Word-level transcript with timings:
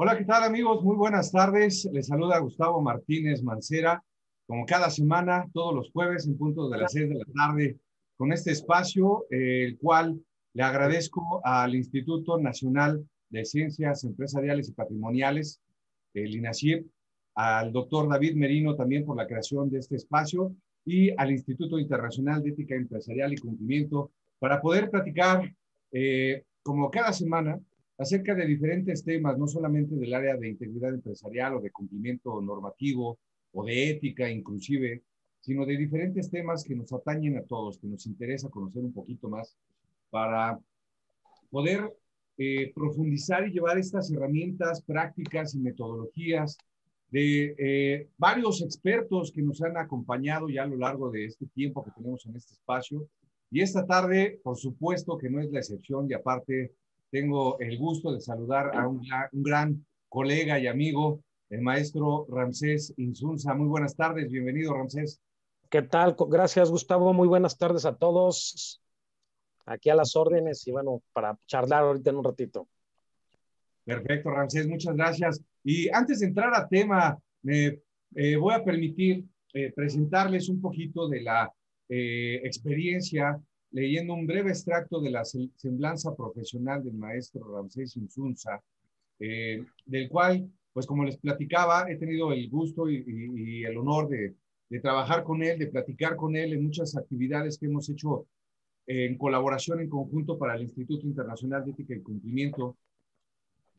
Hola, 0.00 0.16
¿qué 0.16 0.24
tal 0.24 0.44
amigos? 0.44 0.84
Muy 0.84 0.94
buenas 0.94 1.32
tardes. 1.32 1.84
Les 1.92 2.06
saluda 2.06 2.38
Gustavo 2.38 2.80
Martínez 2.80 3.42
Mancera, 3.42 4.00
como 4.46 4.64
cada 4.64 4.90
semana, 4.90 5.50
todos 5.52 5.74
los 5.74 5.90
jueves 5.90 6.24
en 6.28 6.38
punto 6.38 6.68
de 6.68 6.78
las 6.78 6.92
seis 6.92 7.08
de 7.08 7.16
la 7.16 7.24
tarde, 7.34 7.78
con 8.16 8.32
este 8.32 8.52
espacio, 8.52 9.26
eh, 9.28 9.64
el 9.64 9.76
cual 9.76 10.22
le 10.54 10.62
agradezco 10.62 11.40
al 11.42 11.74
Instituto 11.74 12.38
Nacional 12.38 13.04
de 13.28 13.44
Ciencias 13.44 14.04
Empresariales 14.04 14.68
y 14.68 14.72
Patrimoniales, 14.72 15.60
el 16.14 16.32
INACIEP, 16.32 16.86
al 17.34 17.72
doctor 17.72 18.08
David 18.08 18.36
Merino 18.36 18.76
también 18.76 19.04
por 19.04 19.16
la 19.16 19.26
creación 19.26 19.68
de 19.68 19.80
este 19.80 19.96
espacio 19.96 20.54
y 20.84 21.10
al 21.16 21.32
Instituto 21.32 21.76
Internacional 21.76 22.40
de 22.44 22.50
Ética 22.50 22.76
Empresarial 22.76 23.32
y 23.32 23.38
Cumplimiento 23.38 24.12
para 24.38 24.60
poder 24.60 24.90
platicar, 24.90 25.52
eh, 25.90 26.44
como 26.62 26.88
cada 26.88 27.12
semana, 27.12 27.58
acerca 27.98 28.34
de 28.34 28.46
diferentes 28.46 29.04
temas, 29.04 29.36
no 29.36 29.48
solamente 29.48 29.96
del 29.96 30.14
área 30.14 30.36
de 30.36 30.48
integridad 30.48 30.94
empresarial 30.94 31.56
o 31.56 31.60
de 31.60 31.72
cumplimiento 31.72 32.40
normativo 32.40 33.18
o 33.52 33.64
de 33.64 33.90
ética 33.90 34.30
inclusive, 34.30 35.02
sino 35.40 35.66
de 35.66 35.76
diferentes 35.76 36.30
temas 36.30 36.64
que 36.64 36.76
nos 36.76 36.92
atañen 36.92 37.36
a 37.36 37.42
todos, 37.42 37.78
que 37.78 37.88
nos 37.88 38.06
interesa 38.06 38.48
conocer 38.48 38.84
un 38.84 38.92
poquito 38.92 39.28
más 39.28 39.56
para 40.10 40.58
poder 41.50 41.92
eh, 42.36 42.72
profundizar 42.72 43.48
y 43.48 43.52
llevar 43.52 43.78
estas 43.78 44.10
herramientas 44.12 44.80
prácticas 44.82 45.54
y 45.54 45.58
metodologías 45.58 46.56
de 47.10 47.54
eh, 47.58 48.08
varios 48.16 48.62
expertos 48.62 49.32
que 49.32 49.42
nos 49.42 49.60
han 49.62 49.76
acompañado 49.76 50.48
ya 50.48 50.62
a 50.62 50.66
lo 50.66 50.76
largo 50.76 51.10
de 51.10 51.24
este 51.24 51.46
tiempo 51.46 51.82
que 51.82 51.90
tenemos 51.92 52.24
en 52.26 52.36
este 52.36 52.52
espacio. 52.52 53.08
Y 53.50 53.62
esta 53.62 53.86
tarde, 53.86 54.38
por 54.42 54.56
supuesto 54.56 55.16
que 55.16 55.30
no 55.30 55.40
es 55.40 55.50
la 55.50 55.60
excepción 55.60 56.06
y 56.08 56.14
aparte 56.14 56.72
tengo 57.10 57.58
el 57.60 57.78
gusto 57.78 58.12
de 58.12 58.20
saludar 58.20 58.76
a 58.76 58.86
un, 58.86 59.02
gran 59.32 59.84
colega 60.08 60.58
y 60.58 60.66
amigo, 60.66 61.22
el 61.50 61.62
maestro 61.62 62.26
Ramsés 62.28 62.92
Insunza. 62.96 63.54
Muy 63.54 63.68
buenas 63.68 63.96
tardes, 63.96 64.30
bienvenido 64.30 64.74
Ramsés. 64.74 65.20
¿Qué 65.70 65.82
tal? 65.82 66.16
Gracias 66.28 66.70
Gustavo, 66.70 67.12
muy 67.12 67.28
buenas 67.28 67.56
tardes 67.56 67.84
a 67.84 67.96
todos. 67.96 68.82
Aquí 69.66 69.90
a 69.90 69.94
las 69.94 70.16
órdenes 70.16 70.66
y 70.66 70.72
bueno, 70.72 71.02
para 71.12 71.38
charlar 71.46 71.84
ahorita 71.84 72.10
en 72.10 72.16
un 72.16 72.24
ratito. 72.24 72.68
Perfecto, 73.84 74.30
Ramsés, 74.30 74.66
muchas 74.66 74.94
gracias. 74.96 75.42
Y 75.64 75.88
antes 75.90 76.20
de 76.20 76.26
entrar 76.26 76.54
a 76.54 76.68
tema, 76.68 77.18
me 77.42 77.80
eh, 78.14 78.36
voy 78.36 78.54
a 78.54 78.64
permitir 78.64 79.24
eh, 79.52 79.72
presentarles 79.72 80.48
un 80.48 80.60
poquito 80.60 81.08
de 81.08 81.22
la 81.22 81.50
eh, 81.88 82.40
experiencia 82.44 83.40
leyendo 83.70 84.14
un 84.14 84.26
breve 84.26 84.50
extracto 84.50 85.00
de 85.00 85.10
la 85.10 85.24
semblanza 85.24 86.14
profesional 86.14 86.82
del 86.82 86.94
maestro 86.94 87.54
Ramsés 87.54 87.96
Insunza, 87.96 88.62
eh, 89.18 89.64
del 89.84 90.08
cual, 90.08 90.50
pues 90.72 90.86
como 90.86 91.04
les 91.04 91.18
platicaba, 91.18 91.90
he 91.90 91.96
tenido 91.96 92.32
el 92.32 92.48
gusto 92.48 92.88
y, 92.88 93.64
el 93.64 93.76
honor 93.76 94.08
de, 94.08 94.34
trabajar 94.80 95.24
con 95.24 95.42
él, 95.42 95.58
de 95.58 95.66
platicar 95.66 96.16
con 96.16 96.36
él 96.36 96.52
en 96.52 96.62
muchas 96.62 96.96
actividades 96.96 97.58
que 97.58 97.66
hemos 97.66 97.88
hecho 97.88 98.26
en 98.86 99.18
colaboración 99.18 99.80
en 99.80 99.88
conjunto 99.88 100.38
para 100.38 100.54
el 100.56 100.62
Instituto 100.62 101.06
Internacional 101.06 101.64
de 101.64 101.72
Ética 101.72 101.94
y 101.94 102.02
Cumplimiento. 102.02 102.76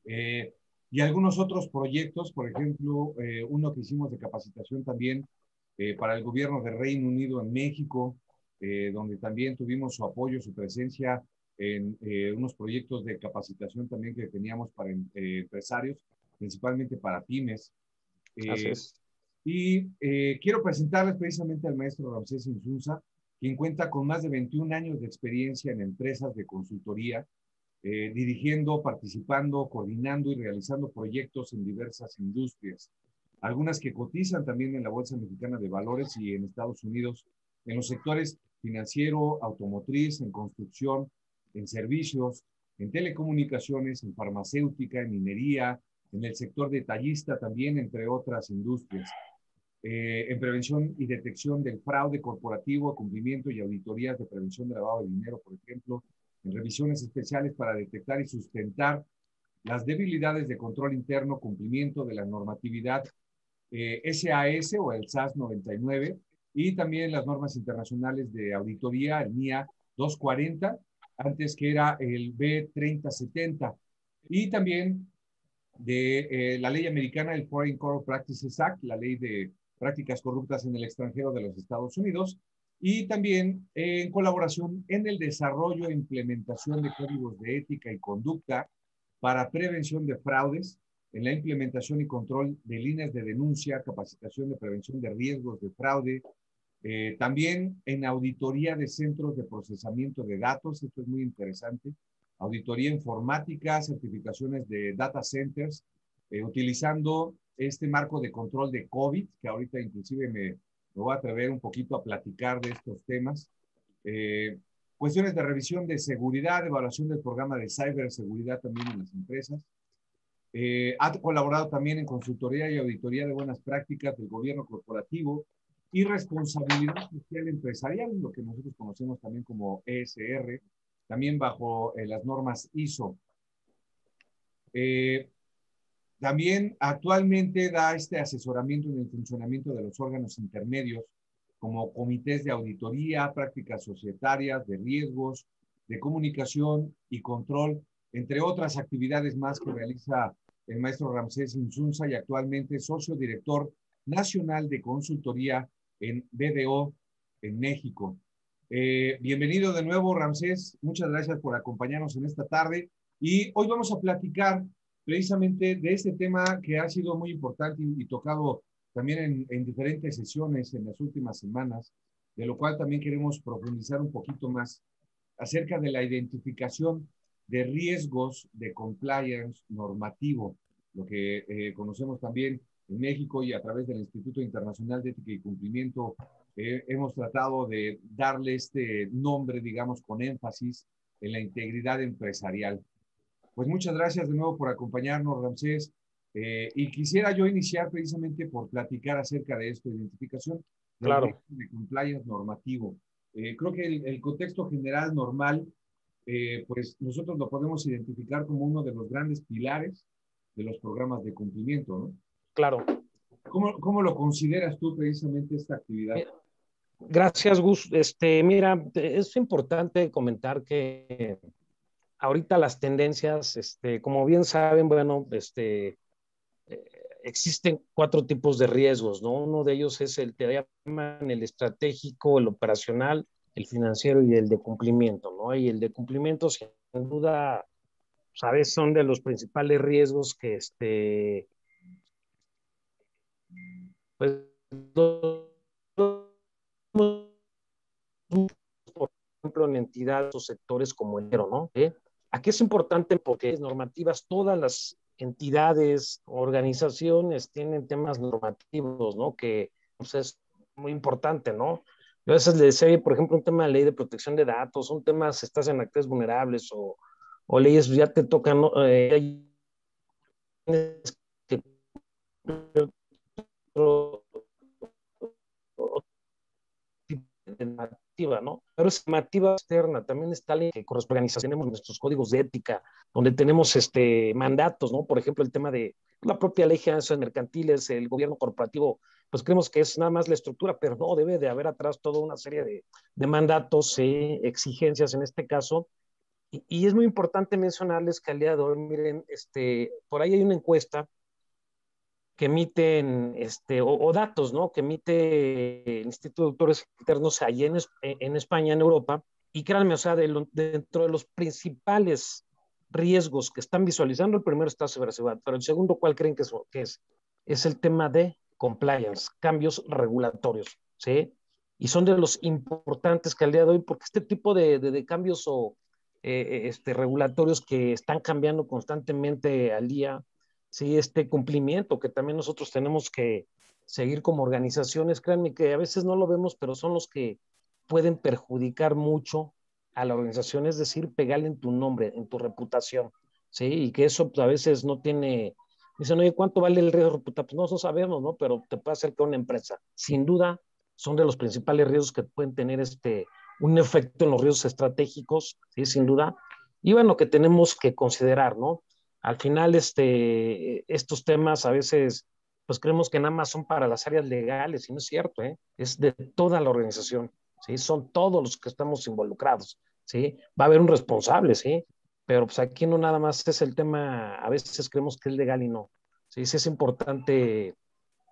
Eh, 0.05 0.53
y 0.91 1.01
algunos 1.01 1.39
otros 1.39 1.67
proyectos, 1.69 2.31
por 2.31 2.49
ejemplo, 2.49 3.15
eh, 3.19 3.43
uno 3.43 3.73
que 3.73 3.81
hicimos 3.81 4.11
de 4.11 4.17
capacitación 4.17 4.83
también 4.83 5.27
para 5.97 6.17
el 6.17 6.25
gobierno 6.25 6.61
de 6.61 6.71
Reino 6.71 7.07
Unido 7.07 7.41
en 7.41 7.53
México, 7.53 8.17
eh, 8.61 8.91
donde 8.93 9.15
también 9.17 9.55
tuvimos 9.55 9.95
su 9.95 10.03
apoyo, 10.03 10.41
su 10.41 10.53
presencia 10.53 11.23
en 11.57 11.97
eh, 12.01 12.33
unos 12.33 12.53
proyectos 12.53 13.05
de 13.05 13.17
capacitación 13.17 13.87
también 13.87 14.13
que 14.13 14.27
teníamos 14.27 14.69
para 14.71 14.91
eh, 14.91 14.97
empresarios, 15.13 15.97
principalmente 16.37 16.97
para 16.97 17.21
pymes. 17.21 17.71
Y 19.45 19.87
quiero 20.41 20.61
presentarles 20.61 21.15
precisamente 21.15 21.67
al 21.67 21.75
maestro 21.75 22.13
Ramsés 22.13 22.45
Insunza, 22.47 23.01
quien 23.39 23.55
cuenta 23.55 23.89
con 23.89 24.05
más 24.05 24.23
de 24.23 24.29
21 24.29 24.75
años 24.75 24.99
de 24.99 25.07
experiencia 25.07 25.71
en 25.71 25.81
empresas 25.81 26.35
de 26.35 26.45
consultoría, 26.45 27.25
dirigiendo, 27.81 28.81
participando, 28.81 29.67
coordinando 29.69 30.31
y 30.31 30.35
realizando 30.35 30.91
proyectos 30.91 31.53
en 31.53 31.65
diversas 31.65 32.19
industrias, 32.19 32.91
algunas 33.41 33.79
que 33.79 33.93
cotizan 33.93 34.45
también 34.45 34.75
en 34.75 34.83
la 34.83 34.89
Bolsa 34.89 35.17
Mexicana 35.17 35.57
de 35.57 35.69
Valores 35.69 36.15
y 36.17 36.35
en 36.35 36.43
Estados 36.45 36.83
Unidos, 36.83 37.25
en 37.65 37.77
los 37.77 37.87
sectores 37.87 38.37
financiero, 38.61 39.43
automotriz, 39.43 40.21
en 40.21 40.31
construcción, 40.31 41.09
en 41.53 41.67
servicios, 41.67 42.43
en 42.77 42.91
telecomunicaciones, 42.91 44.03
en 44.03 44.13
farmacéutica, 44.15 45.01
en 45.01 45.11
minería, 45.11 45.79
en 46.11 46.25
el 46.25 46.35
sector 46.35 46.69
detallista 46.69 47.37
también, 47.37 47.77
entre 47.77 48.07
otras 48.07 48.49
industrias. 48.49 49.09
Eh, 49.81 50.27
en 50.29 50.39
prevención 50.39 50.93
y 50.97 51.05
detección 51.05 51.63
del 51.63 51.79
fraude 51.79 52.19
corporativo, 52.19 52.95
cumplimiento 52.95 53.49
y 53.49 53.61
auditorías 53.61 54.17
de 54.17 54.25
prevención 54.25 54.67
de 54.67 54.75
lavado 54.75 55.03
de 55.03 55.07
dinero, 55.07 55.41
por 55.43 55.53
ejemplo, 55.53 56.03
en 56.43 56.51
revisiones 56.51 57.01
especiales 57.01 57.53
para 57.53 57.75
detectar 57.75 58.19
y 58.19 58.27
sustentar 58.27 59.03
las 59.63 59.85
debilidades 59.85 60.47
de 60.47 60.57
control 60.57 60.93
interno, 60.93 61.39
cumplimiento 61.39 62.03
de 62.03 62.15
la 62.15 62.25
normatividad 62.25 63.03
SAS 63.71 64.73
eh, 64.73 64.79
o 64.79 64.91
el 64.91 65.07
SAS 65.07 65.35
99, 65.35 66.17
y 66.53 66.75
también 66.75 67.11
las 67.11 67.25
normas 67.25 67.55
internacionales 67.55 68.31
de 68.33 68.53
auditoría, 68.53 69.21
el 69.21 69.31
MIA 69.31 69.67
240, 69.97 70.77
antes 71.17 71.55
que 71.55 71.71
era 71.71 71.97
el 71.99 72.35
B3070, 72.35 73.75
y 74.29 74.49
también 74.49 75.11
de 75.77 76.19
eh, 76.55 76.59
la 76.59 76.69
ley 76.69 76.87
americana, 76.87 77.33
el 77.33 77.47
Foreign 77.47 77.77
Corrupt 77.77 78.05
Practices 78.05 78.59
Act, 78.59 78.83
la 78.83 78.97
ley 78.97 79.15
de 79.15 79.51
prácticas 79.77 80.21
corruptas 80.21 80.65
en 80.65 80.75
el 80.75 80.83
extranjero 80.83 81.31
de 81.31 81.41
los 81.41 81.57
Estados 81.57 81.97
Unidos, 81.97 82.37
y 82.81 83.07
también 83.07 83.67
en 83.75 84.11
colaboración 84.11 84.85
en 84.87 85.07
el 85.07 85.17
desarrollo 85.17 85.89
e 85.89 85.93
implementación 85.93 86.81
de 86.81 86.91
códigos 86.97 87.37
de 87.39 87.57
ética 87.57 87.91
y 87.91 87.99
conducta 87.99 88.69
para 89.19 89.49
prevención 89.49 90.05
de 90.05 90.17
fraudes, 90.17 90.79
en 91.11 91.23
la 91.23 91.33
implementación 91.33 92.01
y 92.01 92.07
control 92.07 92.57
de 92.63 92.79
líneas 92.79 93.11
de 93.13 93.23
denuncia, 93.23 93.81
capacitación 93.81 94.49
de 94.49 94.57
prevención 94.57 95.01
de 95.01 95.09
riesgos 95.09 95.59
de 95.59 95.71
fraude, 95.71 96.21
eh, 96.81 97.17
también 97.19 97.81
en 97.85 98.05
auditoría 98.05 98.75
de 98.75 98.87
centros 98.87 99.35
de 99.35 99.43
procesamiento 99.43 100.23
de 100.23 100.37
datos, 100.37 100.81
esto 100.81 101.01
es 101.01 101.07
muy 101.07 101.23
interesante, 101.23 101.93
auditoría 102.37 102.89
informática, 102.89 103.81
certificaciones 103.81 104.67
de 104.69 104.93
data 104.93 105.21
centers, 105.21 105.83
eh, 106.29 106.41
utilizando 106.41 107.35
este 107.57 107.87
marco 107.87 108.21
de 108.21 108.31
control 108.31 108.71
de 108.71 108.87
COVID, 108.87 109.27
que 109.41 109.47
ahorita 109.49 109.79
inclusive 109.81 110.29
me, 110.29 110.55
voy 110.95 111.13
a 111.13 111.17
atrever 111.17 111.51
un 111.51 111.59
poquito 111.59 111.95
a 111.95 112.03
platicar 112.03 112.61
de 112.61 112.71
estos 112.71 113.03
temas. 113.03 113.49
Eh, 114.05 114.57
cuestiones 114.97 115.35
de 115.35 115.43
revisión 115.43 115.85
de 115.85 115.97
seguridad, 115.97 116.65
evaluación 116.65 117.09
del 117.09 117.19
programa 117.19 117.57
de 117.57 117.69
ciberseguridad 117.69 118.61
también 118.61 118.87
en 118.87 118.99
las 118.99 119.13
empresas. 119.13 119.59
ha 120.99 121.19
colaborado 121.19 121.67
también 121.69 121.99
en 121.99 122.05
consultoría 122.05 122.71
y 122.71 122.77
auditoría 122.77 123.27
de 123.27 123.33
buenas 123.33 123.59
prácticas 123.59 124.17
del 124.17 124.27
gobierno 124.29 124.65
corporativo, 124.65 125.45
y 125.91 126.03
responsabilidad 126.03 127.09
social 127.09 127.47
empresarial, 127.47 128.11
lo 128.19 128.31
que 128.31 128.43
nosotros 128.43 128.73
conocemos 128.77 129.19
también 129.19 129.43
como 129.43 129.81
ESR, 129.85 130.61
también 131.07 131.39
bajo 131.39 131.97
eh, 131.97 132.05
las 132.05 132.23
normas 132.23 132.69
ISO. 132.73 133.17
Eh, 134.73 135.27
también 136.19 136.75
actualmente 136.79 137.71
da 137.71 137.95
este 137.95 138.19
asesoramiento 138.19 138.89
en 138.89 138.99
el 138.99 139.09
funcionamiento 139.09 139.73
de 139.73 139.83
los 139.83 139.99
órganos 139.99 140.37
intermedios, 140.37 141.03
como 141.57 141.91
comités 141.91 142.43
de 142.43 142.51
auditoría, 142.51 143.33
prácticas 143.33 143.83
societarias, 143.83 144.65
de 144.67 144.77
riesgos, 144.77 145.45
de 145.87 145.99
comunicación 145.99 146.93
y 147.09 147.21
control, 147.21 147.81
entre 148.13 148.41
otras 148.41 148.77
actividades 148.77 149.35
más 149.35 149.59
que 149.59 149.71
realiza 149.71 150.33
el 150.67 150.79
maestro 150.79 151.11
Ramsés 151.11 151.55
Insunza 151.55 152.07
y 152.07 152.13
actualmente 152.13 152.79
socio 152.79 153.15
director 153.15 153.71
nacional 154.05 154.69
de 154.69 154.81
consultoría 154.81 155.67
en 155.99 156.27
BDO 156.31 156.93
en 157.41 157.59
México. 157.59 158.17
Eh, 158.69 159.17
bienvenido 159.21 159.73
de 159.73 159.83
nuevo, 159.83 160.13
Ramsés. 160.13 160.77
Muchas 160.81 161.09
gracias 161.09 161.39
por 161.39 161.55
acompañarnos 161.55 162.15
en 162.15 162.25
esta 162.25 162.45
tarde. 162.45 162.89
Y 163.19 163.51
hoy 163.53 163.67
vamos 163.67 163.91
a 163.91 163.99
platicar 163.99 164.63
precisamente 165.03 165.75
de 165.75 165.93
este 165.93 166.13
tema 166.13 166.59
que 166.61 166.77
ha 166.77 166.87
sido 166.87 167.15
muy 167.15 167.31
importante 167.31 167.81
y, 167.81 168.05
tocado 168.05 168.63
también 168.93 169.19
en, 169.19 169.45
en, 169.49 169.65
diferentes 169.65 170.15
sesiones 170.15 170.73
en 170.73 170.85
las 170.85 170.99
últimas 170.99 171.39
semanas, 171.39 171.93
de 172.35 172.45
lo 172.45 172.57
cual 172.57 172.77
también 172.77 173.01
queremos 173.01 173.39
profundizar 173.39 174.01
un 174.01 174.11
poquito 174.11 174.49
más 174.49 174.81
acerca 175.37 175.79
de 175.79 175.91
la 175.91 176.03
identificación 176.03 177.07
de 177.47 177.63
riesgos 177.63 178.47
de 178.53 178.73
compliance 178.73 179.63
normativo, 179.69 180.55
lo 180.93 181.05
que 181.05 181.45
eh, 181.47 181.73
conocemos 181.73 182.19
también 182.19 182.61
en 182.89 182.99
México 182.99 183.43
y 183.43 183.53
a 183.53 183.61
través 183.61 183.87
del 183.87 183.99
Instituto 183.99 184.41
Internacional 184.41 185.01
de 185.01 185.11
Ética 185.11 185.31
y 185.31 185.39
Cumplimiento 185.39 186.15
eh, 186.55 186.83
hemos 186.87 187.13
tratado 187.13 187.67
de 187.67 187.99
darle 188.15 188.55
este 188.55 189.07
nombre, 189.11 189.61
digamos, 189.61 190.01
con 190.01 190.21
énfasis 190.21 190.85
en 191.21 191.31
la 191.31 191.39
integridad 191.39 192.01
empresarial. 192.01 192.81
Pues 193.53 193.67
muchas 193.67 193.93
gracias 193.93 194.29
de 194.29 194.35
nuevo 194.35 194.57
por 194.57 194.69
acompañarnos, 194.69 195.41
Ramsés. 195.41 195.91
Eh, 196.33 196.69
y 196.75 196.91
quisiera 196.91 197.35
yo 197.35 197.47
iniciar 197.47 197.89
precisamente 197.89 198.47
por 198.47 198.69
platicar 198.69 199.17
acerca 199.17 199.57
de 199.57 199.69
esto, 199.69 199.89
identificación 199.89 200.63
claro. 200.99 201.41
de 201.47 201.69
compliance 201.69 202.27
normativo. 202.27 202.95
Eh, 203.33 203.55
creo 203.55 203.71
que 203.71 203.85
el, 203.85 204.05
el, 204.05 204.21
contexto 204.21 204.69
general 204.69 205.13
normal, 205.13 205.65
eh, 206.25 206.65
pues 206.67 206.97
nosotros 206.99 207.37
lo 207.37 207.49
podemos 207.49 207.85
identificar 207.87 208.45
como 208.45 208.65
uno 208.65 208.83
de 208.83 208.93
los 208.93 209.09
grandes 209.09 209.41
pilares 209.41 210.05
de 210.55 210.63
los 210.63 210.77
programas 210.79 211.23
de 211.23 211.33
cumplimiento, 211.33 211.97
¿no? 211.97 212.13
Claro. 212.59 212.85
¿Cómo, 213.43 213.79
cómo 213.79 214.01
lo 214.01 214.13
consideras 214.13 214.77
tú 214.79 214.93
precisamente 214.97 215.55
esta 215.55 215.75
actividad? 215.75 216.17
Gracias, 216.99 217.61
Gus. 217.61 217.89
Este, 217.93 218.43
mira, 218.43 218.83
es 218.95 219.33
importante 219.37 220.11
comentar 220.11 220.63
que 220.63 221.39
ahorita 222.17 222.57
las 222.57 222.81
tendencias, 222.81 223.55
este, 223.55 224.01
como 224.01 224.25
bien 224.25 224.43
saben, 224.43 224.89
bueno, 224.89 225.25
este, 225.31 225.99
eh, 226.67 226.91
existen 227.23 227.81
cuatro 227.93 228.25
tipos 228.25 228.57
de 228.57 228.67
riesgos, 228.67 229.21
¿no? 229.21 229.31
Uno 229.31 229.63
de 229.63 229.75
ellos 229.75 230.01
es 230.01 230.17
el 230.17 230.35
que 230.35 230.65
llaman 230.85 231.31
el 231.31 231.43
estratégico, 231.43 232.39
el 232.39 232.49
operacional, 232.49 233.25
el 233.55 233.67
financiero 233.67 234.21
y 234.21 234.33
el 234.33 234.49
de 234.49 234.57
cumplimiento, 234.57 235.31
¿no? 235.31 235.55
Y 235.55 235.69
el 235.69 235.79
de 235.79 235.93
cumplimiento, 235.93 236.49
sin 236.49 236.67
duda, 236.91 237.65
sabes, 238.33 238.73
son 238.73 238.93
de 238.93 239.03
los 239.03 239.21
principales 239.21 239.79
riesgos 239.79 240.35
que, 240.35 240.55
este, 240.55 241.47
pues, 244.19 244.37
por 248.93 249.11
ejemplo, 249.41 249.65
en 249.65 249.75
entidades 249.77 250.35
o 250.35 250.39
sectores 250.41 250.93
como 250.93 251.19
el 251.19 251.29
¿no? 251.29 251.71
¿Eh? 251.73 251.93
Aquí 252.31 252.49
es 252.49 252.59
importante 252.59 253.17
porque 253.17 253.51
es 253.51 253.61
normativas, 253.61 254.27
todas 254.27 254.59
las 254.59 254.97
entidades, 255.17 256.21
organizaciones 256.25 257.49
tienen 257.49 257.87
temas 257.87 258.19
normativos, 258.19 259.15
¿no? 259.15 259.35
Que 259.35 259.71
pues, 259.95 260.13
es 260.15 260.39
muy 260.75 260.91
importante, 260.91 261.53
¿no? 261.53 261.83
Yo 262.25 262.33
a 262.33 262.35
veces 262.35 262.57
le 262.57 262.65
decía, 262.65 263.01
por 263.01 263.13
ejemplo, 263.13 263.37
un 263.37 263.43
tema 263.43 263.65
de 263.65 263.71
ley 263.71 263.83
de 263.85 263.93
protección 263.93 264.35
de 264.35 264.43
datos, 264.45 264.91
un 264.91 265.03
tema 265.03 265.31
si 265.31 265.45
estás 265.45 265.69
en 265.69 265.79
actores 265.79 266.07
vulnerables 266.07 266.69
o, 266.73 266.97
o 267.47 267.59
leyes 267.59 267.87
ya 267.87 268.07
te 268.07 268.25
tocan, 268.25 268.61
¿no? 268.61 268.71
eh, 268.85 269.41
que 271.47 271.63
normativa, 277.65 278.41
¿no? 278.41 278.63
Pero 278.75 278.89
es 278.89 279.07
normativa 279.07 279.53
externa, 279.53 280.05
también 280.05 280.31
está 280.31 280.55
la 280.55 280.71
que 280.71 280.85
con 280.85 280.99
tenemos 281.41 281.67
nuestros 281.67 281.99
códigos 281.99 282.29
de 282.31 282.39
ética, 282.39 282.83
donde 283.13 283.31
tenemos 283.31 283.75
este, 283.75 284.33
mandatos, 284.33 284.91
¿no? 284.91 285.05
Por 285.05 285.19
ejemplo, 285.19 285.43
el 285.43 285.51
tema 285.51 285.71
de 285.71 285.95
la 286.21 286.37
propia 286.37 286.65
ley 286.65 286.79
de 286.85 287.17
mercantiles, 287.17 287.89
el 287.89 288.07
gobierno 288.09 288.35
corporativo, 288.35 288.99
pues 289.29 289.43
creemos 289.43 289.69
que 289.69 289.81
es 289.81 289.97
nada 289.97 290.11
más 290.11 290.27
la 290.27 290.33
estructura, 290.33 290.77
pero 290.79 290.95
no, 290.95 291.15
debe 291.15 291.37
de 291.37 291.49
haber 291.49 291.67
atrás 291.67 291.99
toda 292.01 292.19
una 292.19 292.35
serie 292.35 292.63
de, 292.63 293.27
mandatos, 293.27 293.97
eh, 293.99 294.39
exigencias 294.43 295.13
en 295.13 295.21
este 295.21 295.45
caso. 295.47 295.87
Y, 296.51 296.63
y, 296.67 296.87
es 296.87 296.95
muy 296.95 297.05
importante 297.05 297.57
mencionarles 297.57 298.19
que 298.19 298.31
al 298.31 298.39
día 298.39 298.55
de 298.55 298.61
hoy, 298.63 298.77
miren, 298.77 299.23
este, 299.27 299.91
por 300.09 300.21
ahí 300.21 300.33
hay 300.33 300.41
una 300.41 300.55
encuesta 300.55 301.07
que 302.39 302.45
emiten, 302.45 303.33
este, 303.35 303.81
o, 303.81 304.13
datos, 304.13 304.53
¿no? 304.53 304.71
Que 304.71 304.79
emite 304.79 305.99
el 305.99 306.05
Instituto 306.05 306.43
de 306.43 306.47
Autores 306.51 306.85
Internos 306.97 307.41
allí 307.41 307.65
en, 307.65 307.75
en 308.01 308.37
España, 308.37 308.71
en 308.71 308.79
Europa, 308.79 309.21
y 309.51 309.65
créanme, 309.65 309.95
o 309.95 309.97
sea, 309.97 310.15
de 310.15 310.45
dentro 310.53 311.03
de 311.03 311.09
los 311.09 311.25
principales 311.25 312.45
riesgos 312.91 313.51
que 313.51 313.59
están 313.59 313.83
visualizando, 313.83 314.37
el 314.37 314.43
primero 314.43 314.69
está 314.69 314.87
ciberseguridad, 314.87 315.41
pero 315.43 315.57
el 315.57 315.63
segundo, 315.63 315.95
¿cuál 315.95 316.15
creen 316.15 316.33
que 316.33 316.43
es? 316.43 316.53
Que 316.71 316.79
es? 316.83 317.01
Es 317.45 317.65
el 317.65 317.77
tema 317.77 318.07
de 318.07 318.37
compliance, 318.55 319.27
cambios 319.41 319.83
regulatorios, 319.89 320.79
¿sí? 320.95 321.33
Y 321.77 321.89
son 321.89 322.05
de 322.05 322.17
los 322.17 322.39
importantes 322.41 323.35
que 323.35 323.43
al 323.43 323.51
día 323.51 323.65
de 323.65 323.71
hoy, 323.71 323.79
porque 323.79 324.05
este 324.05 324.21
tipo 324.21 324.53
de, 324.53 324.79
de, 324.79 325.05
cambios 325.05 325.43
o 325.45 325.75
eh, 326.23 326.61
este, 326.69 326.93
regulatorios 326.93 327.59
que 327.59 327.91
están 327.91 328.21
cambiando 328.21 328.65
constantemente 328.65 329.73
al 329.73 329.89
día, 329.89 330.23
sí, 330.69 330.97
este 330.97 331.29
cumplimiento 331.29 331.99
que 331.99 332.09
también 332.09 332.37
nosotros 332.37 332.71
tenemos 332.71 333.09
que 333.09 333.47
seguir 333.85 334.21
como 334.21 334.43
organizaciones, 334.43 335.21
créanme 335.21 335.53
que 335.53 335.73
a 335.73 335.77
veces 335.77 336.05
no 336.05 336.15
lo 336.15 336.27
vemos, 336.27 336.55
pero 336.55 336.75
son 336.75 336.93
los 336.93 337.07
que 337.07 337.39
pueden 337.87 338.17
perjudicar 338.17 338.93
mucho 338.93 339.53
a 339.95 340.05
la 340.05 340.13
organización, 340.13 340.67
es 340.67 340.77
decir, 340.77 341.11
pegarle 341.13 341.47
en 341.47 341.59
tu 341.59 341.71
nombre, 341.71 342.13
en 342.15 342.27
tu 342.27 342.37
reputación, 342.37 343.11
¿sí? 343.49 343.65
Y 343.65 343.91
que 343.91 344.05
eso 344.05 344.29
pues, 344.29 344.39
a 344.39 344.45
veces 344.45 344.85
no 344.85 345.01
tiene, 345.01 345.55
dicen, 345.97 346.19
oye, 346.19 346.33
¿cuánto 346.33 346.61
vale 346.61 346.79
el 346.79 346.91
riesgo 346.91 347.09
de 347.09 347.17
reputación? 347.17 347.47
Pues 347.47 347.57
no, 347.57 347.65
eso 347.65 347.77
sabemos, 347.79 348.21
¿no? 348.21 348.35
Pero 348.35 348.63
te 348.69 348.77
puede 348.77 348.93
hacer 348.93 349.15
que 349.15 349.23
una 349.23 349.35
empresa, 349.35 349.81
sin 349.95 350.25
duda, 350.25 350.61
son 350.95 351.15
de 351.15 351.25
los 351.25 351.35
principales 351.35 351.87
riesgos 351.87 352.11
que 352.11 352.23
pueden 352.23 352.53
tener 352.53 352.79
este, 352.79 353.25
un 353.59 353.77
efecto 353.79 354.25
en 354.25 354.31
los 354.31 354.41
riesgos 354.41 354.65
estratégicos, 354.65 355.59
¿sí? 355.69 355.87
Sin 355.87 356.05
duda. 356.05 356.35
Y 356.83 356.93
bueno, 356.93 357.17
que 357.17 357.25
tenemos 357.25 357.75
que 357.75 357.95
considerar, 357.95 358.55
¿no? 358.55 358.83
Al 359.21 359.37
final 359.37 359.75
este, 359.75 360.85
estos 360.93 361.23
temas 361.23 361.65
a 361.65 361.71
veces 361.71 362.25
pues 362.65 362.79
creemos 362.79 363.09
que 363.09 363.19
nada 363.19 363.31
más 363.31 363.49
son 363.49 363.65
para 363.65 363.87
las 363.87 364.05
áreas 364.05 364.25
legales 364.25 364.87
y 364.87 364.93
no 364.93 364.99
es 364.99 365.05
cierto, 365.07 365.41
¿eh? 365.41 365.57
es 365.75 365.99
de 365.99 366.11
toda 366.11 366.61
la 366.61 366.69
organización, 366.69 367.31
¿sí? 367.65 367.79
son 367.79 368.11
todos 368.11 368.43
los 368.43 368.57
que 368.57 368.69
estamos 368.69 369.07
involucrados, 369.07 369.79
¿sí? 370.05 370.37
va 370.59 370.65
a 370.65 370.67
haber 370.67 370.79
un 370.79 370.87
responsable, 370.87 371.55
¿sí? 371.55 371.83
pero 372.27 372.45
pues 372.45 372.59
aquí 372.59 372.85
no 372.85 372.99
nada 372.99 373.17
más 373.17 373.47
es 373.47 373.63
el 373.63 373.73
tema, 373.73 374.35
a 374.35 374.49
veces 374.49 374.87
creemos 374.87 375.17
que 375.17 375.29
es 375.29 375.35
legal 375.35 375.63
y 375.63 375.67
no, 375.67 375.89
¿sí? 376.27 376.41
es 376.41 376.65
importante 376.67 377.73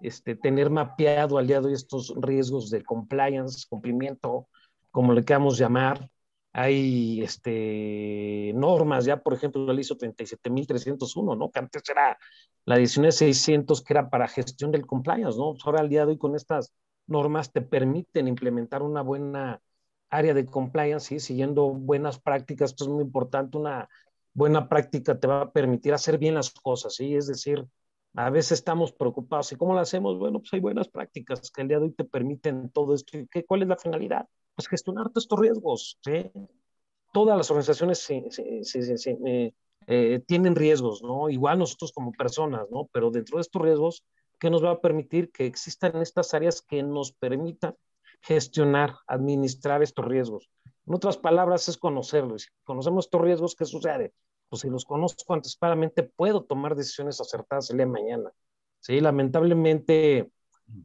este, 0.01 0.36
tener 0.36 0.69
mapeado 0.69 1.39
al 1.39 1.48
día 1.48 1.60
de 1.60 1.74
estos 1.74 2.13
riesgos 2.16 2.69
de 2.69 2.84
compliance, 2.84 3.66
cumplimiento, 3.68 4.48
como 4.92 5.13
le 5.13 5.25
queramos 5.25 5.57
llamar, 5.57 6.12
hay 6.58 7.22
este, 7.22 8.52
normas, 8.56 9.06
ya 9.06 9.18
por 9.22 9.36
ejemplo 9.36 9.64
la 9.72 9.80
ISO 9.80 9.96
37301, 9.96 11.36
¿no? 11.36 11.52
Que 11.52 11.60
antes 11.60 11.84
era 11.88 12.18
la 12.66 12.78
19600 12.78 13.84
que 13.84 13.94
era 13.94 14.10
para 14.10 14.28
gestión 14.28 14.72
del 14.72 14.88
compliance, 14.88 15.38
¿no? 15.38 15.52
Pues 15.52 15.64
ahora 15.68 15.82
al 15.82 15.90
día 15.90 16.04
de 16.06 16.14
hoy 16.14 16.18
con 16.18 16.36
estas 16.36 16.74
normas 17.06 17.52
te 17.52 17.62
permiten 17.62 18.28
implementar 18.28 18.82
una 18.82 19.04
buena 19.04 19.62
área 20.10 20.34
de 20.34 20.48
compliance, 20.48 21.10
¿sí? 21.10 21.20
siguiendo 21.20 21.70
buenas 21.70 22.20
prácticas, 22.20 22.72
esto 22.72 22.86
es 22.86 22.90
muy 22.90 23.04
importante, 23.04 23.58
una 23.58 23.88
buena 24.34 24.68
práctica 24.68 25.20
te 25.20 25.28
va 25.28 25.42
a 25.42 25.52
permitir 25.52 25.94
hacer 25.94 26.18
bien 26.18 26.34
las 26.34 26.50
cosas, 26.50 26.96
¿sí? 26.96 27.16
Es 27.16 27.28
decir, 27.28 27.68
a 28.16 28.32
veces 28.32 28.54
estamos 28.54 28.94
preocupados, 28.94 29.52
¿y 29.52 29.58
cómo 29.58 29.76
lo 29.76 29.80
hacemos? 29.80 30.18
Bueno, 30.18 30.40
pues 30.40 30.52
hay 30.54 30.60
buenas 30.60 30.88
prácticas 30.90 31.52
que 31.52 31.62
al 31.62 31.68
día 31.68 31.78
de 31.78 31.86
hoy 31.86 31.92
te 31.92 32.04
permiten 32.04 32.72
todo 32.72 32.96
esto. 32.96 33.18
¿Y 33.18 33.28
qué, 33.28 33.46
cuál 33.46 33.62
es 33.62 33.68
la 33.68 33.78
finalidad? 33.78 34.28
Pues 34.58 34.68
gestionar 34.68 35.10
todos 35.10 35.26
estos 35.26 35.40
riesgos. 35.40 36.00
¿sí? 36.04 36.32
Todas 37.14 37.38
las 37.38 37.50
organizaciones 37.52 38.10
eh, 38.10 39.54
eh, 39.86 40.20
tienen 40.26 40.56
riesgos, 40.56 41.04
¿no? 41.04 41.30
Igual 41.30 41.60
nosotros 41.60 41.92
como 41.94 42.12
personas, 42.12 42.68
¿no? 42.72 42.90
Pero 42.92 43.12
dentro 43.12 43.38
de 43.38 43.44
estos 43.44 43.62
riesgos, 43.62 44.04
¿qué 44.40 44.50
nos 44.50 44.64
va 44.64 44.72
a 44.72 44.82
permitir 44.82 45.32
que 45.32 45.46
existan 45.46 46.02
estas 46.02 46.34
áreas 46.34 46.64
que 46.64 46.82
nos 46.82 47.12
permitan 47.12 47.76
gestionar, 48.22 48.96
administrar 49.06 49.84
estos 49.84 50.06
riesgos? 50.06 50.50
En 50.88 50.96
otras 50.96 51.18
palabras, 51.18 51.70
es 51.70 51.78
conocerlos. 51.78 52.44
Si 52.44 52.50
conocemos 52.64 53.06
estos 53.06 53.22
riesgos, 53.22 53.56
¿qué 53.56 53.66
sucede? 53.66 54.14
Pues 54.50 54.64
si 54.64 54.70
los 54.70 54.86
conozco 54.86 55.36
anticipadamente, 55.36 56.02
puedo 56.02 56.44
tomar 56.46 56.76
decisiones 56.76 57.22
acertadas 57.22 57.70
el 57.70 57.78
día 57.78 57.86
de 57.86 57.92
mañana. 57.92 58.32
Sí, 58.80 59.00
lamentablemente, 59.02 60.32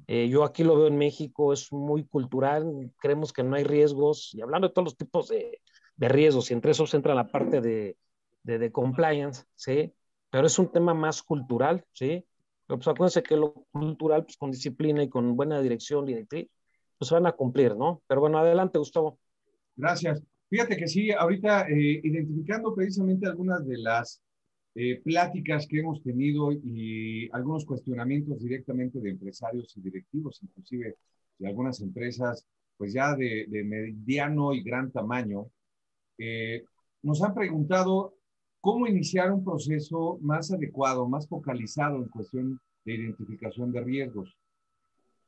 eh, 0.06 0.28
yo 0.28 0.44
aquí 0.44 0.64
lo 0.64 0.76
veo 0.76 0.86
en 0.86 0.96
México, 0.96 1.52
es 1.52 1.72
muy 1.72 2.04
cultural, 2.04 2.92
creemos 2.98 3.32
que 3.32 3.42
no 3.42 3.56
hay 3.56 3.64
riesgos, 3.64 4.34
y 4.34 4.40
hablando 4.40 4.68
de 4.68 4.74
todos 4.74 4.86
los 4.86 4.96
tipos 4.96 5.28
de, 5.28 5.60
de 5.96 6.08
riesgos, 6.08 6.50
y 6.50 6.54
entre 6.54 6.72
esos 6.72 6.94
entra 6.94 7.14
la 7.14 7.28
parte 7.28 7.60
de, 7.60 7.96
de, 8.42 8.58
de, 8.58 8.72
compliance, 8.72 9.44
¿sí? 9.54 9.92
Pero 10.30 10.46
es 10.46 10.58
un 10.58 10.70
tema 10.70 10.94
más 10.94 11.22
cultural, 11.22 11.84
¿sí? 11.92 12.24
Pero 12.66 12.78
pues 12.78 12.88
acuérdense 12.88 13.22
que 13.22 13.36
lo 13.36 13.52
cultural, 13.72 14.24
pues 14.24 14.36
con 14.36 14.50
disciplina 14.50 15.02
y 15.02 15.08
con 15.08 15.36
buena 15.36 15.60
dirección, 15.60 16.06
directriz, 16.06 16.48
pues 16.98 17.10
van 17.10 17.26
a 17.26 17.32
cumplir, 17.32 17.76
¿no? 17.76 18.02
Pero 18.06 18.20
bueno, 18.20 18.38
adelante, 18.38 18.78
Gustavo. 18.78 19.18
Gracias. 19.76 20.22
Fíjate 20.48 20.76
que 20.76 20.86
sí, 20.86 21.10
ahorita 21.10 21.68
eh, 21.68 22.00
identificando 22.04 22.74
precisamente 22.74 23.26
algunas 23.26 23.66
de 23.66 23.78
las 23.78 24.22
eh, 24.74 25.00
pláticas 25.04 25.66
que 25.66 25.80
hemos 25.80 26.02
tenido 26.02 26.50
y 26.50 27.28
algunos 27.32 27.66
cuestionamientos 27.66 28.40
directamente 28.40 29.00
de 29.00 29.10
empresarios 29.10 29.76
y 29.76 29.82
directivos, 29.82 30.40
inclusive 30.42 30.96
de 31.38 31.46
algunas 31.46 31.80
empresas, 31.80 32.46
pues 32.78 32.94
ya 32.94 33.14
de, 33.14 33.46
mediano 33.64 34.54
y 34.54 34.62
gran 34.62 34.90
tamaño, 34.90 35.46
eh, 36.16 36.64
nos 37.02 37.22
han 37.22 37.34
preguntado 37.34 38.14
cómo 38.60 38.86
iniciar 38.86 39.30
un 39.30 39.44
proceso 39.44 40.18
más 40.22 40.50
adecuado, 40.52 41.06
más 41.06 41.28
focalizado 41.28 41.96
en 41.96 42.08
cuestión 42.08 42.60
de 42.84 42.94
identificación 42.94 43.72
de 43.72 43.80
riesgos. 43.82 44.36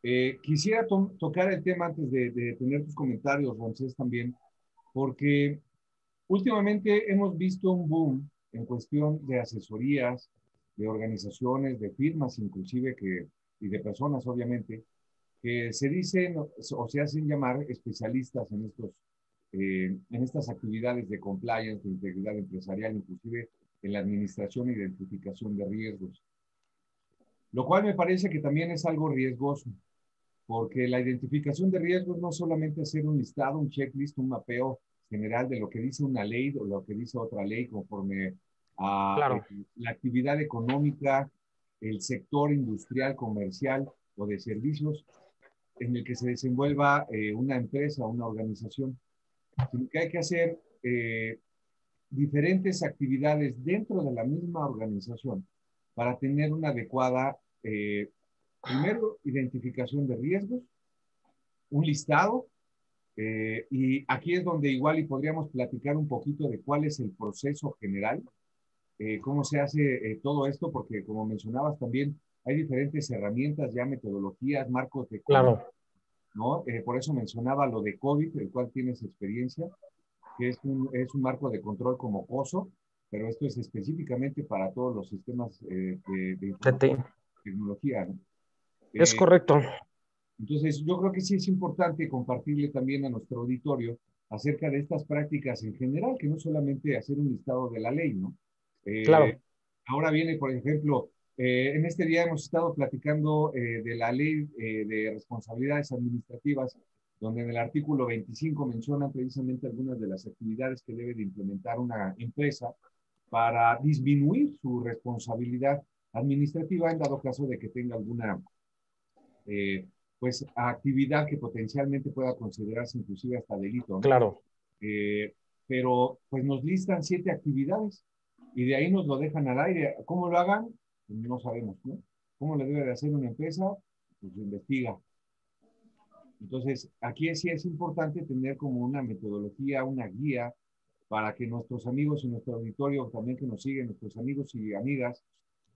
Eh, 0.02 0.38
quisiera 0.42 0.86
tocar 0.86 1.52
el 1.52 1.62
tema 1.62 1.86
antes 1.86 2.10
de, 2.10 2.56
tener 2.58 2.84
tus 2.84 2.94
comentarios, 2.94 3.58
Ramsés, 3.58 3.94
también, 3.94 4.34
porque 4.92 5.60
últimamente 6.28 7.10
hemos 7.10 7.36
visto 7.36 7.72
un 7.72 7.88
boom 7.88 8.30
en 8.54 8.64
cuestión 8.64 9.26
de 9.26 9.40
asesorías, 9.40 10.30
de 10.76 10.88
organizaciones, 10.88 11.80
de 11.80 11.90
firmas 11.90 12.38
inclusive 12.38 12.96
y 13.60 13.68
de 13.68 13.80
personas 13.80 14.26
obviamente, 14.26 14.82
que 15.42 15.72
se 15.72 15.88
dicen 15.88 16.36
o 16.38 16.88
se 16.88 17.00
hacen 17.00 17.28
llamar 17.28 17.62
especialistas 17.68 18.50
en, 18.52 18.64
estos, 18.64 18.90
eh, 19.52 19.94
en 20.10 20.22
estas 20.22 20.48
actividades 20.48 21.08
de 21.08 21.20
compliance, 21.20 21.82
de 21.84 21.94
integridad 21.94 22.38
empresarial, 22.38 22.96
inclusive 22.96 23.50
en 23.82 23.92
la 23.92 23.98
administración 23.98 24.70
e 24.70 24.72
identificación 24.72 25.56
de 25.56 25.66
riesgos. 25.66 26.22
Lo 27.52 27.66
cual 27.66 27.84
me 27.84 27.94
parece 27.94 28.30
que 28.30 28.40
también 28.40 28.70
es 28.70 28.86
algo 28.86 29.10
riesgoso, 29.10 29.70
porque 30.46 30.88
la 30.88 31.00
identificación 31.00 31.70
de 31.70 31.78
riesgos 31.78 32.18
no 32.18 32.32
solamente 32.32 32.82
hacer 32.82 33.06
un 33.06 33.18
listado, 33.18 33.58
un 33.58 33.70
checklist, 33.70 34.18
un 34.18 34.30
mapeo 34.30 34.80
general 35.14 35.48
de 35.48 35.60
lo 35.60 35.70
que 35.70 35.78
dice 35.78 36.02
una 36.02 36.24
ley 36.24 36.54
o 36.58 36.64
lo 36.64 36.84
que 36.84 36.94
dice 36.94 37.18
otra 37.18 37.44
ley 37.44 37.68
conforme 37.68 38.34
a 38.78 39.40
eh, 39.50 39.64
la 39.76 39.90
actividad 39.90 40.40
económica, 40.40 41.30
el 41.80 42.00
sector 42.00 42.52
industrial, 42.52 43.14
comercial 43.14 43.88
o 44.16 44.26
de 44.26 44.38
servicios 44.38 45.04
en 45.78 45.96
el 45.96 46.04
que 46.04 46.16
se 46.16 46.28
desenvuelva 46.28 47.06
eh, 47.10 47.32
una 47.32 47.56
empresa 47.56 48.06
una 48.06 48.26
organización, 48.26 48.98
sino 49.70 49.88
que 49.88 49.98
hay 50.00 50.08
que 50.08 50.18
hacer 50.18 50.58
eh, 50.82 51.38
diferentes 52.10 52.82
actividades 52.82 53.54
dentro 53.64 54.02
de 54.02 54.12
la 54.12 54.24
misma 54.24 54.66
organización 54.66 55.46
para 55.94 56.18
tener 56.18 56.52
una 56.52 56.70
adecuada, 56.70 57.36
primero, 58.62 59.18
identificación 59.22 60.06
de 60.08 60.16
riesgos, 60.16 60.60
un 61.70 61.84
listado 61.84 62.46
eh, 63.16 63.66
y 63.70 64.04
aquí 64.08 64.34
es 64.34 64.44
donde 64.44 64.70
igual 64.70 64.98
y 64.98 65.04
podríamos 65.04 65.48
platicar 65.50 65.96
un 65.96 66.08
poquito 66.08 66.48
de 66.48 66.60
cuál 66.60 66.84
es 66.84 66.98
el 67.00 67.10
proceso 67.10 67.76
general, 67.80 68.22
eh, 68.98 69.20
cómo 69.20 69.44
se 69.44 69.60
hace 69.60 70.10
eh, 70.10 70.20
todo 70.22 70.46
esto, 70.46 70.72
porque 70.72 71.04
como 71.04 71.24
mencionabas 71.24 71.78
también, 71.78 72.18
hay 72.44 72.56
diferentes 72.56 73.10
herramientas, 73.10 73.72
ya 73.72 73.84
metodologías, 73.84 74.68
marcos 74.68 75.08
de... 75.10 75.20
Claro. 75.22 75.62
¿no? 76.34 76.64
por 76.84 76.98
eso 76.98 77.14
mencionaba 77.14 77.64
lo 77.68 77.80
de 77.80 77.96
COVID, 77.96 78.36
el 78.40 78.50
cual 78.50 78.68
tienes 78.72 79.04
experiencia, 79.04 79.68
que 80.36 80.48
es 80.48 80.58
un, 80.64 80.90
es 80.92 81.14
un 81.14 81.22
marco 81.22 81.48
de 81.48 81.60
control 81.60 81.96
como 81.96 82.26
COSO, 82.26 82.70
pero 83.08 83.28
esto 83.28 83.46
es 83.46 83.56
específicamente 83.56 84.42
para 84.42 84.72
todos 84.72 84.96
los 84.96 85.08
sistemas 85.08 85.60
de, 85.60 86.00
de, 86.08 86.56
tecnología. 87.44 88.06
¿no? 88.06 88.18
Es 88.92 89.14
correcto. 89.14 89.60
Entonces, 90.38 90.82
yo 90.84 90.98
creo 90.98 91.12
que 91.12 91.20
sí 91.20 91.36
es 91.36 91.48
importante 91.48 92.08
compartirle 92.08 92.68
también 92.68 93.04
a 93.04 93.10
nuestro 93.10 93.40
auditorio 93.40 93.98
acerca 94.30 94.68
de 94.70 94.80
estas 94.80 95.04
prácticas 95.04 95.62
en 95.62 95.74
general, 95.74 96.16
que 96.18 96.26
no 96.26 96.38
solamente 96.38 96.96
hacer 96.96 97.18
un 97.18 97.30
listado 97.30 97.70
de 97.70 97.80
la 97.80 97.90
ley, 97.90 98.14
¿no? 98.14 98.36
Eh, 98.84 99.04
claro. 99.04 99.26
Ahora 99.86 100.10
viene, 100.10 100.36
por 100.36 100.50
ejemplo, 100.50 101.10
eh, 101.36 101.72
en 101.74 101.84
este 101.84 102.06
día 102.06 102.24
hemos 102.24 102.44
estado 102.44 102.74
platicando 102.74 103.52
eh, 103.54 103.82
de 103.82 103.96
la 103.96 104.12
ley 104.12 104.46
de 104.56 105.10
responsabilidades 105.12 105.92
administrativas, 105.92 106.76
donde 107.20 107.42
en 107.42 107.50
el 107.50 107.56
artículo 107.56 108.06
25 108.06 108.66
mencionan 108.66 109.12
precisamente 109.12 109.66
algunas 109.66 110.00
de 110.00 110.08
las 110.08 110.26
actividades 110.26 110.82
que 110.82 110.94
debe 110.94 111.14
de 111.14 111.22
implementar 111.22 111.78
una 111.78 112.14
empresa 112.18 112.74
para 113.30 113.78
disminuir 113.82 114.56
su 114.60 114.80
responsabilidad 114.80 115.82
administrativa 116.12 116.90
en 116.90 116.98
dado 116.98 117.20
caso 117.20 117.46
de 117.46 117.58
que 117.58 117.68
tenga 117.68 117.96
alguna 117.96 118.40
pues 120.24 120.46
actividad 120.54 121.26
que 121.26 121.36
potencialmente 121.36 122.08
pueda 122.08 122.34
considerarse 122.34 122.96
inclusive 122.96 123.36
hasta 123.36 123.58
delito. 123.58 124.00
Claro. 124.00 124.40
Eh, 124.80 125.34
pero 125.66 126.18
pues 126.30 126.42
nos 126.42 126.64
listan 126.64 127.02
siete 127.02 127.30
actividades 127.30 128.02
y 128.54 128.64
de 128.64 128.74
ahí 128.74 128.90
nos 128.90 129.06
lo 129.06 129.18
dejan 129.18 129.46
al 129.48 129.60
aire. 129.60 129.96
¿Cómo 130.06 130.30
lo 130.30 130.38
hagan? 130.38 130.66
Pues, 131.06 131.18
no 131.18 131.38
sabemos, 131.40 131.76
¿no? 131.84 131.98
¿Cómo 132.38 132.56
le 132.56 132.64
debe 132.64 132.86
de 132.86 132.92
hacer 132.92 133.12
una 133.14 133.28
empresa? 133.28 133.64
Pues 134.18 134.34
investiga. 134.34 134.96
Entonces, 136.40 136.90
aquí 137.02 137.34
sí 137.36 137.50
es 137.50 137.66
importante 137.66 138.22
tener 138.22 138.56
como 138.56 138.80
una 138.80 139.02
metodología, 139.02 139.84
una 139.84 140.06
guía 140.06 140.54
para 141.06 141.34
que 141.34 141.46
nuestros 141.46 141.86
amigos 141.86 142.24
y 142.24 142.28
nuestro 142.28 142.54
auditorio, 142.54 143.10
también 143.12 143.36
que 143.36 143.44
nos 143.44 143.60
siguen, 143.60 143.88
nuestros 143.88 144.16
amigos 144.16 144.54
y 144.54 144.72
amigas, 144.72 145.22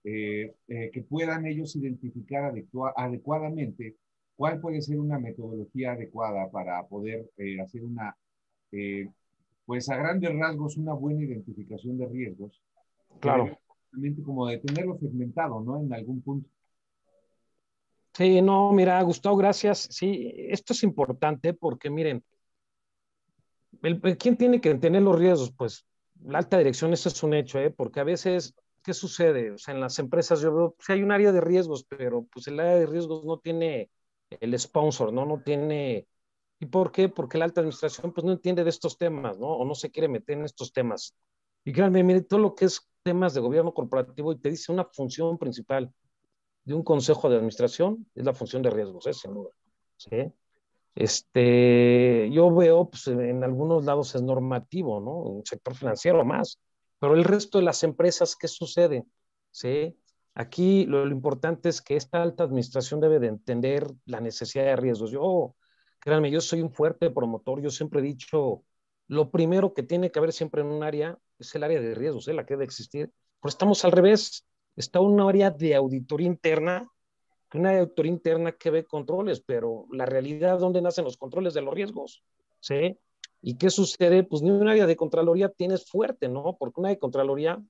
eh, 0.04 0.54
eh, 0.68 0.90
que 0.90 1.02
puedan 1.02 1.44
ellos 1.44 1.76
identificar 1.76 2.54
adecuadamente 2.96 3.96
¿Cuál 4.38 4.60
puede 4.60 4.80
ser 4.80 5.00
una 5.00 5.18
metodología 5.18 5.94
adecuada 5.94 6.48
para 6.48 6.86
poder 6.86 7.28
eh, 7.38 7.60
hacer 7.60 7.82
una, 7.82 8.16
eh, 8.70 9.08
pues 9.66 9.88
a 9.90 9.96
grandes 9.96 10.32
rasgos, 10.32 10.76
una 10.76 10.92
buena 10.92 11.24
identificación 11.24 11.98
de 11.98 12.06
riesgos? 12.06 12.62
Claro. 13.18 13.58
Como 14.24 14.46
de 14.46 14.58
tenerlo 14.58 14.96
segmentado, 14.96 15.60
¿no? 15.60 15.80
En 15.80 15.92
algún 15.92 16.22
punto. 16.22 16.48
Sí, 18.14 18.40
no, 18.40 18.70
mira, 18.72 19.02
Gustavo, 19.02 19.36
gracias. 19.36 19.88
Sí, 19.90 20.32
esto 20.36 20.72
es 20.72 20.84
importante 20.84 21.52
porque 21.52 21.90
miren, 21.90 22.22
¿quién 24.20 24.36
tiene 24.36 24.60
que 24.60 24.72
tener 24.76 25.02
los 25.02 25.18
riesgos? 25.18 25.50
Pues 25.50 25.84
la 26.22 26.38
alta 26.38 26.58
dirección, 26.58 26.92
eso 26.92 27.08
es 27.08 27.20
un 27.24 27.34
hecho, 27.34 27.58
¿eh? 27.58 27.70
porque 27.70 27.98
a 27.98 28.04
veces, 28.04 28.54
¿qué 28.84 28.94
sucede? 28.94 29.50
O 29.50 29.58
sea, 29.58 29.74
en 29.74 29.80
las 29.80 29.98
empresas 29.98 30.40
yo 30.40 30.54
veo, 30.54 30.74
pues 30.76 30.88
hay 30.90 31.02
un 31.02 31.10
área 31.10 31.32
de 31.32 31.40
riesgos, 31.40 31.82
pero 31.82 32.24
pues 32.32 32.46
el 32.46 32.60
área 32.60 32.76
de 32.76 32.86
riesgos 32.86 33.24
no 33.24 33.40
tiene 33.40 33.90
el 34.30 34.58
sponsor, 34.58 35.12
¿no? 35.12 35.24
No 35.24 35.42
tiene... 35.42 36.06
¿Y 36.60 36.66
por 36.66 36.90
qué? 36.90 37.08
Porque 37.08 37.38
la 37.38 37.44
alta 37.44 37.60
administración 37.60 38.12
pues 38.12 38.24
no 38.24 38.32
entiende 38.32 38.64
de 38.64 38.70
estos 38.70 38.98
temas, 38.98 39.38
¿no? 39.38 39.46
O 39.48 39.64
no 39.64 39.74
se 39.74 39.90
quiere 39.90 40.08
meter 40.08 40.38
en 40.38 40.44
estos 40.44 40.72
temas. 40.72 41.14
Y 41.64 41.72
créanme, 41.72 42.02
mire, 42.02 42.22
todo 42.22 42.40
lo 42.40 42.54
que 42.54 42.64
es 42.64 42.88
temas 43.02 43.34
de 43.34 43.40
gobierno 43.40 43.72
corporativo 43.72 44.32
y 44.32 44.38
te 44.38 44.50
dice 44.50 44.72
una 44.72 44.84
función 44.84 45.38
principal 45.38 45.92
de 46.64 46.74
un 46.74 46.82
consejo 46.82 47.28
de 47.30 47.36
administración 47.36 48.06
es 48.14 48.24
la 48.24 48.34
función 48.34 48.62
de 48.62 48.70
riesgos, 48.70 49.06
¿eh? 49.06 49.14
sin 49.14 49.34
duda. 49.34 49.50
¿sí? 49.96 50.32
Este, 50.94 52.28
yo 52.32 52.54
veo, 52.54 52.90
pues 52.90 53.06
en 53.06 53.44
algunos 53.44 53.84
lados 53.84 54.14
es 54.14 54.22
normativo, 54.22 55.00
¿no? 55.00 55.30
En 55.30 55.38
el 55.38 55.46
sector 55.46 55.74
financiero 55.74 56.24
más, 56.24 56.58
pero 56.98 57.14
el 57.14 57.24
resto 57.24 57.58
de 57.58 57.64
las 57.64 57.82
empresas, 57.84 58.36
¿qué 58.36 58.48
sucede? 58.48 59.04
¿Sí? 59.50 59.96
Aquí 60.38 60.86
lo, 60.86 61.04
importante 61.08 61.68
es 61.68 61.82
que 61.82 61.96
esta 61.96 62.22
alta 62.22 62.44
administración 62.44 63.00
debe 63.00 63.18
de 63.18 63.26
entender 63.26 63.90
la 64.04 64.20
necesidad 64.20 64.66
de 64.66 64.76
riesgos. 64.76 65.10
Yo, 65.10 65.56
créanme, 65.98 66.30
yo 66.30 66.40
soy 66.40 66.62
un 66.62 66.70
fuerte 66.70 67.10
promotor, 67.10 67.60
yo 67.60 67.70
siempre 67.70 67.98
he 67.98 68.04
dicho, 68.04 68.62
lo 69.08 69.32
primero 69.32 69.74
que 69.74 69.82
tiene 69.82 70.12
que 70.12 70.20
haber 70.20 70.32
siempre 70.32 70.60
en 70.60 70.68
un 70.68 70.84
área 70.84 71.18
es 71.40 71.52
el 71.56 71.64
área 71.64 71.80
de 71.80 71.92
riesgos, 71.92 72.28
¿eh? 72.28 72.34
la 72.34 72.46
que 72.46 72.54
debe 72.54 72.66
existir, 72.66 73.10
pero 73.40 73.48
estamos 73.48 73.84
al 73.84 73.90
revés, 73.90 74.46
está 74.76 75.00
un 75.00 75.20
área 75.20 75.50
de 75.50 75.74
auditoría 75.74 76.28
interna, 76.28 76.88
una 77.52 77.76
auditoría 77.76 78.12
interna 78.12 78.52
que 78.52 78.70
ve 78.70 78.84
controles, 78.84 79.40
pero 79.40 79.86
la 79.90 80.06
realidad, 80.06 80.60
¿dónde 80.60 80.80
nacen 80.80 81.04
los 81.04 81.16
controles 81.16 81.52
de 81.52 81.62
los 81.62 81.74
riesgos? 81.74 82.22
¿Sí? 82.60 82.96
¿Y 83.42 83.58
qué 83.58 83.70
sucede? 83.70 84.22
Pues 84.22 84.42
ni 84.42 84.52
un 84.52 84.68
área 84.68 84.86
de 84.86 84.94
Contraloría 84.94 85.48
tienes 85.48 85.90
fuerte, 85.90 86.28
¿no? 86.28 86.56
Porque 86.60 86.78
una 86.78 86.90
de 86.90 86.98
Contraloría, 87.00 87.60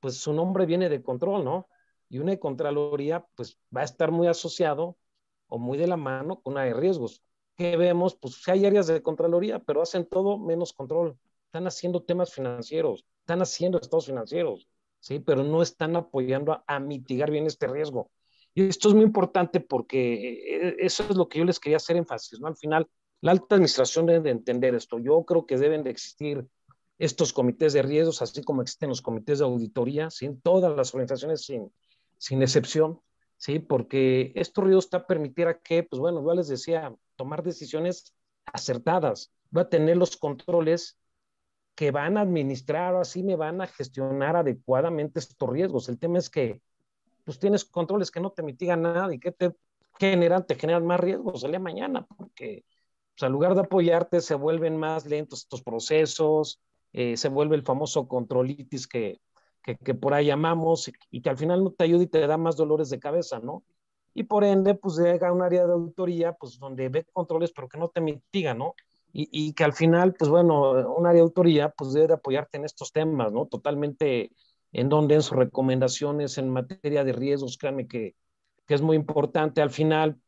pues 0.00 0.16
su 0.16 0.32
nombre 0.32 0.66
viene 0.66 0.88
de 0.88 1.00
control, 1.00 1.44
¿no? 1.44 1.68
Y 2.12 2.18
una 2.18 2.32
de 2.32 2.38
Contraloría, 2.38 3.26
pues 3.34 3.58
va 3.74 3.80
a 3.80 3.84
estar 3.84 4.10
muy 4.10 4.26
asociado 4.26 4.98
o 5.46 5.58
muy 5.58 5.78
de 5.78 5.86
la 5.86 5.96
mano 5.96 6.42
con 6.42 6.52
una 6.52 6.64
de 6.64 6.74
riesgos. 6.74 7.22
¿Qué 7.56 7.74
vemos? 7.78 8.16
Pues 8.16 8.46
hay 8.48 8.66
áreas 8.66 8.86
de 8.86 9.02
Contraloría, 9.02 9.60
pero 9.60 9.80
hacen 9.80 10.04
todo 10.04 10.36
menos 10.36 10.74
control. 10.74 11.16
Están 11.46 11.66
haciendo 11.66 12.02
temas 12.02 12.30
financieros, 12.30 13.06
están 13.20 13.40
haciendo 13.40 13.78
estados 13.80 14.04
financieros, 14.04 14.68
¿sí? 15.00 15.20
Pero 15.20 15.42
no 15.42 15.62
están 15.62 15.96
apoyando 15.96 16.62
a, 16.66 16.80
mitigar 16.80 17.30
bien 17.30 17.46
este 17.46 17.66
riesgo. 17.66 18.10
Y 18.52 18.68
esto 18.68 18.90
es 18.90 18.94
muy 18.94 19.04
importante 19.04 19.60
porque 19.60 20.68
eh, 20.68 20.76
eso 20.80 21.04
es 21.08 21.16
lo 21.16 21.30
que 21.30 21.38
yo 21.38 21.46
les 21.46 21.58
quería 21.58 21.78
hacer 21.78 21.96
énfasis, 21.96 22.40
¿no? 22.40 22.46
Al 22.46 22.56
final, 22.56 22.86
la 23.22 23.30
alta 23.30 23.54
administración 23.54 24.04
debe 24.04 24.20
de 24.20 24.30
entender 24.32 24.74
esto. 24.74 24.98
Yo 24.98 25.24
creo 25.24 25.46
que 25.46 25.56
deben 25.56 25.82
de 25.82 25.90
existir 25.90 26.46
estos 26.98 27.32
comités 27.32 27.72
de 27.72 27.80
riesgos, 27.80 28.20
así 28.20 28.42
como 28.42 28.60
existen 28.60 28.90
los 28.90 29.00
comités 29.00 29.38
de 29.38 29.46
auditoría, 29.46 30.10
sin 30.10 30.42
todas 30.42 30.76
las 30.76 30.92
organizaciones 30.92 31.46
sin, 31.46 31.72
sin 32.22 32.40
excepción, 32.40 33.00
¿sí? 33.36 33.58
Porque 33.58 34.30
esto 34.36 34.60
ríos 34.60 34.84
está 34.84 34.98
a 34.98 35.06
permitir 35.08 35.48
a 35.48 35.58
que, 35.58 35.82
pues 35.82 35.98
bueno, 35.98 36.24
yo 36.24 36.34
les 36.34 36.46
decía, 36.46 36.94
tomar 37.16 37.42
decisiones 37.42 38.14
acertadas, 38.44 39.32
va 39.54 39.62
a 39.62 39.68
tener 39.68 39.96
los 39.96 40.16
controles 40.16 41.00
que 41.74 41.90
van 41.90 42.16
a 42.16 42.20
administrar 42.20 42.94
o 42.94 43.00
así 43.00 43.24
me 43.24 43.34
van 43.34 43.60
a 43.60 43.66
gestionar 43.66 44.36
adecuadamente 44.36 45.18
estos 45.18 45.50
riesgos. 45.50 45.88
El 45.88 45.98
tema 45.98 46.18
es 46.18 46.30
que 46.30 46.62
pues 47.24 47.40
tienes 47.40 47.64
controles 47.64 48.12
que 48.12 48.20
no 48.20 48.30
te 48.30 48.44
mitigan 48.44 48.82
nada 48.82 49.12
y 49.12 49.18
que 49.18 49.32
te 49.32 49.56
generan, 49.98 50.46
te 50.46 50.54
generan 50.54 50.86
más 50.86 51.00
riesgos 51.00 51.42
el 51.42 51.50
día 51.50 51.58
mañana, 51.58 52.06
porque 52.06 52.64
pues, 53.16 53.26
en 53.26 53.32
lugar 53.32 53.56
de 53.56 53.62
apoyarte 53.62 54.20
se 54.20 54.36
vuelven 54.36 54.76
más 54.76 55.06
lentos 55.06 55.40
estos 55.40 55.62
procesos, 55.62 56.60
eh, 56.92 57.16
se 57.16 57.28
vuelve 57.28 57.56
el 57.56 57.64
famoso 57.64 58.06
controlitis 58.06 58.86
que, 58.86 59.20
que, 59.62 59.94
por 59.94 60.14
ahí 60.14 60.26
llamamos 60.26 60.90
y, 61.10 61.22
que 61.22 61.30
al 61.30 61.38
final 61.38 61.64
no 61.64 61.70
te 61.72 61.84
ayuda 61.84 62.02
y 62.02 62.06
te 62.06 62.26
da 62.26 62.36
más 62.36 62.56
dolores 62.56 62.90
de 62.90 62.98
cabeza, 62.98 63.40
¿no? 63.40 63.64
Y 64.14 64.24
por 64.24 64.44
ende, 64.44 64.74
pues 64.74 64.96
llega 64.96 65.28
a 65.28 65.32
un 65.32 65.42
área 65.42 65.66
de 65.66 65.72
auditoría, 65.72 66.32
pues 66.32 66.58
donde 66.58 66.88
ve 66.88 67.04
controles, 67.12 67.52
pero 67.52 67.68
que 67.68 67.78
no 67.78 67.88
te 67.88 68.00
mitiga, 68.00 68.54
¿no? 68.54 68.74
Y, 69.12 69.28
y, 69.30 69.52
que 69.54 69.64
al 69.64 69.72
final, 69.72 70.14
pues 70.14 70.30
bueno, 70.30 70.72
un 70.96 71.06
área 71.06 71.16
de 71.16 71.22
auditoría, 71.22 71.70
pues 71.70 71.92
debe 71.92 72.08
de 72.08 72.14
apoyarte 72.14 72.58
en 72.58 72.64
estos 72.64 72.92
temas, 72.92 73.32
¿no? 73.32 73.46
Totalmente 73.46 74.32
en 74.72 74.88
donde 74.88 75.14
en 75.16 75.22
sus 75.22 75.36
recomendaciones 75.36 76.38
en 76.38 76.50
materia 76.50 77.04
de 77.04 77.12
riesgos, 77.12 77.58
créanme 77.58 77.86
que, 77.86 78.16
que 78.66 78.74
es 78.74 78.82
muy 78.82 78.96
importante. 78.96 79.62
Al 79.62 79.70
final, 79.70 80.20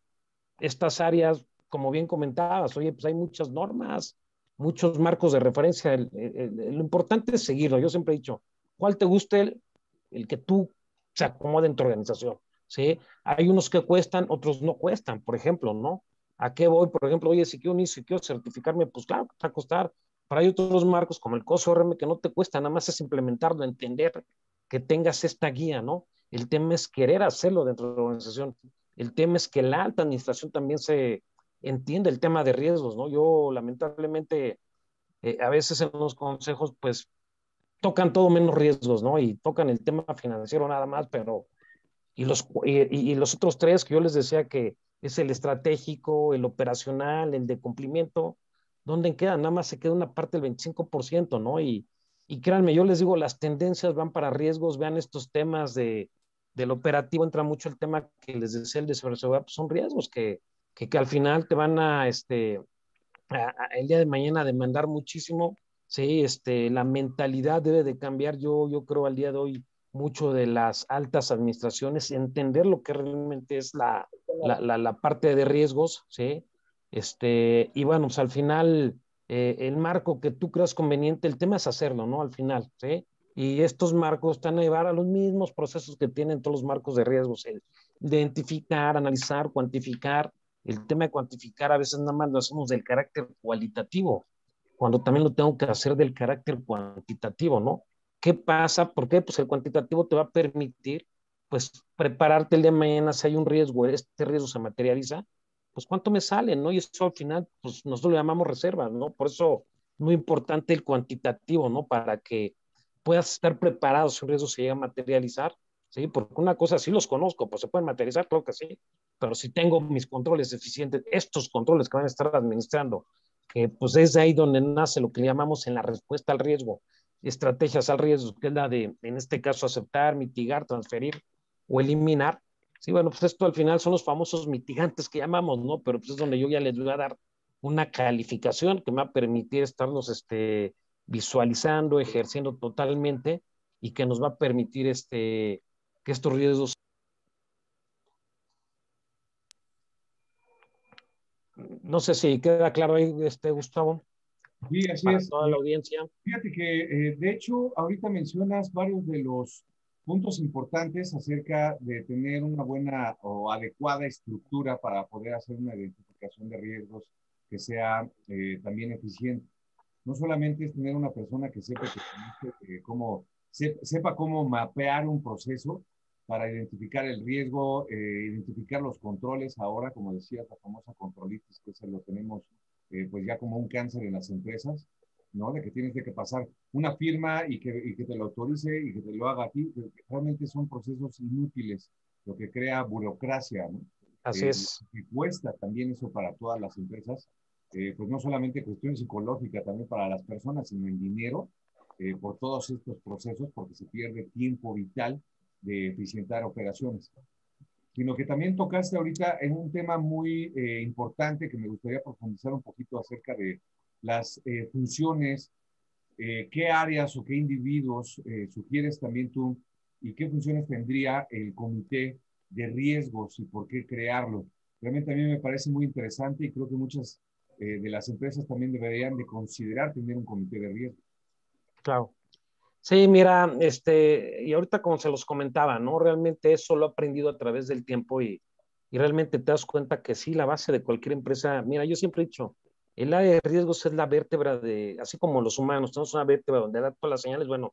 estas 0.61 1.01
áreas, 1.01 1.45
como 1.69 1.91
bien 1.91 2.07
comentabas, 2.07 2.77
oye, 2.77 2.93
pues 2.93 3.07
hay 3.07 3.15
muchas 3.15 3.51
normas, 3.51 4.17
muchos 4.57 4.99
marcos 4.99 5.33
de 5.33 5.41
referencia. 5.41 5.97
lo 5.97 6.81
importante 6.81 7.35
es 7.37 7.45
seguirlo. 7.45 7.79
Yo 7.79 7.89
siempre 7.89 8.15
he 8.15 8.19
dicho, 8.19 8.43
¿cuál 8.77 8.97
te 8.97 9.05
guste? 9.05 9.41
El, 9.41 9.63
el 10.11 10.27
que 10.27 10.37
tú 10.37 10.71
se 11.13 11.25
acomode 11.25 11.67
en 11.67 11.77
tu 11.77 11.85
organización. 11.85 12.39
¿sí? 12.67 12.99
Hay 13.25 13.49
unos 13.49 13.71
que 13.71 13.83
cuestan, 13.83 14.27
otros 14.29 14.63
no 14.63 14.75
cuestan, 14.75 15.21
por 15.23 15.37
ejemplo, 15.37 15.75
¿no? 15.75 16.05
¿A 16.39 16.55
qué 16.55 16.67
voy? 16.67 16.89
Por 16.89 17.05
ejemplo, 17.07 17.31
oye, 17.31 17.45
si 17.45 17.61
quiero 17.61 17.73
unir, 17.73 17.89
si 17.89 18.05
quiero 18.05 18.23
certificarme, 18.23 18.87
pues 18.87 19.07
claro, 19.07 19.29
te 19.39 19.47
va 19.47 19.51
a 19.51 19.53
costar. 19.53 19.93
Pero 20.29 20.41
hay 20.41 20.49
otros 20.49 20.85
marcos 20.85 21.21
como 21.21 21.37
el 21.37 21.45
COSO 21.45 21.75
RM 21.75 21.97
que 21.97 22.07
no 22.07 22.19
te 22.19 22.31
cuesta, 22.31 22.61
nada 22.61 22.71
más 22.71 22.89
es 22.89 23.01
implementarlo, 23.01 23.63
entender 23.65 24.25
que 24.69 24.81
tengas 24.81 25.23
esta 25.25 25.49
guía, 25.51 25.83
¿no? 25.83 26.07
El 26.31 26.49
tema 26.49 26.75
es 26.75 26.89
querer 26.89 27.23
hacerlo 27.23 27.65
dentro 27.65 27.91
de 27.91 27.97
la 27.97 28.03
organización. 28.03 28.57
El 28.97 29.15
tema 29.15 29.37
es 29.37 29.49
que 29.49 29.63
la 29.63 29.85
alta 29.85 30.03
administración 30.03 30.51
también 30.51 30.79
se 30.79 31.23
entiende 31.63 32.11
el 32.11 32.21
tema 32.21 32.43
de 32.43 32.53
riesgos, 32.53 32.97
¿no? 32.97 33.09
Yo 33.09 33.53
lamentablemente 33.53 34.59
eh, 35.23 35.39
a 35.41 35.49
veces 35.49 35.81
en 35.81 35.91
los 35.93 36.15
consejos 36.15 36.75
pues 36.81 37.09
tocan 37.85 38.15
todo 38.15 38.31
menos 38.31 38.55
riesgos, 38.55 39.03
¿no? 39.03 39.19
Y 39.19 39.35
tocan 39.35 39.69
el 39.69 39.85
tema 39.85 40.07
financiero 40.17 40.67
nada 40.67 40.87
más, 40.87 41.07
pero 41.09 41.49
y 42.15 42.25
los, 42.25 42.49
y, 42.65 43.15
los 43.15 43.35
otros 43.35 43.59
tres 43.59 43.85
que 43.85 43.93
yo 43.93 44.01
les 44.01 44.15
decía 44.15 44.49
que 44.49 44.79
es 45.03 45.19
el 45.19 45.31
estratégico, 45.31 46.33
el 46.33 46.47
operacional, 46.47 47.35
el 47.35 47.47
de 47.47 47.61
cumplimiento, 47.61 48.39
¿dónde 48.87 49.15
queda? 49.17 49.37
Nada 49.37 49.51
más 49.51 49.67
se 49.67 49.79
queda 49.79 49.93
una 49.93 50.15
parte 50.15 50.41
del 50.41 50.51
25%, 50.57 51.39
¿no? 51.43 51.61
Y, 51.61 51.87
y 52.27 52.41
créanme, 52.41 52.73
yo 52.73 52.85
les 52.87 53.01
digo, 53.01 53.19
las 53.19 53.39
tendencias 53.39 53.93
van 53.93 54.13
para 54.13 54.31
riesgos, 54.31 54.79
vean 54.79 54.97
estos 54.97 55.31
temas 55.31 55.75
de, 55.75 56.09
del 56.55 56.71
operativo, 56.71 57.23
entra 57.23 57.43
mucho 57.43 57.69
el 57.69 57.77
tema 57.77 58.09
que 58.21 58.35
les 58.35 58.55
decía 58.55 58.81
el 58.81 58.87
de 58.87 58.95
ciberseguridad, 58.95 59.43
pues 59.43 59.53
son 59.53 59.69
riesgos 59.69 60.09
que, 60.09 60.41
que, 60.73 60.89
al 60.97 61.07
final 61.07 61.47
te 61.47 61.55
van 61.55 61.79
a, 61.79 62.09
este, 62.09 62.63
el 63.73 63.89
día 63.89 63.99
de 63.99 64.07
mañana 64.07 64.43
demandar 64.43 64.87
muchísimo, 64.87 65.59
sí, 65.87 66.23
este, 66.23 66.71
la 66.71 66.85
mentalidad 66.85 67.63
debe 67.63 67.85
de 67.85 67.99
cambiar, 67.99 68.37
yo, 68.37 68.69
yo 68.69 68.85
creo 68.85 69.07
al 69.07 69.15
día 69.15 69.33
de 69.33 69.39
hoy, 69.39 69.65
mucho 69.93 70.33
de 70.33 70.47
las 70.47 70.87
altas 70.89 71.31
administraciones, 71.31 72.11
entender 72.11 72.67
lo 72.67 72.83
que 72.83 72.93
realmente 72.93 73.59
es 73.59 73.75
la, 73.75 74.09
la, 74.43 74.77
la, 74.77 74.97
parte 74.97 75.37
de 75.37 75.45
riesgos, 75.45 76.05
¿sí? 76.09 76.45
Este, 76.91 77.71
y 77.75 77.85
bueno, 77.85 78.09
pues 78.09 78.19
al 78.19 78.31
final, 78.31 78.99
eh, 79.29 79.57
el 79.61 79.77
marco 79.77 80.21
que 80.21 80.33
tú 80.33 80.51
creas 80.51 80.75
conveniente, 80.75 81.29
el 81.29 81.39
tema 81.39 81.57
es 81.57 81.67
hacerlo, 81.67 82.07
¿no? 82.07 82.23
Al 82.23 82.33
final, 82.33 82.71
¿sí? 82.77 83.07
Y 83.37 83.63
estos 83.63 83.95
marcos 83.95 84.37
están 84.37 84.59
a 84.59 84.63
llevar 84.63 84.87
a 84.87 84.93
los 84.93 85.07
mismos 85.07 85.53
procesos 85.53 85.97
que 85.97 86.09
tienen 86.09 86.43
todos 86.43 86.61
los 86.61 86.65
marcos 86.65 86.95
de 86.95 87.05
riesgos, 87.05 87.47
el 87.47 87.63
identificar, 88.01 88.97
analizar, 88.97 89.51
cuantificar. 89.51 90.33
El 90.65 90.87
tema 90.87 91.05
de 91.05 91.11
cuantificar 91.11 91.73
a 91.73 91.79
veces 91.79 91.99
nada 91.99 92.13
más 92.13 92.31
lo 92.31 92.39
hacemos 92.39 92.69
del 92.69 92.85
carácter 92.85 93.29
cualitativo, 93.43 94.25
cuando 94.77 95.03
también 95.03 95.25
lo 95.25 95.33
tengo 95.33 95.57
que 95.57 95.67
hacer 95.67 95.97
del 95.97 96.15
carácter 96.15 96.63
cuantitativo, 96.65 97.61
¿no? 97.61 97.85
¿Qué 98.21 98.35
pasa? 98.35 98.93
¿Por 98.93 99.09
qué? 99.09 99.23
Pues 99.23 99.39
el 99.39 99.47
cuantitativo 99.47 100.07
te 100.07 100.17
va 100.17 100.23
a 100.23 100.31
permitir, 100.31 101.07
pues, 101.49 101.71
prepararte 101.97 102.57
el 102.57 102.63
día 102.63 102.71
de 102.71 102.79
mañana 102.79 103.13
si 103.13 103.27
hay 103.27 103.37
un 103.37 103.47
riesgo, 103.47 103.87
este 103.87 104.25
riesgo 104.25 104.49
se 104.49 104.59
materializa, 104.59 105.25
pues, 105.73 105.87
¿cuánto 105.87 106.11
me 106.11 106.21
sale, 106.21 106.57
no? 106.57 106.73
Y 106.73 106.79
eso 106.79 107.05
al 107.05 107.13
final, 107.13 107.49
pues, 107.61 107.85
nosotros 107.85 108.13
lo 108.13 108.19
llamamos 108.19 108.47
reservas, 108.47 108.91
¿no? 108.93 109.13
Por 109.13 109.27
eso, 109.29 109.65
muy 109.99 110.15
importante 110.15 110.73
el 110.73 110.85
cuantitativo, 110.85 111.69
¿no? 111.69 111.87
Para 111.87 112.19
que 112.19 112.55
puedas 113.03 113.33
estar 113.33 113.59
preparado 113.59 114.09
si 114.09 114.25
un 114.25 114.31
riesgo 114.31 114.49
se 114.49 114.63
llega 114.63 114.73
a 114.73 114.77
materializar, 114.77 115.55
¿sí? 115.91 116.07
Porque 116.09 116.35
una 116.37 116.57
cosa, 116.57 116.79
sí 116.79 116.91
los 116.91 117.07
conozco, 117.07 117.49
pues 117.49 117.61
se 117.61 117.69
pueden 117.69 117.87
materializar, 117.87 118.27
claro 118.27 118.45
que 118.45 118.53
sí, 118.53 118.79
pero 119.19 119.35
si 119.35 119.51
tengo 119.51 119.81
mis 119.81 120.07
controles 120.07 120.53
eficientes, 120.53 121.05
estos 121.11 121.49
controles 121.49 121.89
que 121.89 121.97
van 121.97 122.05
a 122.05 122.09
estar 122.09 122.35
administrando, 122.35 123.07
que 123.49 123.69
pues 123.69 123.97
es 123.97 124.17
ahí 124.17 124.33
donde 124.33 124.61
nace 124.61 125.01
lo 125.01 125.13
que 125.13 125.23
llamamos 125.23 125.67
en 125.67 125.75
la 125.75 125.83
respuesta 125.83 126.33
al 126.33 126.39
riesgo, 126.39 126.83
estrategias 127.23 127.91
al 127.91 127.99
riesgo, 127.99 128.35
que 128.35 128.49
es 128.49 128.53
la 128.53 128.69
de, 128.69 128.95
en 129.03 129.17
este 129.17 129.41
caso, 129.41 129.67
aceptar, 129.67 130.17
mitigar, 130.17 130.67
transferir 130.67 131.23
o 131.69 131.81
eliminar. 131.81 132.41
Sí, 132.81 132.93
bueno, 132.93 133.11
pues 133.11 133.23
esto 133.23 133.47
al 133.47 133.55
final 133.55 133.81
son 133.81 133.93
los 133.93 134.05
famosos 134.05 134.47
mitigantes 134.47 135.09
que 135.09 135.19
llamamos, 135.19 135.59
¿no? 135.65 135.81
Pero 135.83 135.99
pues 135.99 136.11
es 136.11 136.17
donde 136.17 136.39
yo 136.39 136.49
ya 136.49 136.61
les 136.61 136.77
voy 136.77 136.91
a 136.91 136.97
dar 136.97 137.17
una 137.61 137.91
calificación 137.91 138.83
que 138.83 138.91
me 138.93 138.99
va 138.99 139.05
a 139.05 139.13
permitir 139.13 139.63
estarnos 139.63 140.11
este, 140.11 140.75
visualizando, 141.07 141.99
ejerciendo 142.01 142.57
totalmente 142.57 143.43
y 143.81 143.93
que 143.93 144.07
nos 144.07 144.23
va 144.23 144.29
a 144.29 144.37
permitir 144.37 144.87
este, 144.87 145.63
que 146.05 146.13
estos 146.13 146.33
riesgos 146.33 146.75
no 151.57 152.01
sé 152.01 152.15
si 152.15 152.41
queda 152.41 152.73
claro 152.73 152.95
ahí, 152.95 153.15
este, 153.23 153.51
Gustavo. 153.51 154.05
Sí, 154.71 154.91
así 154.91 155.07
es. 155.15 155.29
Toda 155.29 155.49
la 155.49 155.57
audiencia. 155.57 156.07
Fíjate 156.23 156.51
que, 156.53 156.81
eh, 156.81 157.17
de 157.17 157.31
hecho, 157.31 157.73
ahorita 157.79 158.09
mencionas 158.09 158.73
varios 158.73 159.07
de 159.07 159.23
los 159.23 159.65
puntos 160.05 160.39
importantes 160.39 161.15
acerca 161.15 161.77
de 161.81 162.03
tener 162.03 162.45
una 162.45 162.63
buena 162.63 163.17
o 163.23 163.51
adecuada 163.51 164.07
estructura 164.07 164.79
para 164.79 165.07
poder 165.07 165.35
hacer 165.35 165.57
una 165.57 165.75
identificación 165.75 166.49
de 166.49 166.59
riesgos 166.59 167.05
que 167.49 167.59
sea 167.59 168.09
eh, 168.29 168.61
también 168.63 168.93
eficiente. 168.93 169.47
No 170.05 170.15
solamente 170.15 170.67
es 170.67 170.75
tener 170.75 170.95
una 170.95 171.11
persona 171.11 171.51
que 171.51 171.63
sepa, 171.63 171.87
que, 172.61 172.83
cómo, 172.83 173.27
sepa 173.51 174.15
cómo 174.15 174.47
mapear 174.47 175.09
un 175.09 175.23
proceso 175.23 175.83
para 176.27 176.51
identificar 176.51 177.05
el 177.05 177.25
riesgo, 177.25 177.87
eh, 177.89 178.29
identificar 178.31 178.81
los 178.81 178.99
controles 178.99 179.59
ahora, 179.59 179.91
como 179.91 180.15
decía 180.15 180.43
la 180.49 180.57
famosa 180.57 180.95
controlitis, 180.97 181.61
que 181.65 181.75
se 181.75 181.87
lo 181.87 182.01
tenemos 182.01 182.43
eh, 182.91 183.07
pues 183.11 183.27
ya 183.27 183.39
como 183.39 183.57
un 183.59 183.69
cáncer 183.69 184.05
en 184.05 184.15
las 184.15 184.31
empresas, 184.31 184.87
¿no? 185.33 185.53
De 185.53 185.61
que 185.61 185.71
tienes 185.71 185.93
que 185.93 186.13
pasar 186.13 186.47
una 186.73 186.97
firma 186.97 187.43
y 187.47 187.59
que, 187.61 187.77
y 187.77 187.95
que 187.95 188.05
te 188.05 188.17
lo 188.17 188.25
autorice 188.25 188.71
y 188.85 188.95
que 188.95 189.03
te 189.03 189.13
lo 189.13 189.29
haga 189.29 189.45
a 189.45 189.51
ti. 189.51 189.73
Realmente 190.09 190.47
son 190.47 190.69
procesos 190.69 191.21
inútiles, 191.21 191.91
lo 192.25 192.37
que 192.37 192.51
crea 192.51 192.83
burocracia, 192.83 193.69
¿no? 193.69 193.81
Así 194.23 194.47
eh, 194.47 194.51
es. 194.51 194.85
Y 194.93 195.03
cuesta 195.05 195.53
también 195.55 195.91
eso 195.91 196.11
para 196.11 196.35
todas 196.35 196.61
las 196.61 196.79
empresas, 196.79 197.29
pues 197.71 198.09
no 198.09 198.21
solamente 198.21 198.63
cuestión 198.63 198.97
psicológica, 198.97 199.65
también 199.65 199.89
para 199.89 200.09
las 200.09 200.23
personas, 200.23 200.69
sino 200.69 200.87
en 200.87 201.01
dinero, 201.01 201.51
por 202.21 202.39
todos 202.39 202.71
estos 202.71 202.97
procesos, 203.03 203.49
porque 203.53 203.75
se 203.75 203.87
pierde 203.87 204.31
tiempo 204.33 204.75
vital 204.75 205.21
de 205.65 205.89
eficientar 205.89 206.45
operaciones 206.45 207.13
sino 207.95 208.17
que 208.17 208.25
también 208.25 208.57
tocaste 208.57 208.97
ahorita 208.97 209.39
en 209.41 209.53
un 209.53 209.71
tema 209.71 209.99
muy 209.99 210.53
eh, 210.57 210.83
importante 210.83 211.49
que 211.49 211.57
me 211.57 211.69
gustaría 211.69 212.03
profundizar 212.03 212.53
un 212.53 212.63
poquito 212.63 212.99
acerca 212.99 213.35
de 213.35 213.61
las 214.03 214.41
eh, 214.45 214.69
funciones, 214.73 215.53
eh, 216.19 216.49
qué 216.51 216.69
áreas 216.69 217.17
o 217.17 217.25
qué 217.25 217.37
individuos 217.37 218.21
sugieres 218.53 219.01
también 219.01 219.31
tú 219.31 219.57
y 220.01 220.13
qué 220.13 220.29
funciones 220.29 220.67
tendría 220.67 221.27
el 221.31 221.55
comité 221.55 222.19
de 222.51 222.67
riesgos 222.67 223.39
y 223.39 223.45
por 223.45 223.67
qué 223.67 223.87
crearlo. 223.87 224.47
Realmente 224.81 225.13
a 225.13 225.17
mí 225.17 225.23
me 225.23 225.41
parece 225.41 225.71
muy 225.71 225.87
interesante 225.87 226.45
y 226.45 226.53
creo 226.53 226.69
que 226.69 226.77
muchas 226.77 227.21
de 227.59 227.89
las 227.89 228.09
empresas 228.09 228.47
también 228.47 228.73
deberían 228.73 229.17
de 229.17 229.25
considerar 229.25 229.95
tener 229.95 230.17
un 230.17 230.25
comité 230.25 230.59
de 230.59 230.73
riesgos. 230.73 231.05
Claro. 231.83 232.13
Sí, 232.87 233.09
mira, 233.09 233.51
este, 233.61 234.45
y 234.45 234.53
ahorita 234.53 234.83
como 234.83 234.99
se 234.99 235.09
los 235.09 235.25
comentaba, 235.25 235.79
¿no? 235.79 235.99
Realmente 235.99 236.53
eso 236.53 236.77
lo 236.77 236.85
he 236.85 236.89
aprendido 236.91 237.31
a 237.31 237.39
través 237.39 237.67
del 237.67 237.83
tiempo 237.83 238.21
y, 238.21 238.43
y 238.91 238.99
realmente 238.99 239.39
te 239.39 239.53
das 239.53 239.65
cuenta 239.65 240.03
que 240.03 240.15
sí, 240.15 240.35
la 240.35 240.45
base 240.45 240.71
de 240.71 240.83
cualquier 240.83 241.15
empresa, 241.15 241.63
mira, 241.63 241.87
yo 241.87 241.97
siempre 241.97 242.23
he 242.23 242.27
dicho, 242.27 242.57
el 242.95 243.15
área 243.15 243.33
de 243.33 243.41
riesgos 243.43 243.87
es 243.87 243.95
la 243.95 244.05
vértebra 244.05 244.59
de, 244.59 244.99
así 245.01 245.17
como 245.17 245.41
los 245.41 245.59
humanos, 245.59 245.93
tenemos 245.93 246.13
una 246.13 246.25
vértebra 246.25 246.61
donde 246.61 246.83
da 246.83 246.93
todas 246.93 247.13
las 247.13 247.23
señales, 247.23 247.49
bueno, 247.49 247.73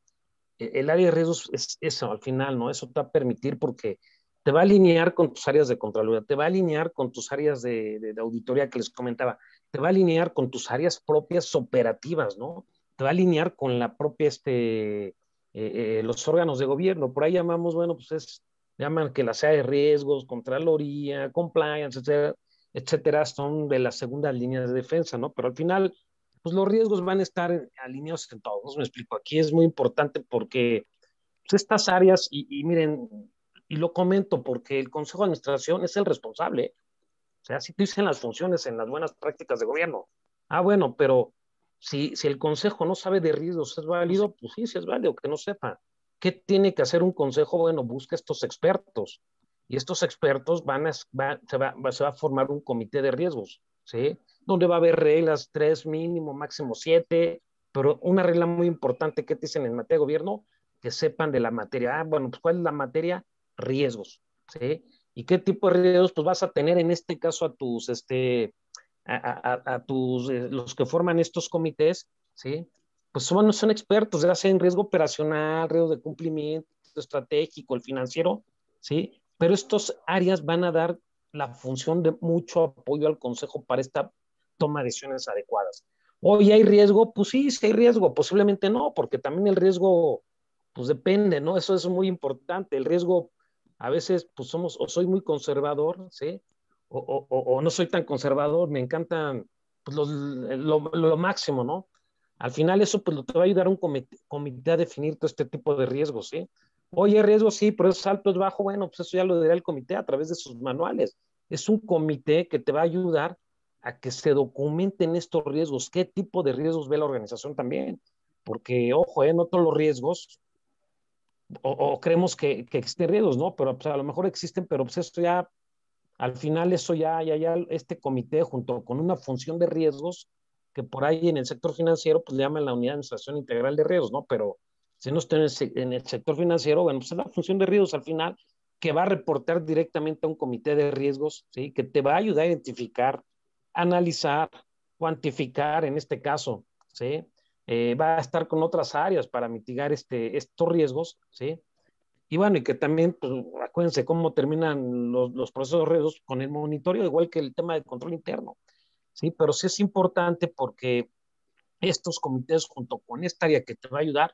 e, 0.57 0.79
el 0.79 0.89
área 0.89 1.07
de 1.07 1.11
riesgos 1.11 1.49
es 1.51 1.77
eso 1.81 2.09
al 2.09 2.21
final, 2.21 2.57
¿no? 2.57 2.69
Eso 2.69 2.87
te 2.87 3.01
va 3.01 3.07
a 3.07 3.11
permitir 3.11 3.59
porque 3.59 3.99
te 4.43 4.53
va 4.53 4.61
a 4.61 4.63
alinear 4.63 5.13
con 5.13 5.33
tus 5.33 5.45
áreas 5.45 5.67
de 5.67 5.77
Contraloría, 5.77 6.21
te 6.21 6.35
va 6.35 6.45
a 6.45 6.47
alinear 6.47 6.93
con 6.93 7.11
tus 7.11 7.33
áreas 7.33 7.61
de, 7.61 7.99
de, 7.99 8.13
de 8.13 8.21
auditoría 8.21 8.69
que 8.69 8.79
les 8.79 8.89
comentaba, 8.89 9.37
te 9.71 9.79
va 9.81 9.87
a 9.87 9.89
alinear 9.89 10.31
con 10.33 10.49
tus 10.49 10.71
áreas 10.71 11.01
propias 11.05 11.53
operativas, 11.53 12.37
¿no? 12.37 12.65
Va 13.03 13.09
a 13.09 13.11
alinear 13.11 13.55
con 13.55 13.79
la 13.79 13.95
propia, 13.95 14.27
este, 14.27 15.07
eh, 15.07 15.15
eh, 15.53 16.01
los 16.03 16.27
órganos 16.27 16.59
de 16.59 16.65
gobierno. 16.65 17.13
Por 17.13 17.23
ahí 17.23 17.33
llamamos, 17.33 17.75
bueno, 17.75 17.95
pues 17.95 18.11
es, 18.11 18.43
llaman 18.77 19.13
que 19.13 19.23
la 19.23 19.33
sea 19.33 19.51
de 19.51 19.63
riesgos, 19.63 20.25
Contraloría, 20.25 21.31
Compliance, 21.31 21.99
etcétera, 21.99 22.35
etcétera, 22.73 23.25
son 23.25 23.67
de 23.67 23.79
las 23.79 23.97
segundas 23.97 24.33
líneas 24.33 24.69
de 24.69 24.75
defensa, 24.75 25.17
¿no? 25.17 25.31
Pero 25.33 25.49
al 25.49 25.55
final, 25.55 25.93
pues 26.41 26.55
los 26.55 26.67
riesgos 26.67 27.03
van 27.03 27.19
a 27.19 27.23
estar 27.23 27.69
alineados 27.83 28.31
en 28.31 28.41
todos, 28.41 28.77
me 28.77 28.83
explico. 28.83 29.15
Aquí 29.17 29.39
es 29.39 29.53
muy 29.53 29.65
importante 29.65 30.21
porque 30.21 30.87
pues, 31.47 31.61
estas 31.61 31.89
áreas, 31.89 32.27
y, 32.31 32.47
y, 32.49 32.63
miren, 32.63 33.31
y 33.67 33.75
lo 33.75 33.93
comento 33.93 34.43
porque 34.43 34.79
el 34.79 34.89
Consejo 34.89 35.19
de 35.19 35.25
Administración 35.25 35.83
es 35.83 35.95
el 35.97 36.05
responsable. 36.05 36.73
O 37.41 37.45
sea, 37.45 37.59
si 37.59 37.73
tú 37.73 37.83
dicen 37.83 38.05
las 38.05 38.19
funciones 38.19 38.65
en 38.67 38.77
las 38.77 38.87
buenas 38.87 39.13
prácticas 39.13 39.59
de 39.59 39.65
gobierno. 39.65 40.09
Ah, 40.47 40.61
bueno, 40.61 40.95
pero 40.95 41.33
si, 41.81 42.15
si 42.15 42.27
el 42.27 42.37
consejo 42.37 42.85
no 42.85 42.95
sabe 42.95 43.19
de 43.19 43.33
riesgos, 43.33 43.77
¿es 43.77 43.85
válido? 43.85 44.35
Pues 44.39 44.53
sí, 44.53 44.67
sí 44.67 44.77
es 44.77 44.85
válido, 44.85 45.15
que 45.15 45.27
no 45.27 45.35
sepa. 45.35 45.81
¿qué 46.21 46.31
tiene 46.31 46.73
que 46.73 46.83
hacer 46.83 47.03
un 47.03 47.11
consejo? 47.11 47.57
Bueno, 47.57 47.83
busca 47.83 48.15
estos 48.15 48.43
expertos 48.43 49.21
y 49.67 49.75
estos 49.75 50.03
expertos 50.03 50.63
van 50.63 50.87
a, 50.87 50.93
se, 50.93 51.07
va, 51.17 51.41
se 51.91 52.03
va 52.03 52.09
a 52.09 52.13
formar 52.13 52.51
un 52.51 52.61
comité 52.61 53.01
de 53.01 53.11
riesgos, 53.11 53.61
¿sí? 53.83 54.17
Donde 54.45 54.67
va 54.67 54.75
a 54.75 54.77
haber 54.77 54.97
reglas, 54.97 55.49
tres 55.51 55.85
mínimo, 55.85 56.33
máximo 56.33 56.75
siete, 56.75 57.41
pero 57.71 57.97
una 58.03 58.21
regla 58.21 58.45
muy 58.45 58.67
importante 58.67 59.25
que 59.25 59.35
te 59.35 59.47
dicen 59.47 59.65
en 59.65 59.73
materia 59.73 59.95
de 59.95 60.05
gobierno, 60.05 60.45
que 60.79 60.91
sepan 60.91 61.31
de 61.31 61.39
la 61.39 61.51
materia. 61.51 61.99
Ah, 61.99 62.03
bueno, 62.03 62.29
pues 62.29 62.39
¿cuál 62.39 62.57
es 62.57 62.61
la 62.61 62.71
materia? 62.71 63.25
Riesgos, 63.57 64.21
¿sí? 64.47 64.85
¿Y 65.15 65.25
qué 65.25 65.39
tipo 65.39 65.69
de 65.69 65.81
riesgos? 65.81 66.13
Pues 66.13 66.25
vas 66.25 66.43
a 66.43 66.51
tener 66.51 66.77
en 66.77 66.91
este 66.91 67.17
caso 67.17 67.45
a 67.45 67.53
tus, 67.55 67.89
este, 67.89 68.53
a, 69.05 69.61
a, 69.65 69.83
tus, 69.83 70.29
eh, 70.29 70.47
los 70.49 70.75
que 70.75 70.85
forman 70.85 71.19
estos 71.19 71.49
comités, 71.49 72.09
¿sí? 72.33 72.67
Pues 73.11 73.25
son, 73.25 73.51
son 73.51 73.71
expertos, 73.71 74.21
ya 74.21 74.35
sea 74.35 74.51
en 74.51 74.59
riesgo 74.59 74.83
operacional, 74.83 75.69
riesgo 75.69 75.89
de 75.89 76.01
cumplimiento 76.01 76.67
estratégico, 76.95 77.75
el 77.75 77.81
financiero, 77.81 78.43
¿sí? 78.79 79.21
Pero 79.37 79.53
estas 79.53 79.97
áreas 80.05 80.45
van 80.45 80.63
a 80.63 80.71
dar 80.71 80.97
la 81.31 81.53
función 81.53 82.03
de 82.03 82.15
mucho 82.21 82.63
apoyo 82.63 83.07
al 83.07 83.17
Consejo 83.17 83.63
para 83.63 83.81
esta 83.81 84.11
toma 84.57 84.81
de 84.81 84.85
decisiones 84.85 85.27
adecuadas. 85.27 85.83
Hoy 86.21 86.51
hay 86.51 86.63
riesgo, 86.63 87.13
pues 87.13 87.29
sí, 87.29 87.49
sí 87.49 87.65
hay 87.65 87.73
riesgo, 87.73 88.13
posiblemente 88.13 88.69
no, 88.69 88.93
porque 88.93 89.17
también 89.17 89.47
el 89.47 89.55
riesgo, 89.55 90.23
pues 90.73 90.87
depende, 90.87 91.41
¿no? 91.41 91.57
Eso 91.57 91.73
es 91.73 91.87
muy 91.87 92.07
importante. 92.07 92.77
El 92.77 92.85
riesgo, 92.85 93.31
a 93.79 93.89
veces, 93.89 94.29
pues 94.35 94.49
somos, 94.49 94.77
o 94.79 94.87
soy 94.87 95.07
muy 95.07 95.21
conservador, 95.21 96.07
¿sí? 96.11 96.39
O, 96.93 97.61
no 97.61 97.69
soy 97.69 97.87
tan 97.87 98.03
conservador, 98.03 98.69
me 98.69 98.81
encantan 98.81 99.45
pues, 99.83 99.95
lo, 99.95 100.79
lo, 100.79 101.17
máximo, 101.17 101.63
¿no? 101.63 101.87
Al 102.37 102.51
final 102.51 102.81
eso 102.81 103.01
pues 103.01 103.17
te 103.25 103.33
va 103.33 103.41
a 103.41 103.45
ayudar 103.45 103.67
un 103.69 103.77
comité, 103.77 104.17
comité, 104.27 104.71
a 104.71 104.77
definir 104.77 105.15
todo 105.15 105.27
este 105.27 105.45
tipo 105.45 105.75
de 105.75 105.85
riesgos, 105.85 106.27
¿sí? 106.27 106.49
Oye, 106.89 107.21
riesgo 107.23 107.49
sí, 107.49 107.71
pero 107.71 107.89
es 107.89 108.05
alto, 108.05 108.31
es 108.31 108.37
bajo, 108.37 108.63
bueno, 108.63 108.87
pues 108.87 108.99
eso 109.01 109.15
ya 109.15 109.23
lo 109.23 109.39
dirá 109.39 109.53
el 109.53 109.63
comité 109.63 109.95
a 109.95 110.05
través 110.05 110.27
de 110.27 110.35
sus 110.35 110.59
manuales. 110.59 111.17
Es 111.49 111.69
un 111.69 111.79
comité 111.79 112.49
que 112.49 112.59
te 112.59 112.73
va 112.73 112.81
a 112.81 112.83
ayudar 112.83 113.37
a 113.81 113.97
que 113.97 114.11
se 114.11 114.31
documenten 114.31 115.15
estos 115.15 115.43
riesgos, 115.45 115.89
qué 115.89 116.03
tipo 116.03 116.43
de 116.43 116.53
riesgos 116.53 116.89
ve 116.89 116.97
la 116.97 117.05
organización 117.05 117.55
también, 117.55 118.01
porque, 118.43 118.93
ojo, 118.93 119.23
eh, 119.23 119.33
no 119.33 119.45
todos 119.45 119.63
los 119.63 119.73
riesgos, 119.73 120.39
o, 121.61 121.99
creemos 121.99 122.35
que, 122.35 122.65
que, 122.65 122.77
existen 122.77 123.09
riesgos, 123.09 123.37
¿no? 123.37 123.55
Pero 123.55 123.77
pues, 123.77 123.87
a 123.87 123.97
lo 123.97 124.03
mejor 124.03 124.25
existen, 124.25 124.65
pero 124.67 124.83
pues 124.83 124.97
esto 124.97 125.21
ya, 125.21 125.49
al 126.21 126.37
final 126.37 126.71
eso 126.71 126.93
ya, 126.93 127.23
ya, 127.23 127.35
ya, 127.35 127.55
este 127.69 127.99
comité 127.99 128.43
junto 128.43 128.85
con 128.85 128.99
una 128.99 129.15
función 129.15 129.57
de 129.57 129.65
riesgos, 129.65 130.29
que 130.71 130.83
por 130.83 131.03
ahí 131.03 131.29
en 131.29 131.37
el 131.37 131.47
sector 131.47 131.73
financiero, 131.73 132.23
pues 132.23 132.37
le 132.37 132.43
llaman 132.43 132.63
la 132.63 132.73
unidad 132.73 132.91
de 132.91 132.93
administración 132.93 133.37
integral 133.37 133.75
de 133.75 133.83
riesgos, 133.83 134.11
¿no? 134.11 134.25
Pero 134.25 134.59
si 134.99 135.11
no 135.11 135.17
está 135.17 135.37
en 135.37 135.93
el, 135.93 136.05
sector 136.05 136.37
financiero, 136.37 136.83
bueno, 136.83 136.99
pues 136.99 137.11
es 137.11 137.17
la 137.17 137.25
función 137.25 137.57
de 137.57 137.65
riesgos 137.65 137.95
al 137.95 138.03
final, 138.03 138.37
que 138.79 138.91
va 138.91 139.01
a 139.01 139.05
reportar 139.05 139.65
directamente 139.65 140.27
a 140.27 140.29
un 140.29 140.35
comité 140.35 140.75
de 140.75 140.91
riesgos, 140.91 141.47
¿sí? 141.49 141.71
Que 141.71 141.83
te 141.83 142.01
va 142.01 142.13
a 142.13 142.17
ayudar 142.17 142.43
a 142.43 142.49
identificar 142.49 143.23
analizar, 143.73 144.51
cuantificar 144.97 145.85
en 145.85 145.97
este 145.97 146.21
caso, 146.21 146.65
¿sí? 146.93 147.25
Eh, 147.65 147.95
va 147.95 148.17
a 148.17 148.21
estar 148.21 148.47
con 148.47 148.61
otras 148.61 148.93
áreas 148.93 149.27
para 149.27 149.47
mitigar 149.47 149.91
este, 149.91 150.37
estos 150.37 150.69
riesgos, 150.69 151.17
¿sí? 151.31 151.59
Y 152.31 152.37
bueno, 152.37 152.57
y 152.57 152.63
que 152.63 152.75
también, 152.75 153.11
pues, 153.19 153.33
acuérdense 153.61 154.05
cómo 154.05 154.31
terminan 154.31 155.11
los, 155.11 155.33
los 155.33 155.51
procesos 155.51 155.85
riesgos 155.85 156.21
con 156.23 156.41
el 156.41 156.49
monitoreo, 156.49 157.03
igual 157.03 157.29
que 157.29 157.39
el 157.39 157.53
tema 157.53 157.73
de 157.73 157.83
control 157.83 158.13
interno, 158.13 158.57
¿sí? 159.11 159.31
Pero 159.31 159.51
sí 159.51 159.67
es 159.67 159.81
importante 159.81 160.47
porque 160.47 161.09
estos 161.81 162.21
comités, 162.21 162.67
junto 162.67 162.99
con 162.99 163.25
esta 163.25 163.47
área 163.47 163.65
que 163.65 163.75
te 163.75 163.89
va 163.89 163.97
a 163.97 164.01
ayudar, 164.03 164.33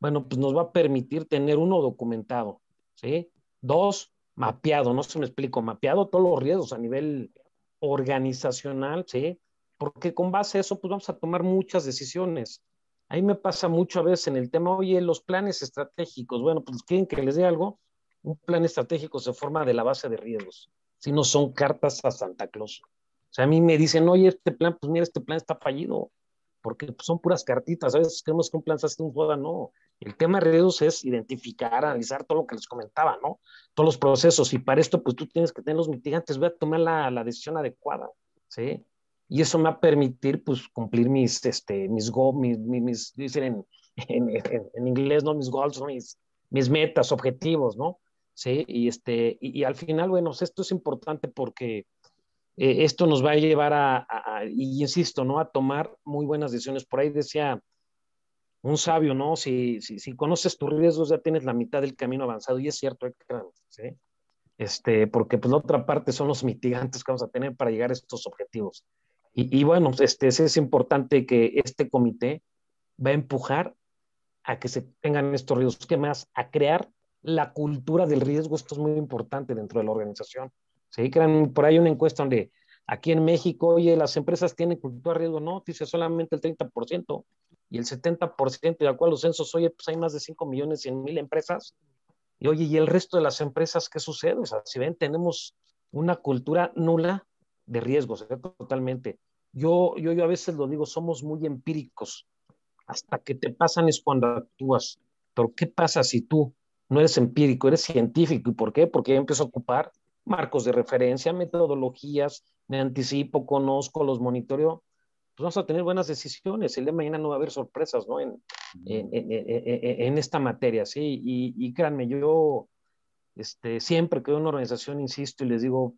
bueno, 0.00 0.26
pues 0.26 0.40
nos 0.40 0.56
va 0.56 0.62
a 0.62 0.72
permitir 0.72 1.26
tener 1.26 1.56
uno 1.58 1.80
documentado, 1.80 2.62
¿sí? 2.96 3.30
Dos, 3.60 4.12
mapeado, 4.34 4.92
no 4.92 5.04
se 5.04 5.20
me 5.20 5.26
explico, 5.26 5.62
mapeado 5.62 6.08
todos 6.08 6.28
los 6.28 6.42
riesgos 6.42 6.72
a 6.72 6.78
nivel 6.78 7.30
organizacional, 7.78 9.04
¿sí? 9.06 9.38
Porque 9.78 10.14
con 10.14 10.32
base 10.32 10.58
a 10.58 10.62
eso, 10.62 10.80
pues 10.80 10.90
vamos 10.90 11.08
a 11.10 11.16
tomar 11.16 11.44
muchas 11.44 11.84
decisiones. 11.84 12.64
Ahí 13.08 13.22
me 13.22 13.36
pasa 13.36 13.68
mucho 13.68 14.00
a 14.00 14.02
veces 14.02 14.28
en 14.28 14.36
el 14.36 14.50
tema, 14.50 14.76
oye, 14.76 15.00
los 15.00 15.20
planes 15.20 15.62
estratégicos, 15.62 16.42
bueno, 16.42 16.64
pues 16.64 16.82
quieren 16.82 17.06
que 17.06 17.22
les 17.22 17.36
dé 17.36 17.44
algo, 17.44 17.78
un 18.22 18.36
plan 18.36 18.64
estratégico 18.64 19.20
se 19.20 19.32
forma 19.32 19.64
de 19.64 19.74
la 19.74 19.84
base 19.84 20.08
de 20.08 20.16
riesgos, 20.16 20.70
si 20.98 21.12
no 21.12 21.22
son 21.22 21.52
cartas 21.52 22.04
a 22.04 22.10
Santa 22.10 22.48
Claus. 22.48 22.82
O 22.84 23.34
sea, 23.36 23.44
a 23.44 23.48
mí 23.48 23.60
me 23.60 23.78
dicen, 23.78 24.08
oye, 24.08 24.28
este 24.28 24.50
plan, 24.50 24.76
pues 24.80 24.90
mira, 24.90 25.04
este 25.04 25.20
plan 25.20 25.36
está 25.36 25.54
fallido, 25.54 26.10
porque 26.62 26.86
pues, 26.86 27.06
son 27.06 27.20
puras 27.20 27.44
cartitas, 27.44 27.94
a 27.94 27.98
veces 27.98 28.22
creemos 28.24 28.50
que 28.50 28.56
un 28.56 28.64
plan 28.64 28.78
se 28.78 28.86
hace 28.86 29.02
un 29.02 29.12
joda, 29.12 29.36
no. 29.36 29.70
El 30.00 30.16
tema 30.16 30.40
de 30.40 30.50
riesgos 30.50 30.82
es 30.82 31.04
identificar, 31.04 31.84
analizar 31.84 32.24
todo 32.24 32.38
lo 32.38 32.46
que 32.46 32.56
les 32.56 32.66
comentaba, 32.66 33.18
¿no? 33.22 33.38
Todos 33.72 33.86
los 33.86 33.98
procesos, 33.98 34.52
y 34.52 34.58
para 34.58 34.80
esto, 34.80 35.00
pues 35.02 35.14
tú 35.14 35.28
tienes 35.28 35.52
que 35.52 35.62
tener 35.62 35.76
los 35.76 35.88
mitigantes, 35.88 36.38
voy 36.38 36.48
a 36.48 36.56
tomar 36.56 36.80
la, 36.80 37.10
la 37.12 37.22
decisión 37.22 37.56
adecuada, 37.56 38.10
¿sí? 38.48 38.84
Y 39.28 39.40
eso 39.40 39.58
me 39.58 39.64
va 39.64 39.70
a 39.70 39.80
permitir, 39.80 40.44
pues, 40.44 40.68
cumplir 40.68 41.08
mis, 41.08 41.44
este, 41.44 41.88
mis, 41.88 42.10
go, 42.10 42.32
mis, 42.32 42.58
mis, 42.58 43.12
dicen 43.14 43.64
en, 43.96 44.30
en, 44.30 44.86
inglés, 44.86 45.24
¿no? 45.24 45.34
Mis 45.34 45.50
goals, 45.50 45.82
mis, 45.82 46.18
mis 46.50 46.68
metas, 46.68 47.12
objetivos, 47.12 47.76
¿no? 47.76 47.98
Sí, 48.34 48.64
y, 48.68 48.88
este, 48.88 49.38
y, 49.40 49.64
al 49.64 49.74
final, 49.74 50.10
bueno, 50.10 50.30
esto 50.30 50.62
es 50.62 50.70
importante 50.70 51.26
porque 51.26 51.86
eh, 52.56 52.84
esto 52.84 53.06
nos 53.06 53.24
va 53.24 53.30
a 53.32 53.36
llevar 53.36 53.72
a, 53.72 53.96
a, 53.96 54.38
a, 54.38 54.44
y 54.44 54.82
insisto, 54.82 55.24
¿no? 55.24 55.38
A 55.40 55.50
tomar 55.50 55.90
muy 56.04 56.26
buenas 56.26 56.52
decisiones. 56.52 56.84
Por 56.84 57.00
ahí 57.00 57.10
decía 57.10 57.60
un 58.62 58.76
sabio, 58.76 59.14
¿no? 59.14 59.36
Si, 59.36 59.80
si, 59.80 59.98
si 59.98 60.14
conoces 60.14 60.58
tus 60.58 60.70
riesgos, 60.70 61.08
ya 61.08 61.18
tienes 61.18 61.44
la 61.44 61.54
mitad 61.54 61.80
del 61.80 61.96
camino 61.96 62.24
avanzado. 62.24 62.58
Y 62.58 62.68
es 62.68 62.76
cierto, 62.76 63.06
¿sí? 63.68 63.96
Este, 64.58 65.06
porque 65.06 65.38
pues 65.38 65.50
la 65.50 65.58
otra 65.58 65.84
parte 65.86 66.12
son 66.12 66.28
los 66.28 66.42
mitigantes 66.42 67.04
que 67.04 67.12
vamos 67.12 67.22
a 67.22 67.28
tener 67.28 67.54
para 67.54 67.70
llegar 67.70 67.90
a 67.90 67.92
estos 67.92 68.26
objetivos. 68.26 68.84
Y, 69.36 69.60
y 69.60 69.64
bueno, 69.64 69.90
este, 70.00 70.28
es 70.28 70.56
importante 70.56 71.26
que 71.26 71.52
este 71.62 71.90
comité 71.90 72.42
va 73.04 73.10
a 73.10 73.12
empujar 73.12 73.74
a 74.42 74.58
que 74.58 74.68
se 74.68 74.82
tengan 75.00 75.34
estos 75.34 75.58
riesgos. 75.58 75.86
¿Qué 75.86 75.98
más? 75.98 76.28
A 76.34 76.50
crear 76.50 76.88
la 77.20 77.52
cultura 77.52 78.06
del 78.06 78.22
riesgo. 78.22 78.56
Esto 78.56 78.74
es 78.74 78.80
muy 78.80 78.92
importante 78.92 79.54
dentro 79.54 79.78
de 79.78 79.84
la 79.84 79.92
organización. 79.92 80.50
¿sí? 80.88 81.10
Crean 81.10 81.52
por 81.52 81.66
ahí 81.66 81.78
una 81.78 81.90
encuesta 81.90 82.22
donde 82.22 82.50
aquí 82.86 83.12
en 83.12 83.24
México, 83.24 83.68
oye, 83.68 83.94
las 83.96 84.16
empresas 84.16 84.56
tienen 84.56 84.78
cultura 84.78 85.12
de 85.12 85.18
riesgo, 85.18 85.40
no, 85.40 85.62
dice 85.66 85.84
solamente 85.84 86.36
el 86.36 86.40
30%, 86.40 87.24
y 87.68 87.78
el 87.78 87.84
70%, 87.84 88.78
de 88.78 88.88
acuerdo 88.88 89.10
a 89.10 89.10
los 89.10 89.20
censos, 89.20 89.54
oye, 89.54 89.70
pues 89.70 89.88
hay 89.88 89.96
más 89.96 90.12
de 90.12 90.20
5 90.20 90.46
millones 90.46 90.82
100 90.82 91.02
mil 91.02 91.18
empresas, 91.18 91.74
y 92.38 92.48
oye, 92.48 92.64
¿y 92.64 92.76
el 92.76 92.86
resto 92.86 93.16
de 93.16 93.24
las 93.24 93.40
empresas 93.40 93.88
qué 93.88 93.98
sucede? 93.98 94.38
O 94.38 94.46
sea, 94.46 94.60
si 94.64 94.78
ven, 94.78 94.94
tenemos 94.94 95.56
una 95.90 96.16
cultura 96.16 96.72
nula 96.76 97.26
de 97.66 97.80
riesgos, 97.80 98.22
¿eh? 98.22 98.36
totalmente. 98.36 99.18
Yo, 99.52 99.96
yo, 99.96 100.12
yo 100.12 100.24
a 100.24 100.28
veces 100.28 100.54
lo 100.54 100.66
digo, 100.66 100.86
somos 100.86 101.22
muy 101.22 101.46
empíricos, 101.46 102.26
hasta 102.86 103.18
que 103.18 103.34
te 103.34 103.52
pasan 103.52 103.88
es 103.88 104.00
cuando 104.02 104.28
actúas, 104.28 105.00
pero 105.34 105.52
¿qué 105.54 105.66
pasa 105.66 106.02
si 106.04 106.22
tú 106.22 106.54
no 106.88 107.00
eres 107.00 107.18
empírico, 107.18 107.68
eres 107.68 107.82
científico? 107.82 108.50
¿Y 108.50 108.54
por 108.54 108.72
qué? 108.72 108.86
Porque 108.86 109.12
ya 109.12 109.18
empiezo 109.18 109.44
a 109.44 109.46
ocupar 109.46 109.90
marcos 110.24 110.64
de 110.64 110.72
referencia, 110.72 111.32
metodologías, 111.32 112.44
me 112.68 112.80
anticipo, 112.80 113.46
conozco, 113.46 114.04
los 114.04 114.20
monitoreo, 114.20 114.82
pues 115.34 115.44
vamos 115.44 115.56
a 115.56 115.66
tener 115.66 115.82
buenas 115.82 116.06
decisiones. 116.06 116.76
El 116.78 116.86
de 116.86 116.92
mañana 116.92 117.18
no 117.18 117.28
va 117.28 117.34
a 117.34 117.38
haber 117.38 117.50
sorpresas, 117.50 118.08
¿no? 118.08 118.20
En, 118.20 118.42
en, 118.86 119.08
en, 119.12 120.02
en 120.02 120.18
esta 120.18 120.38
materia, 120.38 120.86
¿sí? 120.86 121.20
Y, 121.22 121.54
y, 121.58 121.74
créanme, 121.74 122.08
yo 122.08 122.68
este, 123.36 123.80
siempre 123.80 124.22
que 124.22 124.32
una 124.32 124.48
organización, 124.48 125.00
insisto 125.00 125.44
y 125.44 125.48
les 125.48 125.62
digo, 125.62 125.94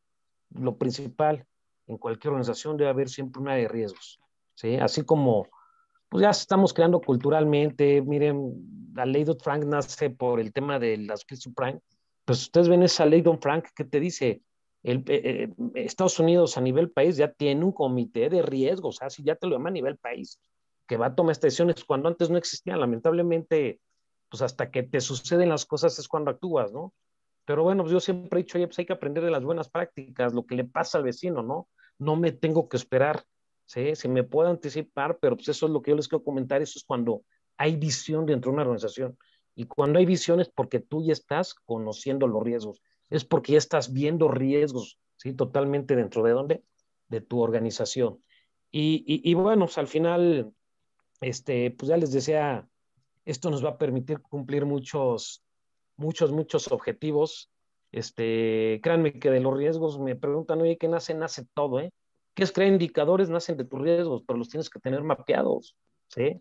lo 0.50 0.76
principal 0.76 1.46
en 1.88 1.98
cualquier 1.98 2.32
organización 2.32 2.76
debe 2.76 2.90
haber 2.90 3.08
siempre 3.08 3.42
una 3.42 3.54
de 3.54 3.66
riesgos, 3.66 4.20
¿sí? 4.54 4.76
Así 4.76 5.02
como, 5.02 5.48
pues 6.08 6.22
ya 6.22 6.30
estamos 6.30 6.72
creando 6.72 7.00
culturalmente, 7.00 8.00
miren, 8.02 8.92
la 8.94 9.06
ley 9.06 9.24
de 9.24 9.34
Frank 9.34 9.64
nace 9.64 10.10
por 10.10 10.40
el 10.40 10.52
tema 10.52 10.78
de 10.78 10.98
las 10.98 11.24
subprime, 11.28 11.80
pues 12.24 12.42
ustedes 12.42 12.68
ven 12.68 12.82
esa 12.82 13.06
ley 13.06 13.22
Don 13.22 13.40
Frank 13.40 13.68
que 13.74 13.84
te 13.84 14.00
dice, 14.00 14.42
el, 14.82 15.02
eh, 15.08 15.52
Estados 15.74 16.18
Unidos 16.18 16.56
a 16.56 16.60
nivel 16.60 16.90
país 16.90 17.16
ya 17.16 17.32
tiene 17.32 17.64
un 17.64 17.72
comité 17.72 18.28
de 18.28 18.42
riesgos, 18.42 18.96
sea, 18.96 19.10
si 19.10 19.22
ya 19.24 19.34
te 19.34 19.46
lo 19.46 19.56
llama 19.56 19.70
a 19.70 19.72
nivel 19.72 19.96
país, 19.96 20.38
que 20.86 20.96
va 20.96 21.06
a 21.06 21.14
tomar 21.14 21.36
decisiones 21.36 21.84
cuando 21.84 22.08
antes 22.08 22.30
no 22.30 22.38
existían, 22.38 22.80
lamentablemente, 22.80 23.80
pues 24.28 24.42
hasta 24.42 24.70
que 24.70 24.82
te 24.82 25.00
suceden 25.00 25.48
las 25.48 25.66
cosas 25.66 25.98
es 25.98 26.08
cuando 26.08 26.30
actúas, 26.30 26.72
¿no? 26.72 26.92
Pero 27.44 27.62
bueno, 27.62 27.82
pues 27.82 27.92
yo 27.92 28.00
siempre 28.00 28.40
he 28.40 28.42
dicho, 28.42 28.58
oye, 28.58 28.66
pues 28.66 28.78
hay 28.78 28.86
que 28.86 28.92
aprender 28.92 29.24
de 29.24 29.30
las 29.30 29.42
buenas 29.42 29.70
prácticas, 29.70 30.34
lo 30.34 30.44
que 30.44 30.54
le 30.54 30.64
pasa 30.64 30.98
al 30.98 31.04
vecino, 31.04 31.42
¿no? 31.42 31.68
No 31.98 32.16
me 32.16 32.32
tengo 32.32 32.68
que 32.68 32.76
esperar, 32.76 33.24
¿sí? 33.66 33.94
Si 33.96 34.08
me 34.08 34.24
puedo 34.24 34.48
anticipar, 34.50 35.18
pero 35.20 35.36
pues 35.36 35.48
eso 35.48 35.66
es 35.66 35.72
lo 35.72 35.82
que 35.82 35.90
yo 35.90 35.96
les 35.96 36.08
quiero 36.08 36.24
comentar, 36.24 36.62
eso 36.62 36.78
es 36.78 36.84
cuando 36.84 37.24
hay 37.56 37.76
visión 37.76 38.26
dentro 38.26 38.50
de 38.50 38.54
una 38.54 38.62
organización. 38.62 39.18
Y 39.54 39.64
cuando 39.64 39.98
hay 39.98 40.06
visión 40.06 40.40
es 40.40 40.48
porque 40.48 40.80
tú 40.80 41.04
ya 41.04 41.12
estás 41.12 41.54
conociendo 41.54 42.26
los 42.28 42.42
riesgos, 42.42 42.80
es 43.10 43.24
porque 43.24 43.52
ya 43.52 43.58
estás 43.58 43.92
viendo 43.92 44.28
riesgos, 44.28 44.98
¿sí? 45.16 45.32
Totalmente 45.34 45.96
dentro 45.96 46.22
de 46.22 46.32
dónde? 46.32 46.64
De 47.08 47.20
tu 47.20 47.40
organización. 47.40 48.22
Y, 48.70 49.02
y, 49.06 49.30
y 49.30 49.34
bueno, 49.34 49.64
pues 49.66 49.78
al 49.78 49.88
final, 49.88 50.52
este, 51.20 51.70
pues 51.72 51.88
ya 51.88 51.96
les 51.96 52.12
decía, 52.12 52.68
Esto 53.24 53.50
nos 53.50 53.62
va 53.64 53.70
a 53.70 53.78
permitir 53.78 54.20
cumplir 54.22 54.64
muchos, 54.64 55.44
muchos, 55.96 56.32
muchos 56.32 56.72
objetivos. 56.72 57.50
Este, 57.92 58.80
créanme 58.82 59.18
que 59.18 59.30
de 59.30 59.40
los 59.40 59.56
riesgos 59.56 59.98
me 59.98 60.14
preguntan, 60.14 60.60
oye, 60.60 60.76
¿qué 60.76 60.88
nace? 60.88 61.14
Nace 61.14 61.46
todo, 61.54 61.80
¿eh? 61.80 61.92
¿Qué 62.34 62.44
es 62.44 62.52
crear 62.52 62.70
indicadores? 62.70 63.30
Nacen 63.30 63.56
de 63.56 63.64
tus 63.64 63.80
riesgos, 63.80 64.22
pero 64.26 64.38
los 64.38 64.48
tienes 64.48 64.70
que 64.70 64.78
tener 64.78 65.02
mapeados, 65.02 65.76
¿sí? 66.08 66.40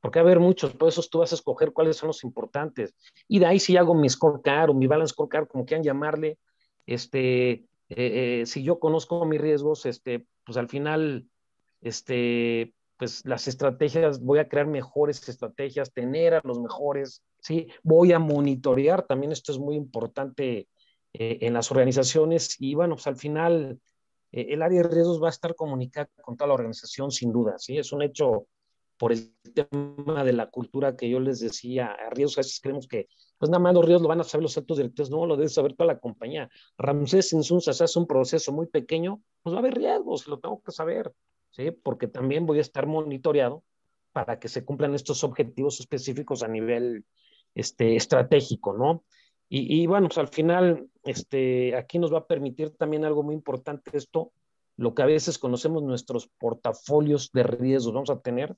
Porque 0.00 0.18
va 0.18 0.24
a 0.24 0.26
haber 0.26 0.40
muchos, 0.40 0.72
por 0.74 0.88
eso 0.88 1.02
tú 1.10 1.20
vas 1.20 1.32
a 1.32 1.36
escoger 1.36 1.72
cuáles 1.72 1.96
son 1.96 2.08
los 2.08 2.22
importantes. 2.22 2.94
Y 3.26 3.38
de 3.38 3.46
ahí 3.46 3.58
si 3.58 3.76
hago 3.76 3.94
mi 3.94 4.08
scorecard 4.08 4.70
o 4.70 4.74
mi 4.74 4.86
balance 4.86 5.12
scorecard, 5.12 5.48
como 5.48 5.64
quieran 5.64 5.84
llamarle, 5.84 6.38
este, 6.86 7.50
eh, 7.52 7.64
eh, 7.88 8.42
si 8.46 8.62
yo 8.62 8.78
conozco 8.78 9.24
mis 9.24 9.40
riesgos, 9.40 9.86
este, 9.86 10.26
pues 10.44 10.58
al 10.58 10.68
final, 10.68 11.26
este, 11.80 12.74
pues 12.98 13.24
las 13.24 13.48
estrategias, 13.48 14.20
voy 14.20 14.40
a 14.40 14.48
crear 14.48 14.66
mejores 14.66 15.26
estrategias, 15.28 15.92
tener 15.92 16.34
a 16.34 16.40
los 16.44 16.60
mejores, 16.60 17.22
¿sí? 17.40 17.68
Voy 17.82 18.12
a 18.12 18.18
monitorear, 18.18 19.06
también 19.06 19.32
esto 19.32 19.52
es 19.52 19.58
muy 19.58 19.76
importante 19.76 20.68
eh, 21.12 21.38
en 21.42 21.54
las 21.54 21.70
organizaciones 21.70 22.56
y 22.60 22.74
bueno, 22.74 22.96
pues 22.96 23.06
al 23.06 23.16
final 23.16 23.80
el 24.30 24.60
área 24.60 24.82
de 24.82 24.88
riesgos 24.88 25.22
va 25.22 25.28
a 25.28 25.30
estar 25.30 25.54
comunicada 25.54 26.10
con 26.20 26.36
toda 26.36 26.48
la 26.48 26.54
organización 26.54 27.10
sin 27.10 27.32
duda, 27.32 27.58
¿sí? 27.58 27.78
Es 27.78 27.92
un 27.92 28.02
hecho 28.02 28.46
por 28.98 29.12
el 29.12 29.32
tema 29.54 30.24
de 30.24 30.32
la 30.32 30.50
cultura 30.50 30.96
que 30.96 31.08
yo 31.08 31.20
les 31.20 31.40
decía, 31.40 31.92
a 31.92 32.10
riesgos 32.10 32.38
a 32.38 32.40
veces 32.40 32.60
creemos 32.60 32.88
que, 32.88 33.08
pues 33.38 33.48
nada 33.48 33.60
más 33.60 33.74
los 33.74 33.84
riesgos 33.84 34.02
lo 34.02 34.08
van 34.08 34.20
a 34.20 34.24
saber 34.24 34.42
los 34.42 34.58
altos 34.58 34.76
directores, 34.76 35.08
no, 35.10 35.24
lo 35.24 35.36
debe 35.36 35.48
saber 35.48 35.74
toda 35.74 35.86
la 35.86 36.00
compañía. 36.00 36.50
Ramsés 36.76 37.32
Insunza 37.32 37.72
se 37.72 37.84
hace 37.84 37.98
un 37.98 38.06
proceso 38.06 38.52
muy 38.52 38.66
pequeño, 38.66 39.22
pues 39.42 39.54
va 39.54 39.58
a 39.58 39.60
haber 39.60 39.74
riesgos, 39.74 40.26
lo 40.26 40.40
tengo 40.40 40.60
que 40.62 40.72
saber, 40.72 41.12
¿sí? 41.50 41.70
Porque 41.70 42.08
también 42.08 42.44
voy 42.44 42.58
a 42.58 42.62
estar 42.62 42.86
monitoreado 42.86 43.62
para 44.12 44.40
que 44.40 44.48
se 44.48 44.64
cumplan 44.64 44.94
estos 44.94 45.22
objetivos 45.22 45.78
específicos 45.78 46.42
a 46.42 46.48
nivel 46.48 47.04
este, 47.54 47.94
estratégico, 47.94 48.76
¿no? 48.76 49.04
Y, 49.50 49.86
bueno, 49.86 50.08
pues 50.08 50.18
al 50.18 50.28
final, 50.28 50.90
este, 51.04 51.74
aquí 51.74 51.98
nos 51.98 52.12
va 52.12 52.18
a 52.18 52.26
permitir 52.26 52.76
también 52.76 53.06
algo 53.06 53.22
muy 53.22 53.34
importante 53.34 53.96
esto, 53.96 54.32
lo 54.76 54.94
que 54.94 55.02
a 55.02 55.06
veces 55.06 55.38
conocemos 55.38 55.82
nuestros 55.82 56.28
portafolios 56.28 57.30
de 57.32 57.44
riesgos 57.44 57.94
vamos 57.94 58.10
a 58.10 58.20
tener, 58.20 58.54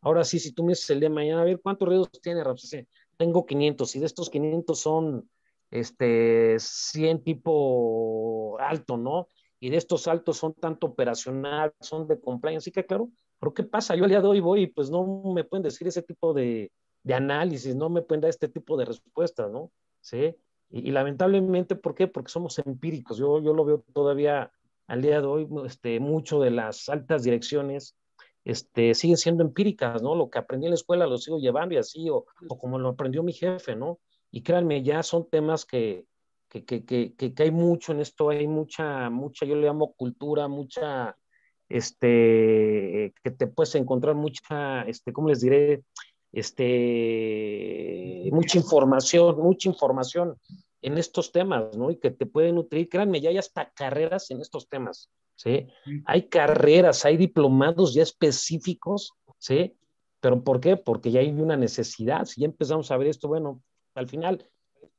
Ahora 0.00 0.24
sí, 0.24 0.38
si 0.38 0.52
tú 0.52 0.62
me 0.62 0.70
dices 0.70 0.90
el 0.90 1.00
día 1.00 1.08
de 1.08 1.14
mañana, 1.14 1.42
a 1.42 1.44
ver, 1.44 1.60
¿cuántos 1.60 1.88
riesgos 1.88 2.10
tiene 2.22 2.44
Ramsés? 2.44 2.86
Tengo 3.16 3.44
500 3.44 3.96
y 3.96 3.98
de 4.00 4.06
estos 4.06 4.30
500 4.30 4.78
son 4.78 5.28
este, 5.70 6.56
100 6.58 7.24
tipo 7.24 8.56
alto, 8.60 8.96
¿no? 8.96 9.28
Y 9.60 9.70
de 9.70 9.76
estos 9.76 10.06
altos 10.06 10.36
son 10.36 10.54
tanto 10.54 10.86
operacional, 10.86 11.74
son 11.80 12.06
de 12.06 12.20
compliance, 12.20 12.58
así 12.64 12.70
que 12.70 12.86
claro, 12.86 13.10
pero 13.40 13.52
¿qué 13.54 13.64
pasa? 13.64 13.96
Yo 13.96 14.04
al 14.04 14.10
día 14.10 14.20
de 14.20 14.28
hoy 14.28 14.40
voy 14.40 14.62
y 14.62 14.66
pues 14.68 14.88
no 14.88 15.04
me 15.34 15.42
pueden 15.42 15.64
decir 15.64 15.88
ese 15.88 16.02
tipo 16.02 16.32
de 16.32 16.70
análisis, 17.12 17.74
no 17.74 17.88
me 17.88 18.02
pueden 18.02 18.20
dar 18.20 18.30
este 18.30 18.48
tipo 18.48 18.76
de 18.76 18.84
respuestas, 18.84 19.50
¿no? 19.50 19.72
¿Sí? 20.08 20.34
Y, 20.70 20.90
lamentablemente, 20.90 21.76
¿por 21.76 21.94
qué? 21.94 22.08
Porque 22.08 22.30
somos 22.30 22.58
empíricos. 22.58 23.18
Yo, 23.18 23.42
yo 23.42 23.52
lo 23.52 23.64
veo 23.64 23.84
todavía 23.92 24.50
al 24.86 25.02
día 25.02 25.20
de 25.20 25.26
hoy, 25.26 25.48
este, 25.66 26.00
mucho 26.00 26.40
de 26.40 26.50
las 26.50 26.88
altas 26.88 27.22
direcciones 27.24 27.94
este, 28.44 28.94
siguen 28.94 29.18
siendo 29.18 29.44
empíricas, 29.44 30.02
¿no? 30.02 30.14
Lo 30.14 30.30
que 30.30 30.38
aprendí 30.38 30.66
en 30.66 30.70
la 30.70 30.76
escuela 30.76 31.06
lo 31.06 31.18
sigo 31.18 31.38
llevando 31.38 31.74
y 31.74 31.78
así, 31.78 32.08
o, 32.08 32.24
o 32.48 32.58
como 32.58 32.78
lo 32.78 32.88
aprendió 32.90 33.22
mi 33.22 33.34
jefe, 33.34 33.76
¿no? 33.76 34.00
Y 34.30 34.42
créanme, 34.42 34.82
ya 34.82 35.02
son 35.02 35.28
temas 35.28 35.66
que, 35.66 36.06
que, 36.48 36.64
que, 36.64 36.84
que, 36.84 37.34
que 37.34 37.42
hay 37.42 37.50
mucho 37.50 37.92
en 37.92 38.00
esto, 38.00 38.30
hay 38.30 38.46
mucha, 38.46 39.10
mucha, 39.10 39.44
yo 39.44 39.54
le 39.54 39.66
llamo 39.66 39.92
cultura, 39.92 40.48
mucha, 40.48 41.14
este, 41.68 43.12
que 43.22 43.30
te 43.30 43.46
puedes 43.48 43.74
encontrar 43.74 44.14
mucha, 44.14 44.82
este, 44.82 45.12
¿cómo 45.12 45.28
les 45.28 45.40
diré? 45.40 45.82
Este, 46.32 48.28
mucha 48.32 48.58
información, 48.58 49.38
mucha 49.40 49.68
información 49.68 50.36
en 50.82 50.98
estos 50.98 51.32
temas, 51.32 51.76
¿no? 51.76 51.90
Y 51.90 51.96
que 51.96 52.10
te 52.10 52.26
pueden 52.26 52.56
nutrir, 52.56 52.88
créanme, 52.88 53.20
ya 53.20 53.30
hay 53.30 53.38
hasta 53.38 53.70
carreras 53.70 54.30
en 54.30 54.40
estos 54.40 54.68
temas. 54.68 55.10
¿sí? 55.38 55.68
Hay 56.04 56.28
carreras, 56.28 57.04
hay 57.04 57.16
diplomados 57.16 57.94
ya 57.94 58.02
específicos, 58.02 59.12
¿sí? 59.38 59.76
¿Pero 60.20 60.42
por 60.42 60.60
qué? 60.60 60.76
Porque 60.76 61.10
ya 61.10 61.20
hay 61.20 61.30
una 61.30 61.56
necesidad. 61.56 62.24
Si 62.24 62.40
ya 62.40 62.46
empezamos 62.46 62.90
a 62.90 62.96
ver 62.96 63.06
esto, 63.06 63.28
bueno, 63.28 63.62
al 63.94 64.08
final 64.08 64.48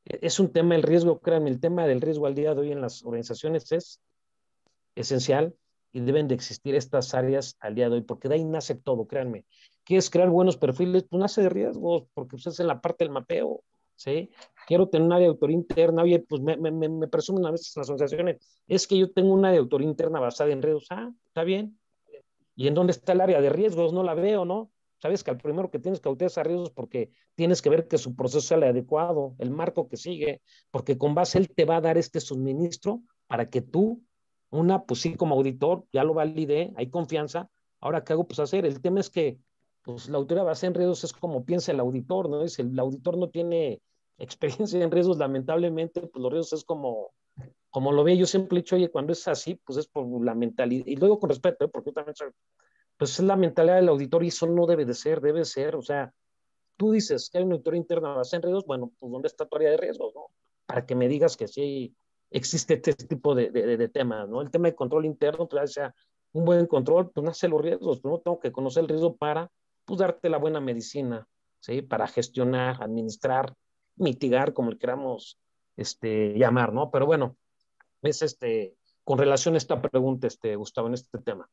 e, 0.06 0.20
es 0.22 0.40
un 0.40 0.52
tema 0.52 0.76
del 0.76 0.84
riesgo, 0.84 1.20
créanme, 1.20 1.50
el 1.50 1.60
tema 1.60 1.86
del 1.86 2.02
riesgo 2.02 2.26
al 2.26 2.36
día 2.36 2.54
de 2.54 2.62
hoy 2.62 2.72
en 2.72 2.82
las 2.82 3.04
organizaciones 3.04 3.72
es 3.72 4.02
esencial 4.96 5.56
y 5.92 6.00
deben 6.02 6.28
de 6.28 6.36
existir 6.36 6.76
estas 6.76 7.14
áreas 7.14 7.58
al 7.60 7.76
día 7.76 7.90
de 7.90 7.96
hoy, 7.96 8.02
porque 8.02 8.30
de 8.30 8.36
ahí 8.36 8.46
nace 8.46 8.76
todo, 8.76 9.08
créanme. 9.08 9.46
¿Quieres 9.84 10.10
crear 10.10 10.30
buenos 10.30 10.58
perfiles? 10.58 11.06
Pues 11.10 11.20
nace 11.20 11.42
de 11.42 11.50
riesgos, 11.50 12.04
porque 12.14 12.36
usted 12.36 12.52
es 12.52 12.60
en 12.60 12.68
la 12.68 12.80
parte 12.82 13.04
del 13.04 13.14
mapeo, 13.14 13.64
¿sí? 13.96 14.30
quiero 14.70 14.88
tener 14.88 15.08
una 15.08 15.18
de 15.18 15.26
autoría 15.26 15.56
interna, 15.56 16.04
oye, 16.04 16.20
pues 16.20 16.44
me, 16.44 16.56
me, 16.56 16.72
me 16.72 17.08
presumen 17.08 17.44
a 17.48 17.52
veces 17.52 17.76
las 17.76 17.90
asociaciones, 17.90 18.38
es 18.68 18.86
que 18.86 18.96
yo 18.96 19.12
tengo 19.12 19.34
una 19.34 19.52
de 19.52 19.58
autoría 19.58 19.88
interna 19.88 20.20
basada 20.20 20.52
en 20.52 20.62
riesgos, 20.62 20.86
ah, 20.92 21.12
está 21.26 21.44
bien. 21.44 21.80
¿Y 22.56 22.68
en 22.68 22.76
dónde 22.76 22.92
está 22.92 23.14
el 23.14 23.22
área 23.22 23.42
de 23.42 23.50
riesgos? 23.50 23.94
No 23.94 24.04
la 24.04 24.14
veo, 24.14 24.46
¿no? 24.46 24.70
Sabes 25.00 25.24
que 25.24 25.32
al 25.32 25.38
primero 25.38 25.72
que 25.72 25.80
tienes 25.80 26.02
que 26.02 26.08
autorizar 26.08 26.46
riesgos 26.46 26.70
porque 26.70 27.10
tienes 27.34 27.64
que 27.64 27.72
ver 27.72 27.88
que 27.88 27.98
su 27.98 28.16
proceso 28.16 28.42
sea 28.42 28.58
el 28.58 28.64
adecuado, 28.66 29.34
el 29.40 29.50
marco 29.50 29.88
que 29.88 29.98
sigue, 29.98 30.42
porque 30.70 31.00
con 31.00 31.16
base 31.16 31.40
él 31.40 31.50
te 31.50 31.66
va 31.66 31.78
a 31.78 31.82
dar 31.82 31.98
este 31.98 32.20
suministro 32.20 33.02
para 33.26 33.50
que 33.50 33.62
tú, 33.62 34.04
una, 34.52 34.84
pues 34.84 35.00
sí, 35.00 35.16
como 35.16 35.34
auditor, 35.34 35.86
ya 35.92 36.04
lo 36.04 36.14
valide, 36.14 36.74
hay 36.76 36.92
confianza. 36.92 37.50
Ahora, 37.80 38.04
¿qué 38.04 38.14
hago? 38.14 38.28
Pues 38.28 38.40
hacer. 38.40 38.68
El 38.68 38.82
tema 38.82 39.00
es 39.00 39.10
que 39.10 39.40
pues, 39.90 40.08
la 40.08 40.18
autoridad 40.20 40.46
basada 40.46 40.68
en 40.68 40.74
riesgos 40.76 41.04
es 41.04 41.14
como 41.14 41.44
piensa 41.44 41.72
el 41.72 41.80
auditor, 41.80 42.30
¿no? 42.30 42.44
Es 42.44 42.60
el, 42.60 42.78
auditor 42.80 43.18
no 43.18 43.30
tiene 43.30 43.82
experiencia 44.20 44.82
en 44.84 44.92
riesgos, 44.92 45.18
lamentablemente, 45.18 46.02
pues 46.02 46.22
los 46.22 46.32
riesgos 46.32 46.54
es 46.54 46.64
como, 46.64 47.12
como 47.72 47.92
lo 47.92 48.04
ve, 48.04 48.16
yo 48.18 48.28
siempre 48.28 48.58
he 48.58 48.62
dicho, 48.62 48.76
oye, 48.76 48.90
cuando 48.90 49.14
es 49.14 49.28
así, 49.28 49.56
pues 49.56 49.80
es 49.80 49.88
por 49.88 50.06
la 50.24 50.36
mentalidad, 50.36 50.86
y 50.86 50.96
luego 50.96 51.20
con 51.20 51.30
respeto, 51.30 51.66
¿eh? 51.66 51.70
porque 51.70 51.90
yo 51.90 51.94
también 51.94 52.16
soy, 52.16 52.30
pues 52.98 53.18
es 53.18 53.26
la 53.26 53.36
mentalidad 53.36 53.78
del 53.78 53.90
auditor 53.90 54.24
y 54.24 54.28
eso 54.28 54.46
no 54.46 54.68
debe 54.68 54.86
de 54.86 54.94
ser, 54.94 55.22
debe 55.22 55.44
ser, 55.44 55.76
o 55.76 55.82
sea, 55.82 56.14
tú 56.78 56.92
dices 56.92 57.30
que 57.30 57.40
hay 57.40 57.44
una 57.44 57.56
auditoría 57.56 57.80
interna 57.80 58.14
basada 58.14 58.38
en 58.38 58.44
riesgos, 58.44 58.66
bueno, 58.66 58.92
pues 59.00 59.12
¿dónde 59.12 59.28
está 59.28 59.48
tu 59.48 59.56
área 59.56 59.72
de 59.72 59.78
riesgos, 59.78 60.14
no? 60.14 60.28
Para 60.68 60.86
que 60.86 60.96
me 60.96 61.08
digas 61.08 61.36
que 61.36 61.48
sí 61.48 61.96
existe 62.30 62.76
este 62.76 62.94
tipo 62.94 63.34
de, 63.34 63.50
de, 63.50 63.76
de 63.76 63.90
temas, 63.90 64.30
¿no? 64.30 64.42
El 64.42 64.52
tema 64.52 64.68
de 64.68 64.76
control 64.76 65.06
interno, 65.06 65.48
pues 65.48 65.74
sea 65.74 65.96
un 66.34 66.46
buen 66.46 66.68
control, 66.68 67.10
pues 67.10 67.24
nace 67.24 67.48
los 67.48 67.62
riesgos, 67.62 68.00
pero 68.02 68.16
no 68.16 68.20
tengo 68.20 68.40
que 68.40 68.52
conocer 68.52 68.84
el 68.84 68.90
riesgo 68.90 69.16
para, 69.16 69.52
pues 69.90 70.00
darte 70.00 70.30
la 70.30 70.38
buena 70.38 70.62
medicina, 70.62 71.28
¿sí? 71.60 71.82
Para 71.82 72.08
gestionar, 72.08 72.78
administrar, 72.84 73.56
mitigar, 73.96 74.54
como 74.54 74.70
le 74.70 74.78
queramos 74.78 75.40
este, 75.76 76.38
llamar, 76.38 76.74
¿no? 76.74 76.92
Pero 76.92 77.08
bueno, 77.08 77.36
es 78.04 78.22
este, 78.22 78.76
con 79.04 79.18
relación 79.18 79.56
a 79.56 79.58
esta 79.58 79.82
pregunta, 79.82 80.28
este, 80.28 80.56
Gustavo, 80.56 80.90
en 80.90 80.94
este 80.94 81.18
tema. 81.18 81.50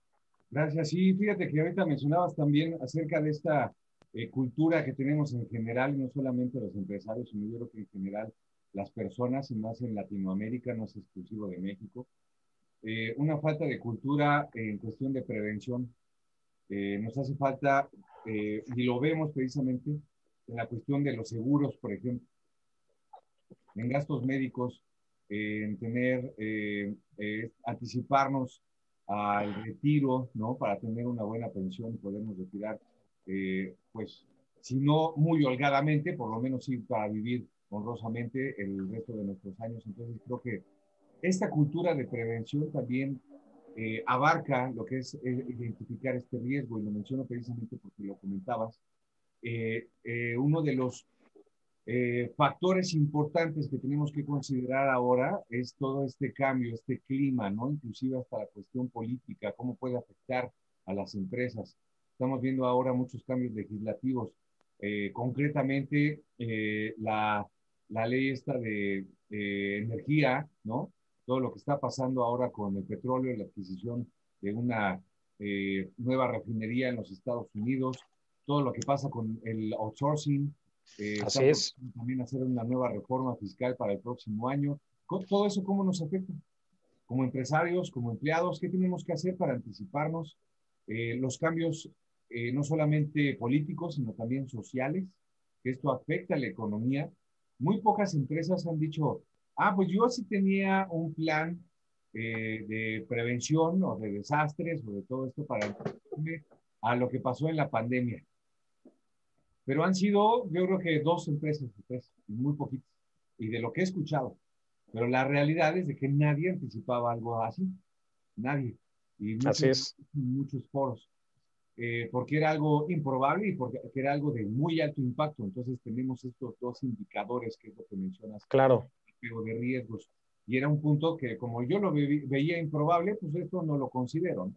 Gracias. 0.50 0.90
Sí, 0.90 1.14
fíjate 1.14 1.48
que 1.48 1.60
ahorita 1.60 1.86
mencionabas 1.86 2.36
también 2.36 2.76
acerca 2.82 3.22
de 3.22 3.30
esta 3.30 3.72
eh, 4.12 4.28
cultura 4.28 4.84
que 4.84 4.92
tenemos 4.92 5.32
en 5.32 5.48
general, 5.48 5.98
no 5.98 6.10
solamente 6.10 6.60
los 6.60 6.74
empresarios, 6.76 7.30
sino 7.30 7.46
yo 7.46 7.56
creo 7.56 7.70
que 7.70 7.78
en 7.78 7.88
general 7.88 8.32
las 8.74 8.90
personas, 8.90 9.50
y 9.50 9.54
más 9.54 9.80
en 9.80 9.94
Latinoamérica, 9.94 10.74
no 10.74 10.84
es 10.84 10.94
exclusivo 10.94 11.48
de 11.48 11.58
México. 11.58 12.06
Eh, 12.82 13.14
una 13.16 13.38
falta 13.38 13.64
de 13.64 13.78
cultura 13.78 14.46
en 14.52 14.76
cuestión 14.76 15.14
de 15.14 15.22
prevención. 15.22 15.90
Eh, 16.68 16.98
nos 17.00 17.16
hace 17.18 17.34
falta, 17.36 17.88
y 18.24 18.82
lo 18.82 18.98
vemos 18.98 19.30
precisamente 19.30 19.88
en 20.48 20.56
la 20.56 20.66
cuestión 20.66 21.04
de 21.04 21.14
los 21.14 21.28
seguros, 21.28 21.76
por 21.76 21.92
ejemplo 21.92 22.26
en 23.76 23.88
gastos 23.88 24.24
médicos, 24.24 24.82
en 25.28 25.76
tener, 25.78 26.34
eh, 26.38 26.94
eh, 27.18 27.50
anticiparnos 27.64 28.62
al 29.06 29.54
retiro, 29.64 30.30
¿no? 30.34 30.56
Para 30.56 30.78
tener 30.78 31.06
una 31.06 31.22
buena 31.22 31.48
pensión 31.48 31.94
y 31.94 31.98
podernos 31.98 32.36
retirar, 32.36 32.80
eh, 33.26 33.74
pues, 33.92 34.24
si 34.60 34.76
no 34.76 35.14
muy 35.16 35.44
holgadamente, 35.44 36.14
por 36.14 36.30
lo 36.30 36.40
menos 36.40 36.64
sí 36.64 36.78
para 36.78 37.08
vivir 37.08 37.46
honrosamente 37.70 38.60
el 38.60 38.88
resto 38.90 39.12
de 39.12 39.24
nuestros 39.24 39.60
años. 39.60 39.84
Entonces, 39.86 40.16
creo 40.24 40.40
que 40.40 40.62
esta 41.22 41.50
cultura 41.50 41.94
de 41.94 42.06
prevención 42.06 42.70
también 42.72 43.20
abarca 44.06 44.70
lo 44.70 44.84
que 44.84 44.98
es 44.98 45.14
identificar 45.22 46.16
este 46.16 46.38
riesgo, 46.38 46.78
y 46.78 46.84
lo 46.84 46.90
menciono 46.90 47.24
precisamente 47.24 47.76
porque 47.76 48.04
lo 48.04 48.16
comentabas. 48.16 48.80
uno 50.36 50.62
de 50.62 50.74
los 50.74 51.06
eh, 51.88 52.32
factores 52.36 52.94
importantes 52.94 53.68
que 53.68 53.78
tenemos 53.78 54.10
que 54.10 54.24
considerar 54.24 54.88
ahora 54.88 55.40
es 55.48 55.72
todo 55.74 56.04
este 56.04 56.32
cambio, 56.32 56.74
este 56.74 56.98
clima, 57.06 57.48
¿no? 57.48 57.70
Inclusive 57.70 58.18
hasta 58.18 58.40
la 58.40 58.46
cuestión 58.46 58.88
política, 58.88 59.52
cómo 59.52 59.76
puede 59.76 59.96
afectar 59.96 60.50
a 60.84 60.94
las 60.94 61.14
empresas. 61.14 61.76
Estamos 62.10 62.40
viendo 62.40 62.66
ahora 62.66 62.92
muchos 62.92 63.22
cambios 63.22 63.52
legislativos. 63.52 64.32
Eh, 64.80 65.12
concretamente, 65.12 66.22
eh, 66.38 66.94
la, 66.98 67.46
la, 67.90 68.06
ley 68.08 68.30
esta 68.30 68.58
de, 68.58 69.06
energía, 69.30 70.48
¿no? 70.64 70.92
Todo 71.26 71.40
lo 71.40 71.52
que 71.52 71.58
está 71.58 71.78
pasando 71.78 72.24
ahora 72.24 72.50
con 72.50 72.76
el 72.76 72.84
petróleo 72.84 73.34
y 73.34 73.36
la 73.36 73.44
adquisición 73.44 74.10
de 74.40 74.54
una 74.54 75.02
nueva 75.98 76.32
refinería 76.32 76.88
en 76.88 76.96
los 76.96 77.10
Estados 77.10 77.48
Unidos, 77.54 77.98
todo 78.46 78.62
lo 78.62 78.72
que 78.72 78.80
pasa 78.86 79.10
con 79.10 79.38
el 79.44 79.74
outsourcing, 79.74 80.54
Eh, 80.98 81.18
Así 81.24 81.44
es. 81.44 81.76
También 81.94 82.20
hacer 82.20 82.42
una 82.42 82.64
nueva 82.64 82.90
reforma 82.90 83.34
fiscal 83.36 83.76
para 83.76 83.92
el 83.92 83.98
próximo 83.98 84.48
año. 84.48 84.78
Todo 85.28 85.46
eso, 85.46 85.62
¿cómo 85.64 85.84
nos 85.84 86.02
afecta? 86.02 86.32
Como 87.06 87.24
empresarios, 87.24 87.90
como 87.90 88.10
empleados, 88.10 88.58
¿qué 88.60 88.68
tenemos 88.68 89.04
que 89.04 89.12
hacer 89.12 89.36
para 89.36 89.52
anticiparnos 89.52 90.36
eh, 90.86 91.16
los 91.16 91.38
cambios 91.38 91.90
eh, 92.30 92.52
no 92.52 92.62
solamente 92.62 93.34
políticos, 93.34 93.96
sino 93.96 94.12
también 94.12 94.48
sociales? 94.48 95.04
Que 95.62 95.70
esto 95.70 95.90
afecta 95.92 96.34
a 96.34 96.38
la 96.38 96.46
economía. 96.46 97.10
Muy 97.58 97.80
pocas 97.80 98.14
empresas 98.14 98.66
han 98.66 98.78
dicho, 98.78 99.22
ah, 99.56 99.74
pues 99.74 99.88
yo 99.90 100.08
sí 100.08 100.24
tenía 100.24 100.86
un 100.90 101.14
plan 101.14 101.62
de 102.12 103.04
prevención 103.10 103.82
o 103.82 103.98
de 103.98 104.10
desastres 104.10 104.82
o 104.86 104.90
de 104.90 105.02
todo 105.02 105.26
esto 105.26 105.44
para 105.44 105.76
a 106.80 106.96
lo 106.96 107.08
que 107.08 107.20
pasó 107.20 107.48
en 107.48 107.56
la 107.56 107.68
pandemia. 107.68 108.24
Pero 109.64 109.84
han 109.84 109.94
sido, 109.94 110.48
yo 110.50 110.64
creo 110.66 110.78
que 110.78 111.00
dos 111.00 111.26
empresas, 111.28 111.68
tres, 111.88 112.12
muy 112.28 112.54
poquitas, 112.54 112.88
y 113.36 113.48
de 113.48 113.58
lo 113.58 113.72
que 113.72 113.80
he 113.80 113.84
escuchado. 113.84 114.36
Pero 114.92 115.08
la 115.08 115.24
realidad 115.24 115.76
es 115.76 115.88
de 115.88 115.96
que 115.96 116.08
nadie 116.08 116.50
anticipaba 116.50 117.12
algo 117.12 117.42
así. 117.42 117.66
Nadie. 118.36 118.76
Y 119.18 119.34
muchos, 119.34 119.46
así 119.46 119.68
es. 119.68 119.96
muchos 120.12 120.64
foros. 120.70 121.10
Eh, 121.76 122.08
porque 122.10 122.38
era 122.38 122.50
algo 122.50 122.86
improbable 122.88 123.48
y 123.48 123.56
porque 123.56 123.80
era 123.94 124.12
algo 124.12 124.30
de 124.30 124.46
muy 124.46 124.80
alto 124.80 125.00
impacto. 125.00 125.42
Entonces 125.42 125.80
tenemos 125.82 126.24
estos 126.24 126.54
dos 126.60 126.82
indicadores 126.84 127.56
que 127.58 127.68
es 127.68 127.76
lo 127.76 127.84
que 127.86 127.96
mencionas. 127.96 128.46
Claro. 128.46 128.88
De 129.20 129.58
riesgos. 129.58 130.10
Y 130.46 130.56
era 130.56 130.68
un 130.68 130.80
punto 130.80 131.16
que 131.16 131.36
como 131.36 131.62
yo 131.62 131.78
lo 131.78 131.92
veía 131.92 132.58
improbable, 132.58 133.16
pues 133.16 133.34
esto 133.34 133.62
no 133.62 133.76
lo 133.76 133.88
considero. 133.88 134.52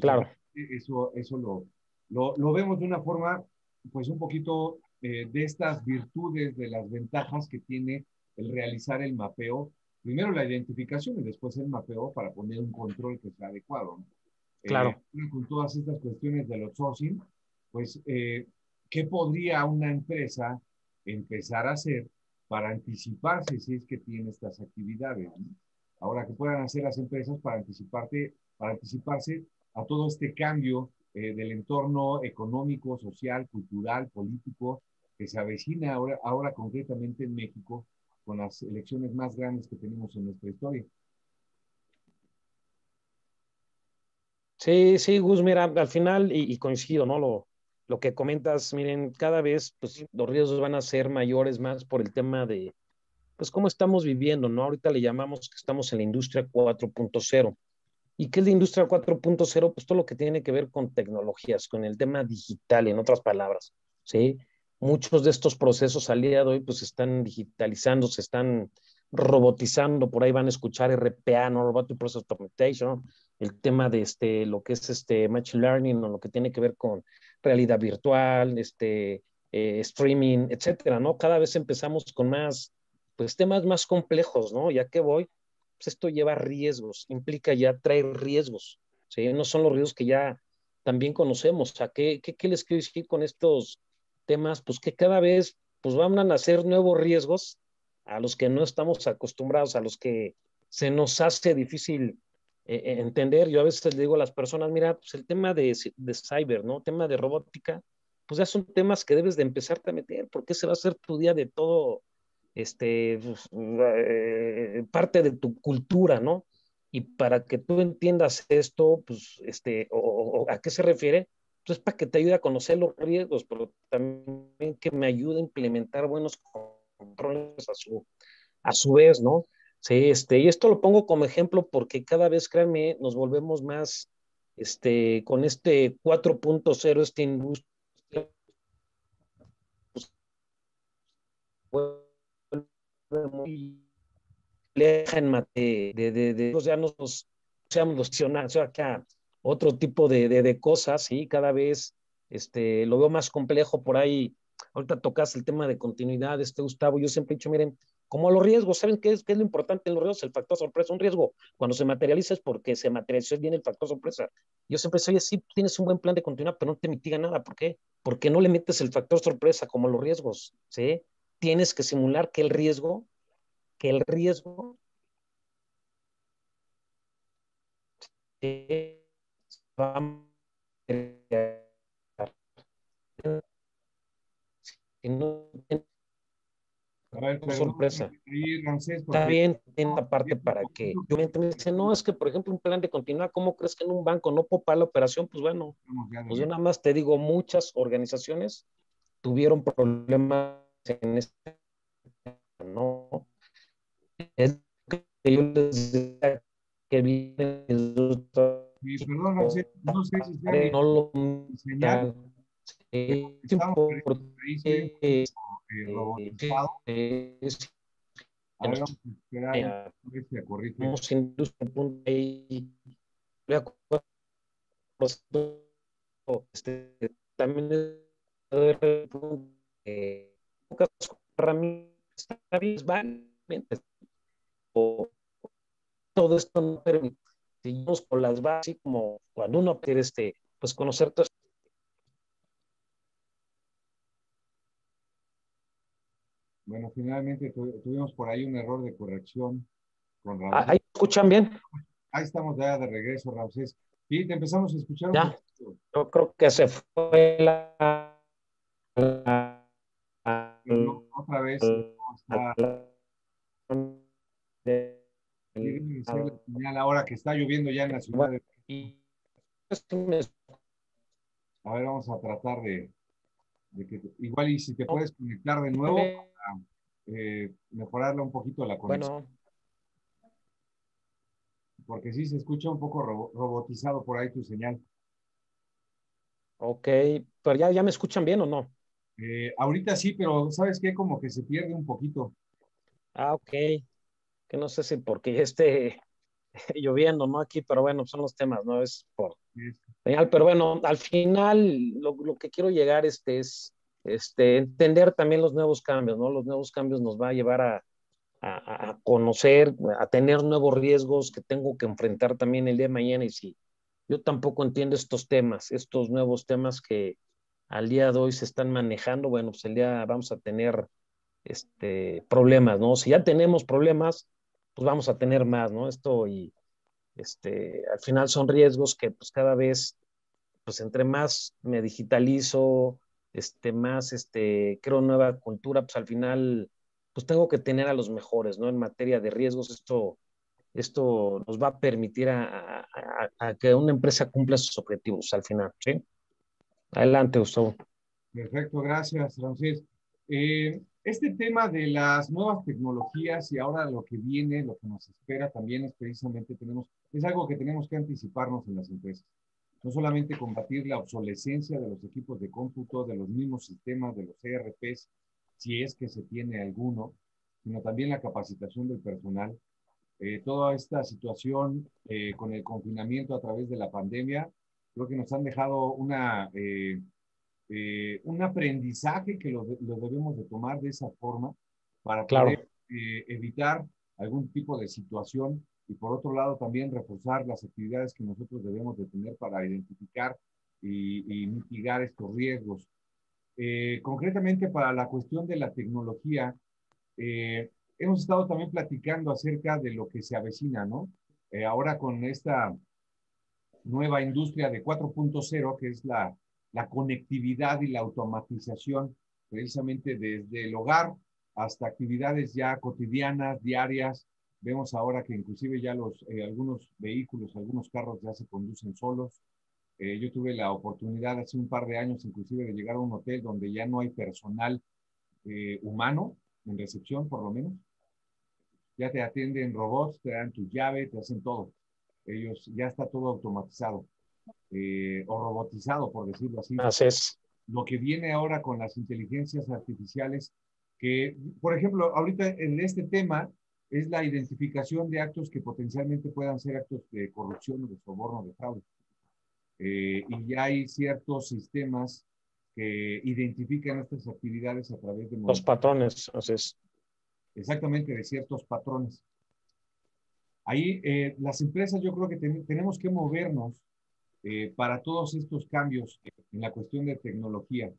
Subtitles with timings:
[0.00, 0.28] claro.
[0.54, 1.66] Eso, eso lo,
[2.08, 3.44] lo, lo, vemos de una forma
[3.92, 8.04] pues un poquito eh, de estas virtudes, de las ventajas que tiene
[8.36, 9.70] el realizar el mapeo,
[10.02, 13.98] primero la identificación y después el mapeo para poner un control que sea adecuado.
[14.62, 15.00] Claro.
[15.12, 17.22] Eh, con todas estas cuestiones del outsourcing,
[17.70, 18.46] pues, eh,
[18.90, 20.60] ¿qué podría una empresa
[21.04, 22.08] empezar a hacer
[22.48, 25.30] para anticiparse si es que tiene estas actividades?
[26.00, 31.34] Ahora, ¿qué puedan hacer las empresas para, anticiparte, para anticiparse a todo este cambio eh,
[31.34, 34.82] del entorno económico, social, cultural, político
[35.16, 37.84] que se avecina ahora, ahora concretamente en México
[38.24, 40.84] con las elecciones más grandes que tenemos en nuestra historia.
[44.58, 47.18] Sí, sí, Gus, mira, al final, y, coincido, ¿no?
[47.18, 47.47] Lo,
[47.88, 52.02] lo que comentas, miren, cada vez pues, los riesgos van a ser mayores más por
[52.02, 52.74] el tema de,
[53.36, 54.64] pues, cómo estamos viviendo, ¿no?
[54.64, 57.56] Ahorita le llamamos que estamos en la industria 4.0.
[58.18, 59.72] ¿Y qué es la industria 4.0?
[59.74, 63.20] Pues todo lo que tiene que ver con tecnologías, con el tema digital, en otras
[63.20, 63.72] palabras,
[64.04, 64.36] ¿sí?
[64.80, 68.70] Muchos de estos procesos al día de hoy pues están digitalizando, se están
[69.10, 71.62] robotizando, por ahí van a escuchar RPA, ¿no?
[71.62, 73.04] Robotic Process Automation,
[73.38, 76.60] el tema de este, lo que es este Machine Learning o lo que tiene que
[76.60, 77.04] ver con
[77.42, 79.22] realidad virtual, este,
[79.52, 81.16] eh, streaming, etcétera, ¿no?
[81.16, 82.72] Cada vez empezamos con más,
[83.16, 84.70] pues temas más complejos, ¿no?
[84.70, 85.28] Ya que voy,
[85.78, 89.32] pues esto lleva riesgos, implica ya traer riesgos, ¿sí?
[89.32, 90.42] No son los riesgos que ya
[90.82, 91.72] también conocemos.
[91.72, 93.80] O sea, ¿qué, qué, les quiero decir con estos
[94.26, 94.62] temas?
[94.62, 97.58] Pues que cada vez pues van a nacer nuevos riesgos
[98.04, 100.34] a los que no estamos acostumbrados, a los que
[100.68, 102.18] se nos hace difícil
[102.68, 103.48] eh, entender.
[103.48, 106.64] Yo a veces le digo a las personas, mira, pues el tema de, de cyber,
[106.66, 106.82] ¿no?
[106.82, 107.80] Tema de robótica,
[108.26, 110.94] pues ya son temas que debes de empezarte a meter, porque ese va a ser
[110.94, 112.02] tu día de todo
[112.54, 116.44] este, pues, eh, parte de tu cultura, ¿no?
[116.90, 121.28] Y para que tú entiendas esto, pues, este, o, a qué se refiere,
[121.64, 125.40] pues para que te ayude a conocer los riesgos, pero también que me ayude a
[125.40, 126.38] implementar buenos
[126.98, 128.06] controles a su,
[128.62, 129.46] a su vez, ¿no?
[129.80, 134.10] Sí, este, y esto lo pongo como ejemplo porque cada vez, créanme, nos volvemos más,
[134.56, 137.68] este, con este 4.0, esta industria,
[143.10, 143.80] muy
[144.74, 147.26] leja en de, de, de, de nos
[147.68, 149.04] seamos acá
[149.42, 151.94] otro tipo de, de, cosas, y cada vez
[152.28, 154.34] este, lo veo más complejo por ahí.
[154.72, 158.42] Ahorita tocas el tema de continuidad, este Gustavo, yo siempre he dicho, miren, como los
[158.42, 160.22] riesgos, ¿saben qué es, qué es lo importante en los riesgos?
[160.22, 160.92] El factor sorpresa.
[160.92, 164.30] Un riesgo, cuando se materializa es porque se materializó bien el factor sorpresa.
[164.68, 167.44] Yo siempre soy así, tienes un buen plan de continuidad, pero no te mitiga nada.
[167.44, 167.78] ¿Por qué?
[168.02, 171.02] Porque no le metes el factor sorpresa como los riesgos, ¿sí?
[171.38, 173.06] tienes que simular que el riesgo,
[173.78, 174.78] que el riesgo
[179.76, 180.00] a
[185.04, 185.50] no
[187.12, 188.10] ver, sorpresa.
[188.86, 192.52] Está bien, en la parte para que yo me dice, no, es que por ejemplo
[192.52, 195.28] un plan de continuidad, ¿cómo crees que en un banco no puedo pagar la operación?
[195.28, 195.76] Pues bueno,
[196.28, 198.66] pues yo nada más te digo, muchas organizaciones
[199.20, 201.58] tuvieron problemas en este
[202.64, 203.26] no
[204.36, 206.42] es que yo les decía
[206.88, 212.14] que viene sí, perdón, no sé, no sé si sea no lo enseñar
[212.90, 213.38] eh,
[215.68, 216.42] porque,
[216.86, 217.38] eh,
[218.60, 220.74] Ahora esperar eh, a ver si corrige.
[220.78, 222.68] Vamos industria punto ahí.
[226.52, 226.96] Este,
[227.36, 227.68] también
[230.68, 230.88] pocas
[231.36, 232.28] herramientas
[234.72, 235.08] o
[236.14, 237.16] todo esto no permite
[237.62, 241.26] seguimos con las bases como cuando uno quiere este pues conocer todo
[246.78, 249.66] Bueno, finalmente tuvimos por ahí un error de corrección
[250.22, 250.54] con Raúl.
[250.54, 251.50] Ah, ¿Ahí escuchan bien?
[252.12, 253.76] Ahí estamos ya de regreso, Ramsés.
[254.08, 255.10] Y te empezamos a escuchar.
[255.12, 255.36] Ya,
[255.92, 258.16] yo creo que se fue la...
[261.16, 261.60] otra vez.
[266.76, 268.40] ahora que está lloviendo ya en la ciudad de...
[271.64, 272.88] A ver, vamos a tratar de,
[273.86, 276.60] que igual y si te puedes conectar de nuevo para
[277.18, 279.26] eh, mejorarla un poquito la conexión.
[279.26, 279.38] Bueno.
[281.86, 284.80] Porque sí se escucha un poco robotizado por ahí tu señal.
[286.58, 286.88] Ok,
[287.42, 288.70] pero ya, ya me escuchan bien o no?
[289.16, 290.94] Eh, ahorita sí, pero ¿sabes qué?
[290.94, 292.34] Como que se pierde un poquito.
[293.14, 293.50] Ah, ok.
[293.50, 296.00] Que no sé si porque ya esté
[296.74, 297.40] lloviendo, ¿no?
[297.40, 298.82] Aquí, pero bueno, son los temas, ¿no?
[298.82, 299.36] Es por
[300.04, 300.28] señal.
[300.30, 303.74] Pero bueno, al final lo, lo, que quiero llegar este, es
[304.04, 306.30] este, entender también los nuevos cambios, ¿no?
[306.30, 307.84] Los nuevos cambios nos va a llevar a,
[308.40, 312.92] a, a, conocer, a tener nuevos riesgos que tengo que enfrentar también el día de
[312.92, 313.24] mañana.
[313.24, 313.56] Y si
[314.08, 317.18] yo tampoco entiendo estos temas, estos nuevos temas que
[317.68, 320.88] al día de hoy se están manejando, bueno, pues el día vamos a tener
[321.44, 322.96] este, problemas, ¿no?
[322.96, 324.28] Si ya tenemos problemas,
[324.78, 325.88] pues vamos a tener más, ¿no?
[325.88, 326.54] Esto y
[327.16, 329.96] este, al final son riesgos que pues cada vez,
[330.62, 333.00] pues entre más me digitalizo,
[333.32, 336.70] este, más este, creo nueva cultura, pues al final,
[337.12, 338.68] pues tengo que tener a los mejores, ¿no?
[338.68, 340.16] En materia de riesgos, esto,
[340.74, 342.86] esto nos va a permitir a,
[343.58, 346.00] que una empresa cumpla sus objetivos al final, ¿sí?
[346.92, 347.74] Adelante, Gustavo.
[348.32, 349.82] Perfecto, gracias, Francis.
[350.28, 355.08] Eh, este tema de las nuevas tecnologías y ahora lo que viene, lo que nos
[355.08, 359.24] espera también es precisamente, tenemos, es algo que tenemos que anticiparnos en las empresas.
[359.82, 364.24] No solamente combatir la obsolescencia de los equipos de cómputo, de los mismos sistemas, de
[364.24, 365.08] los ERPs,
[365.56, 367.14] si es que se tiene alguno,
[367.62, 369.58] sino también la capacitación del personal.
[370.20, 374.50] Eh, toda esta situación eh, con el confinamiento a través de la pandemia,
[374.94, 377.00] creo que nos han dejado una eh,
[377.70, 381.54] eh, un aprendizaje que lo, debemos de tomar de esa forma
[382.02, 383.84] para poder eh, evitar
[384.16, 388.96] algún tipo de situación y por otro lado también reforzar las actividades que nosotros debemos
[388.96, 390.34] de tener para identificar
[390.80, 392.88] y, mitigar estos riesgos.
[393.56, 396.54] Eh, concretamente para la cuestión de la tecnología,
[397.16, 401.10] hemos estado también platicando acerca de lo que se avecina, ¿no?
[401.66, 402.76] ahora con esta
[403.84, 406.36] nueva industria de 4.0, que es la
[406.72, 409.16] la conectividad y la automatización
[409.48, 411.14] precisamente desde el hogar
[411.54, 414.26] hasta actividades ya cotidianas, diarias.
[414.60, 419.40] Vemos ahora que inclusive ya los, eh, algunos vehículos, algunos carros ya se conducen solos.
[419.98, 423.12] Eh, yo tuve la oportunidad hace un par de años inclusive de llegar a un
[423.12, 424.80] hotel donde ya no hay personal
[425.44, 427.72] eh, humano en recepción, por lo menos.
[428.96, 431.72] Ya te atienden robots, te dan tu llave, te hacen todo.
[432.26, 434.04] Ellos, ya está todo automatizado.
[434.70, 436.76] Eh, o robotizado, por decirlo así.
[436.78, 437.38] Así es.
[437.68, 440.52] Lo que viene ahora con las inteligencias artificiales,
[440.98, 443.50] que, por ejemplo, ahorita en este tema
[443.90, 448.42] es la identificación de actos que potencialmente puedan ser actos de corrupción o de soborno,
[448.42, 448.82] de fraude.
[449.78, 452.26] Eh, y ya hay ciertos sistemas
[452.74, 455.38] que identifican estas actividades a través de...
[455.38, 456.76] Los patrones, así es.
[457.54, 459.22] Exactamente, de ciertos patrones.
[460.64, 463.82] Ahí eh, las empresas yo creo que tenemos que movernos
[464.42, 467.90] eh, para todos estos cambios en la cuestión de tecnología.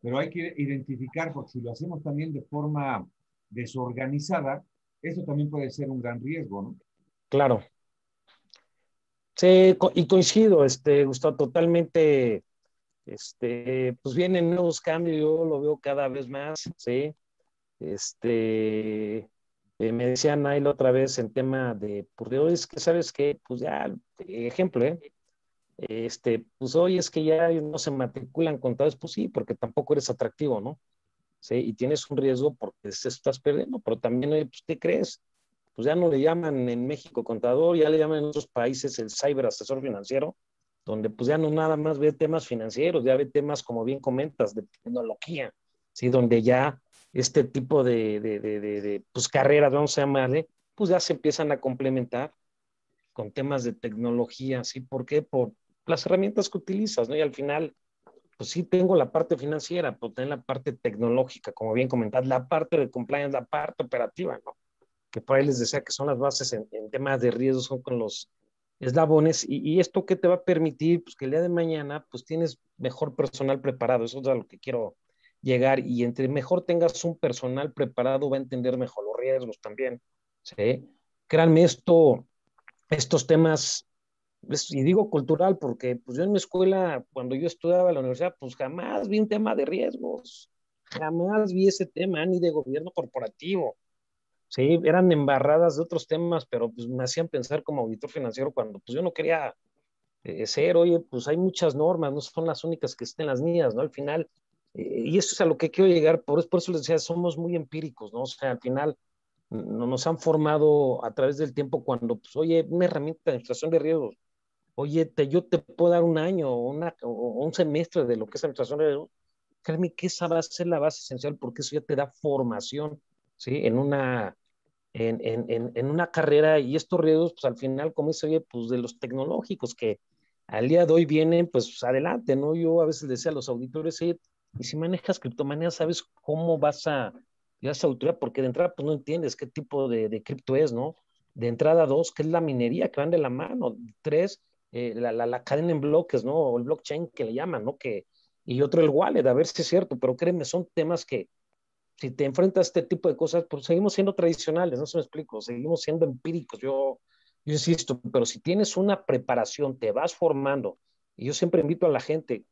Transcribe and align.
Pero 0.00 0.18
hay 0.18 0.30
que 0.30 0.54
identificar, 0.56 1.32
porque 1.32 1.52
si 1.52 1.60
lo 1.60 1.72
hacemos 1.72 2.02
también 2.02 2.32
de 2.32 2.42
forma 2.42 3.06
desorganizada, 3.50 4.64
eso 5.02 5.24
también 5.24 5.50
puede 5.50 5.70
ser 5.70 5.90
un 5.90 6.00
gran 6.00 6.22
riesgo, 6.22 6.62
¿no? 6.62 6.76
Claro. 7.28 7.62
Sí, 9.34 9.76
y 9.94 10.06
coincido, 10.06 10.64
este, 10.64 11.04
Gustavo, 11.04 11.36
totalmente, 11.36 12.42
este, 13.06 13.96
pues 14.02 14.14
vienen 14.16 14.50
nuevos 14.50 14.80
cambios, 14.80 15.18
yo 15.18 15.44
lo 15.44 15.60
veo 15.60 15.78
cada 15.78 16.08
vez 16.08 16.28
más, 16.28 16.68
¿sí? 16.76 17.14
Este, 17.78 19.18
eh, 19.78 19.92
me 19.92 20.06
decían 20.06 20.44
ahí 20.46 20.60
la 20.60 20.70
otra 20.70 20.90
vez 20.90 21.18
en 21.20 21.32
tema 21.32 21.72
de, 21.74 22.08
pues 22.16 22.32
es 22.52 22.66
que 22.66 22.80
sabes 22.80 23.12
que, 23.12 23.40
pues 23.46 23.60
ya, 23.60 23.94
ejemplo, 24.18 24.84
¿eh? 24.84 24.98
Este, 25.78 26.44
pues 26.58 26.74
hoy 26.74 26.98
es 26.98 27.10
que 27.10 27.24
ya 27.24 27.48
no 27.50 27.78
se 27.78 27.90
matriculan 27.90 28.58
contadores, 28.58 28.96
pues 28.96 29.12
sí, 29.12 29.28
porque 29.28 29.54
tampoco 29.54 29.94
eres 29.94 30.10
atractivo, 30.10 30.60
¿no? 30.60 30.78
Sí, 31.40 31.54
y 31.56 31.72
tienes 31.74 32.10
un 32.10 32.16
riesgo 32.16 32.54
porque 32.54 32.90
se 32.92 33.08
estás 33.08 33.38
perdiendo, 33.40 33.78
pero 33.78 33.98
también, 33.98 34.48
pues, 34.48 34.62
¿qué 34.66 34.78
crees? 34.78 35.22
Pues 35.74 35.86
ya 35.86 35.94
no 35.94 36.08
le 36.08 36.20
llaman 36.20 36.68
en 36.68 36.86
México 36.86 37.22
contador, 37.22 37.76
ya 37.76 37.88
le 37.88 37.98
llaman 37.98 38.18
en 38.18 38.24
otros 38.24 38.48
países 38.48 38.98
el 38.98 39.10
cyber 39.10 39.46
asesor 39.46 39.80
financiero, 39.80 40.36
donde 40.84 41.10
pues 41.10 41.28
ya 41.28 41.38
no 41.38 41.50
nada 41.50 41.76
más 41.76 41.98
ve 42.00 42.12
temas 42.12 42.46
financieros, 42.46 43.04
ya 43.04 43.16
ve 43.16 43.26
temas, 43.26 43.62
como 43.62 43.84
bien 43.84 44.00
comentas, 44.00 44.54
de 44.54 44.62
tecnología, 44.82 45.54
¿sí? 45.92 46.08
Donde 46.08 46.42
ya 46.42 46.80
este 47.12 47.44
tipo 47.44 47.84
de, 47.84 48.20
de, 48.20 48.40
de, 48.40 48.60
de 48.60 49.04
pues, 49.12 49.28
carreras, 49.28 49.72
vamos 49.72 49.96
a 49.96 50.02
llamarle, 50.02 50.48
pues 50.74 50.90
ya 50.90 50.98
se 50.98 51.12
empiezan 51.12 51.52
a 51.52 51.60
complementar 51.60 52.32
con 53.12 53.32
temas 53.32 53.64
de 53.64 53.72
tecnología, 53.72 54.64
¿sí? 54.64 54.80
¿Por 54.80 55.06
qué? 55.06 55.22
Por, 55.22 55.52
las 55.88 56.06
herramientas 56.06 56.48
que 56.48 56.58
utilizas, 56.58 57.08
¿no? 57.08 57.16
Y 57.16 57.20
al 57.20 57.34
final, 57.34 57.74
pues 58.36 58.50
sí 58.50 58.62
tengo 58.62 58.96
la 58.96 59.10
parte 59.10 59.36
financiera, 59.36 59.96
pero 59.96 60.12
tengo 60.12 60.30
la 60.30 60.42
parte 60.42 60.72
tecnológica, 60.72 61.52
como 61.52 61.72
bien 61.72 61.88
comentad, 61.88 62.24
la 62.24 62.48
parte 62.48 62.76
de 62.76 62.90
compliance, 62.90 63.32
la 63.32 63.44
parte 63.44 63.84
operativa, 63.84 64.38
¿no? 64.44 64.56
Que 65.10 65.20
por 65.20 65.36
ahí 65.36 65.46
les 65.46 65.58
decía 65.58 65.82
que 65.82 65.92
son 65.92 66.06
las 66.06 66.18
bases 66.18 66.52
en, 66.52 66.68
temas 66.90 67.20
de 67.20 67.30
riesgo, 67.30 67.60
son 67.60 67.82
con 67.82 67.98
los 67.98 68.30
eslabones, 68.80 69.44
y, 69.48 69.80
esto 69.80 70.06
que 70.06 70.14
te 70.14 70.28
va 70.28 70.36
a 70.36 70.44
permitir, 70.44 71.02
pues 71.02 71.16
que 71.16 71.24
el 71.24 71.32
día 71.32 71.40
de 71.40 71.48
mañana, 71.48 72.06
pues 72.10 72.24
tienes 72.24 72.60
mejor 72.76 73.16
personal 73.16 73.60
preparado, 73.60 74.04
eso 74.04 74.20
es 74.20 74.28
a 74.28 74.34
lo 74.34 74.46
que 74.46 74.58
quiero 74.58 74.96
llegar 75.42 75.80
y 75.80 76.04
entre 76.04 76.28
mejor 76.28 76.64
tengas 76.64 77.04
un 77.04 77.16
personal 77.16 77.72
preparado 77.72 78.28
va 78.28 78.36
a 78.36 78.40
entender 78.40 78.76
mejor 78.76 79.04
los 79.04 79.16
riesgos 79.16 79.58
también. 79.60 80.00
¿sí? 80.42 80.88
Créanme, 81.26 81.64
esto, 81.64 82.26
estos 82.88 83.26
temas, 83.26 83.87
y 84.42 84.82
digo 84.82 85.10
cultural 85.10 85.58
porque 85.58 85.96
pues 85.96 86.18
yo 86.18 86.24
en 86.24 86.32
mi 86.32 86.38
escuela, 86.38 87.04
cuando 87.12 87.34
yo 87.34 87.46
estudiaba 87.46 87.90
en 87.90 87.94
la 87.94 88.00
universidad, 88.00 88.34
pues 88.38 88.56
jamás 88.56 89.08
vi 89.08 89.20
un 89.20 89.28
tema 89.28 89.54
de 89.54 89.64
riesgos, 89.64 90.50
jamás 90.84 91.52
vi 91.52 91.68
ese 91.68 91.86
tema 91.86 92.24
ni 92.24 92.40
de 92.40 92.50
gobierno 92.50 92.90
corporativo. 92.90 93.76
Sí, 94.48 94.80
eran 94.84 95.12
embarradas 95.12 95.76
de 95.76 95.82
otros 95.82 96.06
temas, 96.06 96.46
pero 96.46 96.70
pues 96.70 96.88
me 96.88 97.04
hacían 97.04 97.28
pensar 97.28 97.62
como 97.62 97.82
auditor 97.82 98.10
financiero 98.10 98.52
cuando 98.52 98.78
pues 98.78 98.94
yo 98.94 99.02
no 99.02 99.12
quería 99.12 99.54
eh, 100.24 100.46
ser, 100.46 100.76
oye, 100.76 101.00
pues 101.00 101.28
hay 101.28 101.36
muchas 101.36 101.74
normas, 101.74 102.12
no 102.12 102.20
son 102.20 102.46
las 102.46 102.64
únicas 102.64 102.96
que 102.96 103.04
estén 103.04 103.26
las 103.26 103.42
mías, 103.42 103.74
¿no? 103.74 103.82
Al 103.82 103.90
final, 103.90 104.28
eh, 104.74 105.02
y 105.04 105.18
eso 105.18 105.34
es 105.34 105.40
a 105.40 105.44
lo 105.44 105.58
que 105.58 105.70
quiero 105.70 105.90
llegar, 105.90 106.22
por, 106.22 106.48
por 106.48 106.58
eso 106.58 106.72
les 106.72 106.82
decía, 106.82 106.98
somos 106.98 107.36
muy 107.38 107.56
empíricos, 107.56 108.12
¿no? 108.12 108.22
O 108.22 108.26
sea, 108.26 108.52
al 108.52 108.60
final 108.60 108.96
no 109.50 109.86
nos 109.86 110.06
han 110.06 110.18
formado 110.18 111.04
a 111.04 111.12
través 111.14 111.38
del 111.38 111.54
tiempo 111.54 111.84
cuando, 111.84 112.16
pues, 112.16 112.34
oye, 112.36 112.66
una 112.68 112.86
herramienta 112.86 113.20
de 113.24 113.30
administración 113.32 113.70
de 113.70 113.78
riesgos, 113.78 114.16
oye, 114.80 115.06
te, 115.06 115.28
yo 115.28 115.44
te 115.44 115.58
puedo 115.58 115.90
dar 115.92 116.04
un 116.04 116.18
año 116.18 116.56
una, 116.56 116.94
o 117.02 117.10
un 117.44 117.52
semestre 117.52 118.04
de 118.04 118.16
lo 118.16 118.26
que 118.26 118.38
es 118.38 118.44
administración 118.44 118.78
de 118.78 119.06
créeme 119.62 119.92
que 119.94 120.06
esa 120.06 120.28
va 120.28 120.38
a 120.38 120.42
ser 120.42 120.68
la 120.68 120.78
base 120.78 121.00
esencial 121.00 121.36
porque 121.36 121.62
eso 121.62 121.74
ya 121.76 121.80
te 121.82 121.96
da 121.96 122.06
formación, 122.06 123.00
¿sí? 123.36 123.66
En 123.66 123.78
una, 123.78 124.36
en, 124.92 125.20
en, 125.22 125.72
en 125.74 125.86
una 125.90 126.10
carrera 126.10 126.58
y 126.60 126.76
estos 126.76 127.00
riesgos, 127.00 127.32
pues 127.34 127.44
al 127.44 127.56
final, 127.56 127.92
como 127.92 128.08
dice, 128.10 128.26
oye, 128.28 128.40
pues 128.40 128.68
de 128.68 128.78
los 128.78 128.98
tecnológicos 129.00 129.74
que 129.74 130.00
al 130.46 130.68
día 130.68 130.86
de 130.86 130.92
hoy 130.92 131.06
vienen, 131.06 131.48
pues 131.48 131.82
adelante, 131.84 132.36
¿no? 132.36 132.54
Yo 132.54 132.80
a 132.80 132.86
veces 132.86 133.08
decía 133.08 133.32
a 133.32 133.34
los 133.34 133.48
auditores, 133.48 134.00
oye, 134.02 134.18
y 134.58 134.64
si 134.64 134.76
manejas 134.76 135.18
criptomonedas, 135.20 135.74
¿sabes 135.74 136.04
cómo 136.22 136.58
vas 136.58 136.86
a 136.86 137.12
ya 137.60 137.72
esa 137.72 137.88
autoridad, 137.88 138.18
porque 138.20 138.40
de 138.42 138.48
entrada 138.48 138.74
pues 138.76 138.86
no 138.86 138.92
entiendes 138.92 139.36
qué 139.36 139.46
tipo 139.46 139.88
de, 139.88 140.08
de 140.08 140.22
cripto 140.22 140.56
es, 140.56 140.72
¿no? 140.72 140.96
De 141.34 141.48
entrada 141.48 141.86
dos, 141.86 142.12
¿qué 142.12 142.22
es 142.22 142.28
la 142.28 142.40
minería 142.40 142.90
que 142.90 143.00
van 143.00 143.10
de 143.10 143.18
la 143.18 143.30
mano? 143.30 143.76
Tres, 144.02 144.40
eh, 144.72 144.92
la, 144.94 145.12
la, 145.12 145.26
la, 145.26 145.44
cadena 145.44 145.72
en 145.72 145.80
bloques, 145.80 146.24
¿no? 146.24 146.34
O 146.34 146.58
el 146.58 146.64
blockchain 146.64 147.08
que 147.08 147.24
le 147.24 147.34
llaman, 147.34 147.64
¿no? 147.64 147.76
Que, 147.76 148.06
y 148.44 148.62
otro 148.62 148.82
el 148.82 148.90
wallet, 148.90 149.26
a 149.26 149.32
ver 149.34 149.46
si 149.46 149.62
es 149.62 149.68
cierto, 149.68 149.98
pero 149.98 150.16
créeme, 150.16 150.44
son 150.44 150.68
temas 150.74 151.04
que 151.04 151.28
si 151.96 152.10
te 152.12 152.24
enfrentas 152.24 152.66
a 152.66 152.68
este 152.68 152.82
tipo 152.82 153.08
de 153.08 153.16
cosas, 153.16 153.44
pues 153.50 153.64
seguimos 153.64 153.94
siendo 153.94 154.14
tradicionales, 154.14 154.78
no 154.78 154.86
se 154.86 154.98
me 154.98 155.02
explico, 155.02 155.40
seguimos 155.40 155.82
siendo 155.82 156.06
empíricos, 156.06 156.60
yo, 156.60 157.00
yo 157.44 157.52
insisto, 157.52 158.00
pero 158.12 158.24
si 158.24 158.40
tienes 158.40 158.76
una 158.76 159.04
preparación, 159.04 159.78
te 159.78 159.92
vas 159.92 160.14
formando, 160.14 160.78
y 161.16 161.26
yo 161.26 161.34
siempre 161.34 161.60
invito 161.60 161.86
a 161.86 161.90
la 161.90 162.00
gente, 162.00 162.44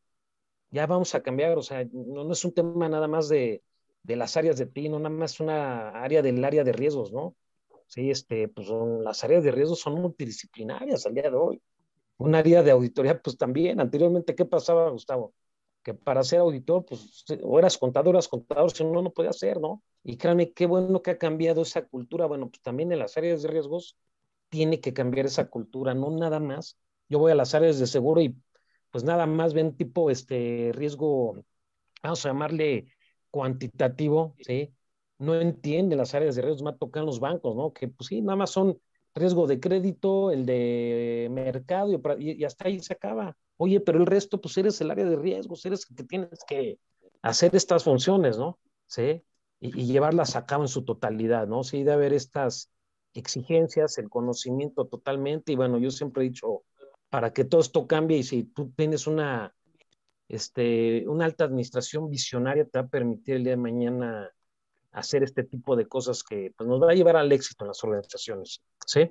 ya 0.70 0.86
vamos 0.86 1.14
a 1.14 1.22
cambiar, 1.22 1.58
o 1.58 1.62
sea, 1.62 1.84
no, 1.92 2.24
no 2.24 2.32
es 2.32 2.44
un 2.44 2.52
tema 2.52 2.88
nada 2.88 3.08
más 3.08 3.28
de, 3.28 3.62
de 4.02 4.16
las 4.16 4.36
áreas 4.36 4.56
de 4.58 4.66
ti, 4.66 4.88
no 4.88 4.98
nada 4.98 5.14
más 5.14 5.40
una 5.40 5.90
área 5.90 6.22
del 6.22 6.44
área 6.44 6.64
de 6.64 6.72
riesgos, 6.72 7.12
¿no? 7.12 7.36
Sí, 7.86 8.10
este, 8.10 8.48
pues 8.48 8.66
son, 8.68 9.04
las 9.04 9.22
áreas 9.24 9.44
de 9.44 9.52
riesgos 9.52 9.80
son 9.80 9.94
multidisciplinarias 9.94 11.06
al 11.06 11.14
día 11.14 11.30
de 11.30 11.36
hoy. 11.36 11.62
Un 12.18 12.34
área 12.34 12.62
de 12.62 12.70
auditoría, 12.70 13.20
pues 13.20 13.36
también, 13.36 13.80
anteriormente, 13.80 14.34
¿qué 14.34 14.44
pasaba, 14.44 14.90
Gustavo? 14.90 15.34
Que 15.82 15.94
para 15.94 16.24
ser 16.24 16.40
auditor, 16.40 16.84
pues, 16.86 17.24
o 17.42 17.58
eras 17.58 17.78
contador, 17.78 18.14
eras 18.14 18.28
contador, 18.28 18.72
si 18.72 18.84
no, 18.84 19.02
no 19.02 19.12
podía 19.12 19.32
ser, 19.32 19.60
¿no? 19.60 19.82
Y 20.02 20.16
créanme, 20.16 20.52
qué 20.52 20.66
bueno 20.66 21.02
que 21.02 21.12
ha 21.12 21.18
cambiado 21.18 21.62
esa 21.62 21.82
cultura. 21.86 22.26
Bueno, 22.26 22.48
pues 22.50 22.62
también 22.62 22.90
en 22.92 22.98
las 23.00 23.16
áreas 23.16 23.42
de 23.42 23.48
riesgos 23.48 23.96
tiene 24.48 24.80
que 24.80 24.92
cambiar 24.94 25.26
esa 25.26 25.48
cultura, 25.48 25.94
no 25.94 26.10
nada 26.10 26.40
más. 26.40 26.78
Yo 27.08 27.18
voy 27.18 27.32
a 27.32 27.34
las 27.34 27.54
áreas 27.54 27.78
de 27.78 27.86
seguro 27.86 28.20
y 28.22 28.34
pues 28.90 29.04
nada 29.04 29.26
más 29.26 29.52
ven 29.54 29.76
tipo 29.76 30.10
este 30.10 30.72
riesgo, 30.74 31.44
vamos 32.02 32.24
a 32.24 32.30
llamarle 32.30 32.86
cuantitativo, 33.30 34.34
¿sí? 34.40 34.72
No 35.18 35.34
entiende 35.40 35.96
las 35.96 36.14
áreas 36.14 36.36
de 36.36 36.42
riesgo, 36.42 36.64
más 36.64 36.78
tocan 36.78 37.06
los 37.06 37.20
bancos, 37.20 37.54
¿no? 37.56 37.72
Que 37.72 37.88
pues 37.88 38.08
sí, 38.08 38.22
nada 38.22 38.36
más 38.36 38.50
son 38.50 38.80
riesgo 39.16 39.46
de 39.46 39.58
crédito, 39.58 40.30
el 40.30 40.46
de 40.46 41.28
mercado 41.30 41.90
y, 42.18 42.44
hasta 42.44 42.68
ahí 42.68 42.80
se 42.80 42.92
acaba. 42.92 43.36
Oye, 43.56 43.80
pero 43.80 43.98
el 43.98 44.06
resto, 44.06 44.40
pues 44.40 44.56
eres 44.58 44.80
el 44.80 44.90
área 44.90 45.04
de 45.04 45.16
riesgos, 45.16 45.64
eres 45.66 45.86
el 45.90 45.96
que 45.96 46.04
tienes 46.04 46.44
que 46.46 46.78
hacer 47.22 47.54
estas 47.56 47.84
funciones, 47.84 48.38
¿no? 48.38 48.58
¿Sí? 48.86 49.22
Y, 49.60 49.80
y 49.80 49.86
llevarlas 49.86 50.36
a 50.36 50.46
cabo 50.46 50.64
en 50.64 50.68
su 50.68 50.84
totalidad, 50.84 51.46
¿no? 51.46 51.64
Sí, 51.64 51.82
de 51.82 51.92
haber 51.92 52.12
estas 52.12 52.70
exigencias, 53.14 53.98
el 53.98 54.08
conocimiento 54.08 54.86
totalmente. 54.86 55.52
Y 55.52 55.56
bueno, 55.56 55.78
yo 55.78 55.90
siempre 55.90 56.24
he 56.24 56.28
dicho, 56.28 56.62
para 57.08 57.32
que 57.32 57.44
todo 57.44 57.60
esto 57.60 57.86
cambie 57.86 58.18
y 58.18 58.22
si 58.22 58.44
tú 58.44 58.70
tienes 58.76 59.06
una 59.06 59.52
este, 60.28 61.06
una 61.08 61.24
alta 61.24 61.44
administración 61.44 62.10
visionaria 62.10 62.64
te 62.64 62.78
va 62.78 62.86
a 62.86 62.88
permitir 62.88 63.36
el 63.36 63.44
día 63.44 63.52
de 63.52 63.56
mañana 63.56 64.30
hacer 64.96 65.22
este 65.22 65.44
tipo 65.44 65.76
de 65.76 65.86
cosas 65.86 66.22
que 66.22 66.52
pues, 66.56 66.66
nos 66.66 66.82
va 66.82 66.90
a 66.90 66.94
llevar 66.94 67.16
al 67.16 67.30
éxito 67.30 67.64
en 67.64 67.68
las 67.68 67.84
organizaciones. 67.84 68.62
¿Sí? 68.86 69.10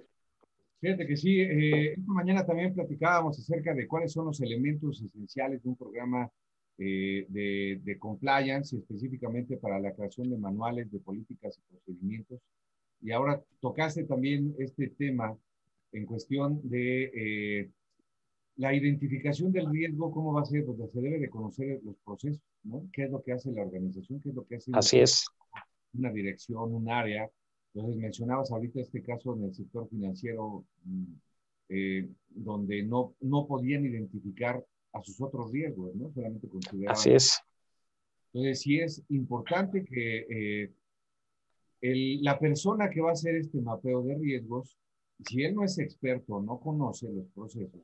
Fíjate 0.82 1.08
que 1.08 1.16
sí, 1.16 1.40
eh, 1.40 1.94
esta 1.94 2.12
mañana 2.12 2.46
también 2.46 2.74
platicábamos 2.74 3.40
acerca 3.40 3.74
de 3.74 3.88
cuáles 3.88 4.12
son 4.12 4.26
los 4.26 4.42
elementos 4.42 5.02
esenciales 5.02 5.62
de 5.64 5.70
un 5.70 5.76
programa 5.76 6.30
eh, 6.78 7.26
de, 7.30 7.80
de, 7.84 8.00
compliance, 8.00 8.76
específicamente 8.76 9.58
para 9.58 9.80
la 9.80 9.94
creación 9.94 10.30
de 10.30 10.38
manuales 10.38 10.92
de 10.92 11.00
políticas 11.00 11.58
y 11.58 11.74
procedimientos. 11.74 12.40
Y 13.02 13.12
ahora 13.12 13.42
tocaste 13.62 14.04
también 14.06 14.56
este 14.58 14.88
tema 14.88 15.38
en 15.92 16.06
cuestión 16.06 16.60
de 16.68 17.12
eh, 17.16 17.70
la 18.58 18.74
identificación 18.74 19.52
del 19.52 19.70
riesgo, 19.70 20.12
¿cómo 20.12 20.34
va 20.34 20.42
a 20.42 20.46
ser? 20.46 20.66
Pues 20.66 20.78
se 20.92 21.02
debe 21.02 21.20
de 21.20 21.30
conocer 21.30 21.80
los 21.84 21.96
procesos, 22.04 22.42
¿no? 22.64 22.88
¿Qué 22.92 23.04
es 23.04 23.12
lo 23.12 23.22
que 23.22 23.34
hace 23.34 23.52
la 23.52 23.64
organización? 23.64 24.20
¿Qué 24.22 24.30
es 24.30 24.36
lo 24.36 24.46
que 24.46 24.56
hace 24.56 24.72
Así 24.74 25.00
es. 25.00 25.26
Una 25.98 26.12
dirección, 26.12 26.74
un 26.74 26.90
área? 26.90 27.30
Entonces, 27.74 27.98
mencionabas 28.02 28.52
ahorita 28.52 28.80
este 28.80 29.02
caso 29.02 29.36
en 29.36 29.46
el 29.46 29.54
sector 29.54 29.88
financiero, 29.90 30.66
mm, 30.84 31.14
eh, 31.70 32.10
donde 32.30 32.84
no, 32.84 33.16
no 33.22 33.48
podían 33.48 33.86
identificar 33.86 34.64
a 34.94 35.02
sus 35.02 35.20
otros 35.22 35.52
riesgos, 35.52 35.94
¿no? 35.96 36.12
Solamente 36.14 36.48
consideraban. 36.48 36.98
Así 36.98 37.12
es. 37.12 37.42
Entonces, 38.34 38.62
sí 38.62 38.80
es 38.80 39.04
importante 39.10 39.84
que 39.84 40.26
eh, 40.30 40.72
el, 41.82 42.24
la 42.24 42.40
persona 42.40 42.90
que 42.90 43.02
va 43.02 43.10
a 43.10 43.14
hacer 43.14 43.36
este 43.36 43.62
mapeo 43.62 44.04
de 44.04 44.16
riesgos, 44.16 44.78
si 45.26 45.44
él 45.44 45.56
no 45.56 45.64
es 45.64 45.78
experto, 45.80 46.42
no 46.42 46.60
conoce 46.60 47.12
los 47.12 47.28
procesos, 47.28 47.82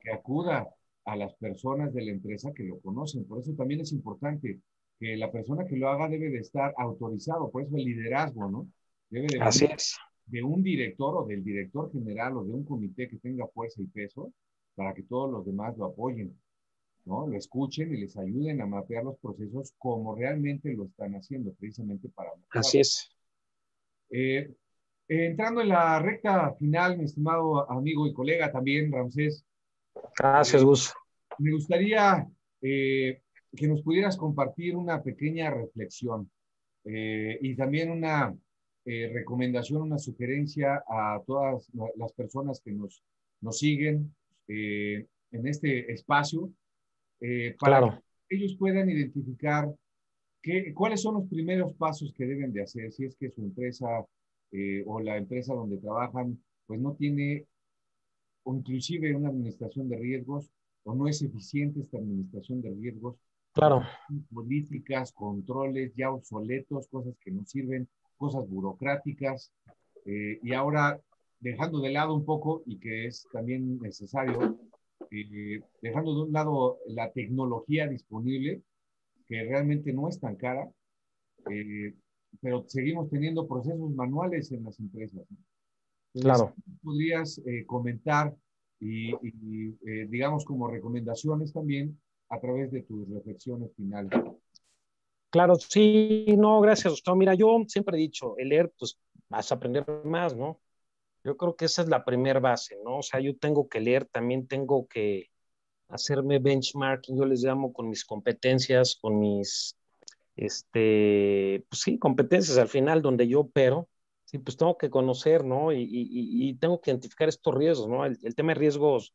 que 0.00 0.12
acuda 0.12 0.68
a 1.04 1.16
las 1.16 1.34
personas 1.34 1.92
de 1.92 2.04
la 2.04 2.12
empresa 2.12 2.52
que 2.54 2.64
lo 2.64 2.78
conocen. 2.80 3.24
Por 3.24 3.40
eso 3.40 3.52
también 3.54 3.80
es 3.80 3.92
importante 3.92 4.60
que 4.98 5.16
la 5.16 5.30
persona 5.30 5.64
que 5.66 5.76
lo 5.76 5.88
haga 5.88 6.08
debe 6.08 6.30
de 6.30 6.38
estar 6.38 6.74
autorizado, 6.76 7.50
por 7.50 7.62
eso 7.62 7.76
el 7.76 7.84
liderazgo, 7.84 8.50
¿no? 8.50 8.68
Debe 9.10 9.26
de 9.26 9.40
Así 9.40 9.66
es. 9.66 9.96
de 10.26 10.42
un 10.42 10.62
director 10.62 11.16
o 11.16 11.26
del 11.26 11.44
director 11.44 11.90
general 11.92 12.36
o 12.36 12.44
de 12.44 12.52
un 12.52 12.64
comité 12.64 13.08
que 13.08 13.18
tenga 13.18 13.46
fuerza 13.48 13.82
y 13.82 13.86
peso 13.86 14.32
para 14.74 14.94
que 14.94 15.02
todos 15.02 15.30
los 15.30 15.44
demás 15.44 15.76
lo 15.76 15.86
apoyen, 15.86 16.38
¿no? 17.04 17.26
Lo 17.26 17.36
escuchen 17.36 17.94
y 17.94 17.98
les 17.98 18.16
ayuden 18.16 18.60
a 18.60 18.66
mapear 18.66 19.04
los 19.04 19.18
procesos 19.18 19.74
como 19.78 20.14
realmente 20.14 20.72
lo 20.72 20.84
están 20.84 21.14
haciendo, 21.14 21.52
precisamente 21.54 22.08
para... 22.08 22.30
Así 22.50 22.80
es. 22.80 23.10
Eh, 24.10 24.52
entrando 25.08 25.60
en 25.60 25.68
la 25.68 25.98
recta 25.98 26.54
final, 26.54 26.98
mi 26.98 27.04
estimado 27.04 27.70
amigo 27.70 28.06
y 28.06 28.14
colega 28.14 28.50
también, 28.50 28.90
Ramsés, 28.90 29.44
Gracias, 30.18 30.62
eh, 30.62 30.64
Gus. 30.64 30.94
Me 31.38 31.52
gustaría 31.52 32.26
eh, 32.60 33.22
que 33.56 33.68
nos 33.68 33.82
pudieras 33.82 34.16
compartir 34.16 34.76
una 34.76 35.02
pequeña 35.02 35.50
reflexión 35.50 36.30
eh, 36.84 37.38
y 37.40 37.54
también 37.54 37.90
una 37.90 38.36
eh, 38.84 39.10
recomendación, 39.12 39.82
una 39.82 39.98
sugerencia 39.98 40.82
a 40.88 41.20
todas 41.26 41.68
las 41.96 42.12
personas 42.12 42.60
que 42.60 42.72
nos, 42.72 43.02
nos 43.40 43.58
siguen 43.58 44.14
eh, 44.48 45.06
en 45.30 45.46
este 45.46 45.92
espacio 45.92 46.50
para 47.58 47.78
claro. 47.78 48.02
que 48.28 48.36
ellos 48.36 48.54
puedan 48.58 48.90
identificar 48.90 49.72
qué, 50.42 50.74
cuáles 50.74 51.00
son 51.00 51.14
los 51.14 51.28
primeros 51.28 51.72
pasos 51.74 52.12
que 52.14 52.26
deben 52.26 52.52
de 52.52 52.62
hacer 52.62 52.92
si 52.92 53.06
es 53.06 53.16
que 53.16 53.30
su 53.30 53.40
empresa 53.40 54.04
o 54.86 55.00
la 55.00 55.16
empresa 55.16 55.54
donde 55.54 55.78
trabajan 55.78 56.38
pues 56.66 56.78
no 56.80 56.94
tiene 56.94 57.46
o 58.44 58.54
inclusive 58.54 59.14
una 59.14 59.30
administración 59.30 59.88
de 59.88 59.96
riesgos, 59.96 60.50
o 60.84 60.94
no 60.94 61.08
es 61.08 61.22
eficiente 61.22 61.80
esta 61.80 61.98
administración 61.98 62.60
de 62.62 62.70
riesgos. 62.70 63.16
Claro. 63.54 63.82
Políticas, 64.32 65.12
controles 65.12 65.94
ya 65.94 66.10
obsoletos, 66.10 66.88
cosas 66.88 67.14
que 67.20 67.30
no 67.30 67.46
sirven, 67.46 67.88
cosas 68.16 68.48
burocráticas. 68.48 69.52
Eh, 70.04 70.40
y 70.42 70.52
ahora, 70.52 71.00
dejando 71.38 71.80
de 71.80 71.92
lado 71.92 72.14
un 72.14 72.24
poco, 72.24 72.64
y 72.66 72.80
que 72.80 73.06
es 73.06 73.28
también 73.32 73.78
necesario, 73.78 74.58
eh, 75.08 75.62
dejando 75.80 76.16
de 76.16 76.22
un 76.22 76.32
lado 76.32 76.78
la 76.88 77.12
tecnología 77.12 77.86
disponible, 77.86 78.60
que 79.28 79.44
realmente 79.44 79.92
no 79.92 80.08
es 80.08 80.18
tan 80.18 80.34
cara, 80.34 80.68
eh, 81.48 81.94
pero 82.40 82.64
seguimos 82.66 83.08
teniendo 83.08 83.46
procesos 83.46 83.90
manuales 83.92 84.50
en 84.50 84.64
las 84.64 84.80
empresas. 84.80 85.24
¿no? 85.30 85.36
Entonces, 86.14 86.22
claro. 86.22 86.54
Podrías 86.82 87.40
comentar 87.66 88.34
y, 88.80 89.14
y 89.22 89.76
digamos, 90.08 90.44
como 90.44 90.68
recomendaciones 90.68 91.52
también 91.52 91.98
a 92.34 92.40
través 92.40 92.70
de 92.72 92.82
tus 92.82 93.08
reflexiones 93.08 93.70
finales. 93.76 94.10
Claro, 95.30 95.54
sí, 95.56 96.26
no, 96.36 96.60
gracias, 96.60 96.92
Gustavo. 96.92 97.16
Mira, 97.16 97.34
yo 97.34 97.64
siempre 97.66 97.96
he 97.96 98.00
dicho, 98.00 98.36
el 98.38 98.48
leer, 98.50 98.72
pues 98.78 98.98
vas 99.28 99.50
a 99.50 99.56
aprender 99.56 99.84
más, 100.04 100.36
¿no? 100.36 100.60
Yo 101.24 101.36
creo 101.36 101.56
que 101.56 101.64
esa 101.64 101.82
es 101.82 101.88
la 101.88 102.04
primera 102.04 102.40
base, 102.40 102.76
¿no? 102.84 102.98
O 102.98 103.02
sea, 103.02 103.20
yo 103.20 103.36
tengo 103.36 103.68
que 103.68 103.80
leer, 103.80 104.04
también 104.06 104.46
tengo 104.46 104.86
que 104.86 105.30
hacerme 105.88 106.38
benchmarking, 106.38 107.16
yo 107.16 107.24
les 107.24 107.42
llamo 107.42 107.72
con 107.72 107.88
mis 107.88 108.04
competencias, 108.04 108.96
con 108.96 109.18
mis, 109.18 109.76
este, 110.36 111.64
pues 111.68 111.80
sí, 111.82 111.98
competencias 111.98 112.58
al 112.58 112.68
final 112.68 113.02
donde 113.02 113.26
yo 113.28 113.40
opero, 113.40 113.88
sí, 114.24 114.38
pues 114.38 114.56
tengo 114.56 114.76
que 114.76 114.90
conocer, 114.90 115.44
¿no? 115.44 115.72
Y, 115.72 115.82
y, 115.82 116.48
y 116.48 116.54
tengo 116.54 116.80
que 116.80 116.90
identificar 116.90 117.28
estos 117.28 117.54
riesgos, 117.54 117.88
¿no? 117.88 118.04
El, 118.04 118.18
el, 118.22 118.34
tema 118.34 118.52
de 118.52 118.60
riesgos, 118.60 119.14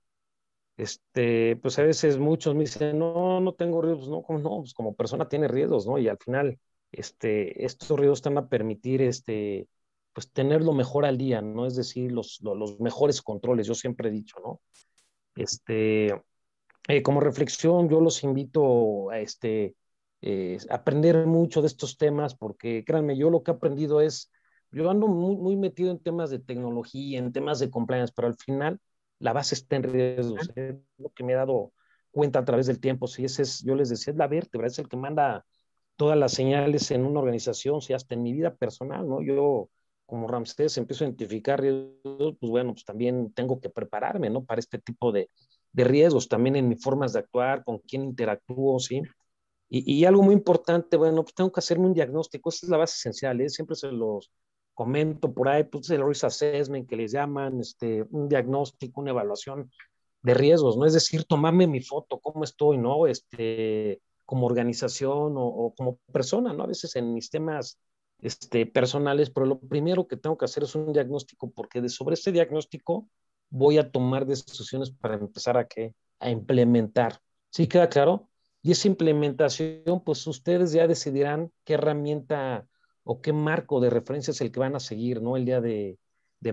este, 0.79 1.57
pues 1.57 1.77
a 1.77 1.83
veces 1.83 2.17
muchos 2.17 2.55
me 2.55 2.61
dicen, 2.61 2.97
no, 2.97 3.41
no 3.41 3.53
tengo 3.53 3.81
riesgos, 3.81 4.07
no, 4.07 4.21
como 4.23 4.39
no, 4.39 4.59
pues 4.59 4.73
como 4.73 4.95
persona 4.95 5.27
tiene 5.27 5.49
riesgos, 5.49 5.85
¿no? 5.85 5.97
Y 5.97 6.07
al 6.07 6.17
final, 6.17 6.57
este, 6.91 7.65
estos 7.65 7.99
riesgos 7.99 8.19
están 8.19 8.37
a 8.37 8.47
permitir, 8.47 9.01
este, 9.01 9.67
pues 10.13 10.31
tenerlo 10.31 10.71
mejor 10.73 11.05
al 11.05 11.17
día, 11.17 11.41
¿no? 11.41 11.65
Es 11.65 11.75
decir, 11.75 12.13
los, 12.13 12.39
los, 12.41 12.79
mejores 12.79 13.21
controles, 13.21 13.67
yo 13.67 13.75
siempre 13.75 14.07
he 14.07 14.11
dicho, 14.11 14.37
¿no? 14.39 14.61
Este, 15.35 16.13
eh, 16.87 17.03
como 17.03 17.19
reflexión, 17.19 17.89
yo 17.89 17.99
los 17.99 18.23
invito 18.23 19.09
a 19.11 19.19
este, 19.19 19.75
eh, 20.21 20.59
aprender 20.69 21.27
mucho 21.27 21.61
de 21.61 21.67
estos 21.67 21.97
temas, 21.97 22.35
porque 22.35 22.85
créanme, 22.85 23.17
yo 23.17 23.29
lo 23.29 23.43
que 23.43 23.51
he 23.51 23.53
aprendido 23.55 23.99
es, 23.99 24.31
yo 24.71 24.89
ando 24.89 25.07
muy, 25.07 25.35
muy 25.35 25.57
metido 25.57 25.91
en 25.91 25.99
temas 25.99 26.29
de 26.29 26.39
tecnología, 26.39 27.19
en 27.19 27.33
temas 27.33 27.59
de 27.59 27.69
compliance, 27.69 28.13
pero 28.15 28.29
al 28.29 28.35
final 28.37 28.79
la 29.19 29.33
base 29.33 29.55
está 29.55 29.75
en 29.75 29.83
riesgos, 29.83 30.49
es 30.55 30.75
lo 30.97 31.09
que 31.09 31.23
me 31.23 31.33
he 31.33 31.35
dado 31.35 31.73
cuenta 32.11 32.39
a 32.39 32.45
través 32.45 32.67
del 32.67 32.79
tiempo, 32.79 33.07
si 33.07 33.25
ese 33.25 33.43
es, 33.43 33.63
yo 33.63 33.75
les 33.75 33.89
decía, 33.89 34.11
es 34.11 34.17
la 34.17 34.27
vértebra, 34.27 34.67
es 34.67 34.79
el 34.79 34.89
que 34.89 34.97
manda 34.97 35.45
todas 35.95 36.17
las 36.17 36.31
señales 36.31 36.89
en 36.91 37.05
una 37.05 37.19
organización, 37.19 37.81
si 37.81 37.93
hasta 37.93 38.15
en 38.15 38.23
mi 38.23 38.33
vida 38.33 38.55
personal, 38.55 39.07
¿no? 39.07 39.21
Yo 39.21 39.69
como 40.05 40.27
Ramsés 40.27 40.77
empiezo 40.77 41.03
a 41.03 41.07
identificar 41.07 41.61
riesgos, 41.61 42.35
pues 42.39 42.49
bueno, 42.49 42.73
pues 42.73 42.83
también 42.83 43.31
tengo 43.33 43.59
que 43.61 43.69
prepararme, 43.69 44.29
¿no? 44.29 44.43
Para 44.43 44.59
este 44.59 44.79
tipo 44.79 45.11
de, 45.11 45.29
de 45.71 45.83
riesgos, 45.83 46.27
también 46.27 46.55
en 46.55 46.67
mis 46.67 46.81
formas 46.83 47.13
de 47.13 47.19
actuar, 47.19 47.63
con 47.63 47.79
quién 47.79 48.03
interactúo, 48.03 48.79
¿sí? 48.79 49.01
Y, 49.67 49.99
y, 49.99 50.05
algo 50.05 50.23
muy 50.23 50.33
importante, 50.33 50.97
bueno, 50.97 51.21
pues 51.23 51.35
tengo 51.35 51.51
que 51.51 51.59
hacerme 51.59 51.85
un 51.85 51.93
diagnóstico, 51.93 52.49
esa 52.49 52.65
es 52.65 52.69
la 52.71 52.77
base 52.77 52.95
esencial, 52.95 53.39
¿eh? 53.41 53.49
Siempre 53.49 53.75
se 53.75 53.91
los 53.91 54.31
comento 54.79 55.33
por 55.33 55.49
ahí, 55.49 55.65
pues 55.65 55.89
el 55.89 56.07
risk 56.07 56.23
assessment 56.23 56.87
que 56.87 56.95
les 56.95 57.11
llaman, 57.11 57.59
este, 57.59 58.05
un 58.11 58.29
diagnóstico, 58.29 59.01
una 59.01 59.09
evaluación 59.09 59.69
de 60.21 60.33
riesgos, 60.33 60.77
¿no? 60.77 60.85
Es 60.85 60.93
decir, 60.93 61.25
tomarme 61.25 61.67
mi 61.67 61.81
foto, 61.81 62.17
cómo 62.19 62.45
estoy, 62.45 62.77
¿no? 62.77 63.05
Este, 63.05 64.01
como 64.25 64.45
organización 64.45 65.33
o, 65.35 65.73
como 65.75 65.97
persona, 66.13 66.53
¿no? 66.53 66.63
A 66.63 66.67
veces 66.67 66.95
en 66.95 67.13
mis 67.13 67.29
temas 67.29 67.77
este, 68.21 68.65
personales, 68.65 69.29
pero 69.29 69.45
lo 69.45 69.59
primero 69.59 70.07
que 70.07 70.15
tengo 70.15 70.37
que 70.37 70.45
hacer 70.45 70.63
es 70.63 70.73
un 70.75 70.93
diagnóstico, 70.93 71.51
porque 71.51 71.81
de 71.81 71.89
sobre 71.89 72.13
ese 72.13 72.31
diagnóstico 72.31 73.09
voy 73.49 73.79
a 73.79 73.91
tomar 73.91 74.25
decisiones 74.25 74.91
para 74.91 75.15
empezar 75.15 75.57
a, 75.57 75.67
¿qué? 75.67 75.93
a 76.21 76.29
implementar. 76.29 77.19
¿Sí 77.49 77.67
queda 77.67 77.89
claro? 77.89 78.29
Y 78.61 78.71
esa 78.71 78.87
implementación, 78.87 80.05
pues 80.05 80.25
ustedes 80.25 80.71
ya 80.71 80.87
decidirán 80.87 81.51
qué 81.65 81.73
herramienta 81.73 82.65
o 83.03 83.21
qué 83.21 83.33
marco 83.33 83.79
de 83.79 83.89
referencia 83.89 84.31
es 84.31 84.41
el 84.41 84.51
que 84.51 84.59
van 84.59 84.75
a 84.75 84.79
seguir, 84.79 85.21
¿no? 85.21 85.37
El 85.37 85.45
día 85.45 85.61
de, 85.61 85.97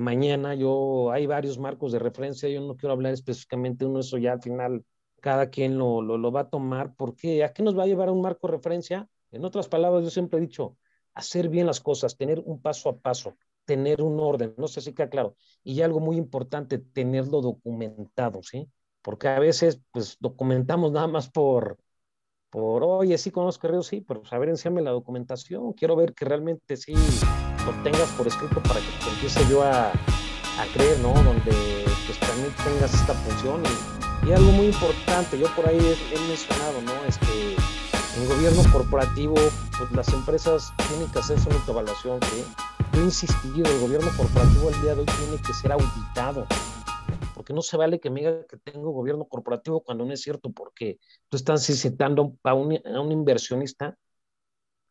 mañana, 0.01 0.55
yo, 0.55 1.11
hay 1.12 1.26
varios 1.26 1.59
marcos 1.59 1.92
de 1.92 1.99
referencia, 1.99 2.49
yo 2.49 2.61
no 2.61 2.76
quiero 2.76 2.92
hablar 2.92 3.12
específicamente 3.12 3.84
de 3.84 3.90
uno, 3.90 4.01
eso 4.01 4.18
ya 4.18 4.32
al 4.32 4.42
final 4.42 4.84
cada 5.20 5.51
quien 5.51 5.78
lo, 5.78 6.03
lo, 6.03 6.32
va 6.32 6.42
a 6.42 6.51
tomar, 6.51 6.94
porque 6.94 7.44
¿a 7.44 7.53
qué 7.53 7.62
nos 7.62 7.76
va 7.76 7.84
a 7.84 7.86
llevar 7.86 8.11
un 8.11 8.20
marco 8.22 8.47
de 8.47 8.55
referencia? 8.55 9.09
En 9.32 9.44
otras 9.44 9.68
palabras, 9.68 10.05
yo 10.05 10.11
siempre 10.11 10.38
he 10.38 10.42
dicho, 10.42 10.76
hacer 11.14 11.49
bien 11.49 11.66
las 11.66 11.80
cosas, 11.80 12.16
tener 12.16 12.40
un 12.44 12.61
paso 12.61 12.88
a 12.90 12.99
paso, 12.99 13.36
tener 13.64 14.03
un 14.03 14.20
orden, 14.20 14.55
no 14.57 14.68
sé 14.68 14.80
si 14.80 14.92
queda 14.92 15.09
claro. 15.09 15.36
Y 15.64 15.80
algo 15.82 16.01
muy 16.01 16.16
importante, 16.16 16.78
tenerlo 16.78 17.40
documentado, 17.40 18.42
¿sí? 18.42 18.70
Porque 19.03 19.28
a 19.28 19.38
veces, 19.38 19.80
pues, 19.92 20.16
documentamos 20.20 20.92
nada 20.92 21.07
más 21.07 21.28
por, 21.30 21.78
por, 22.57 22.83
oye, 22.85 23.19
sí 23.19 23.31
conozco 23.31 23.69
Río, 23.69 23.83
sí, 23.83 24.01
pero 24.01 24.23
pues, 24.23 24.33
enseñarme 24.33 24.81
la 24.81 24.91
documentación, 24.93 25.75
quiero 25.75 25.95
ver 25.95 26.15
que 26.15 26.25
realmente 26.25 26.79
sí 26.79 26.95
lo 27.67 27.83
tengas 27.83 28.09
por 28.13 28.27
escrito 28.27 28.63
para 28.63 28.81
que 28.81 28.87
te 29.05 29.11
empiece 29.11 29.47
yo 29.51 29.63
a, 29.63 29.89
a 29.89 30.67
creer, 30.73 30.99
¿no? 31.01 31.13
Donde, 31.13 31.53
pues, 32.07 32.19
también 32.19 32.51
tengas 32.65 32.95
esta 32.95 33.13
función. 33.13 33.63
Y, 34.27 34.33
algo 34.33 34.53
muy 34.53 34.69
importante, 34.69 35.39
yo 35.39 35.55
por 35.55 35.69
ahí 35.69 35.77
he, 35.77 36.15
he 36.15 36.29
mencionado, 36.29 36.81
¿no? 36.81 36.95
Este, 37.07 37.57
en 38.17 38.27
gobierno 38.27 38.63
corporativo, 38.73 39.35
pues 39.77 39.93
las 39.93 40.09
empresas 40.15 40.73
tienen 40.89 41.11
que 41.11 41.19
hacer 41.19 41.39
su 41.39 41.51
autoevaluación. 41.51 42.21
¿sí? 42.23 42.43
Yo 42.95 43.01
he 43.03 43.05
insistido, 43.05 43.71
el 43.71 43.81
gobierno 43.81 44.09
corporativo 44.17 44.69
al 44.69 44.81
día 44.81 44.95
de 44.95 45.01
hoy 45.03 45.07
tiene 45.19 45.43
que 45.43 45.53
ser 45.53 45.73
auditado. 45.73 46.47
Porque 47.47 47.55
no 47.55 47.62
se 47.62 47.76
vale 47.76 48.01
que 48.01 48.11
me 48.11 48.22
diga 48.22 48.44
que 48.44 48.57
tengo 48.57 48.90
gobierno 48.90 49.24
corporativo 49.26 49.80
cuando 49.80 50.05
no 50.05 50.12
es 50.12 50.20
cierto, 50.20 50.51
porque 50.51 50.99
tú 51.28 51.36
estás 51.36 51.70
incitando 51.70 52.36
a 52.42 52.55
un, 52.55 52.76
a 52.84 53.01
un 53.01 53.12
inversionista 53.12 53.97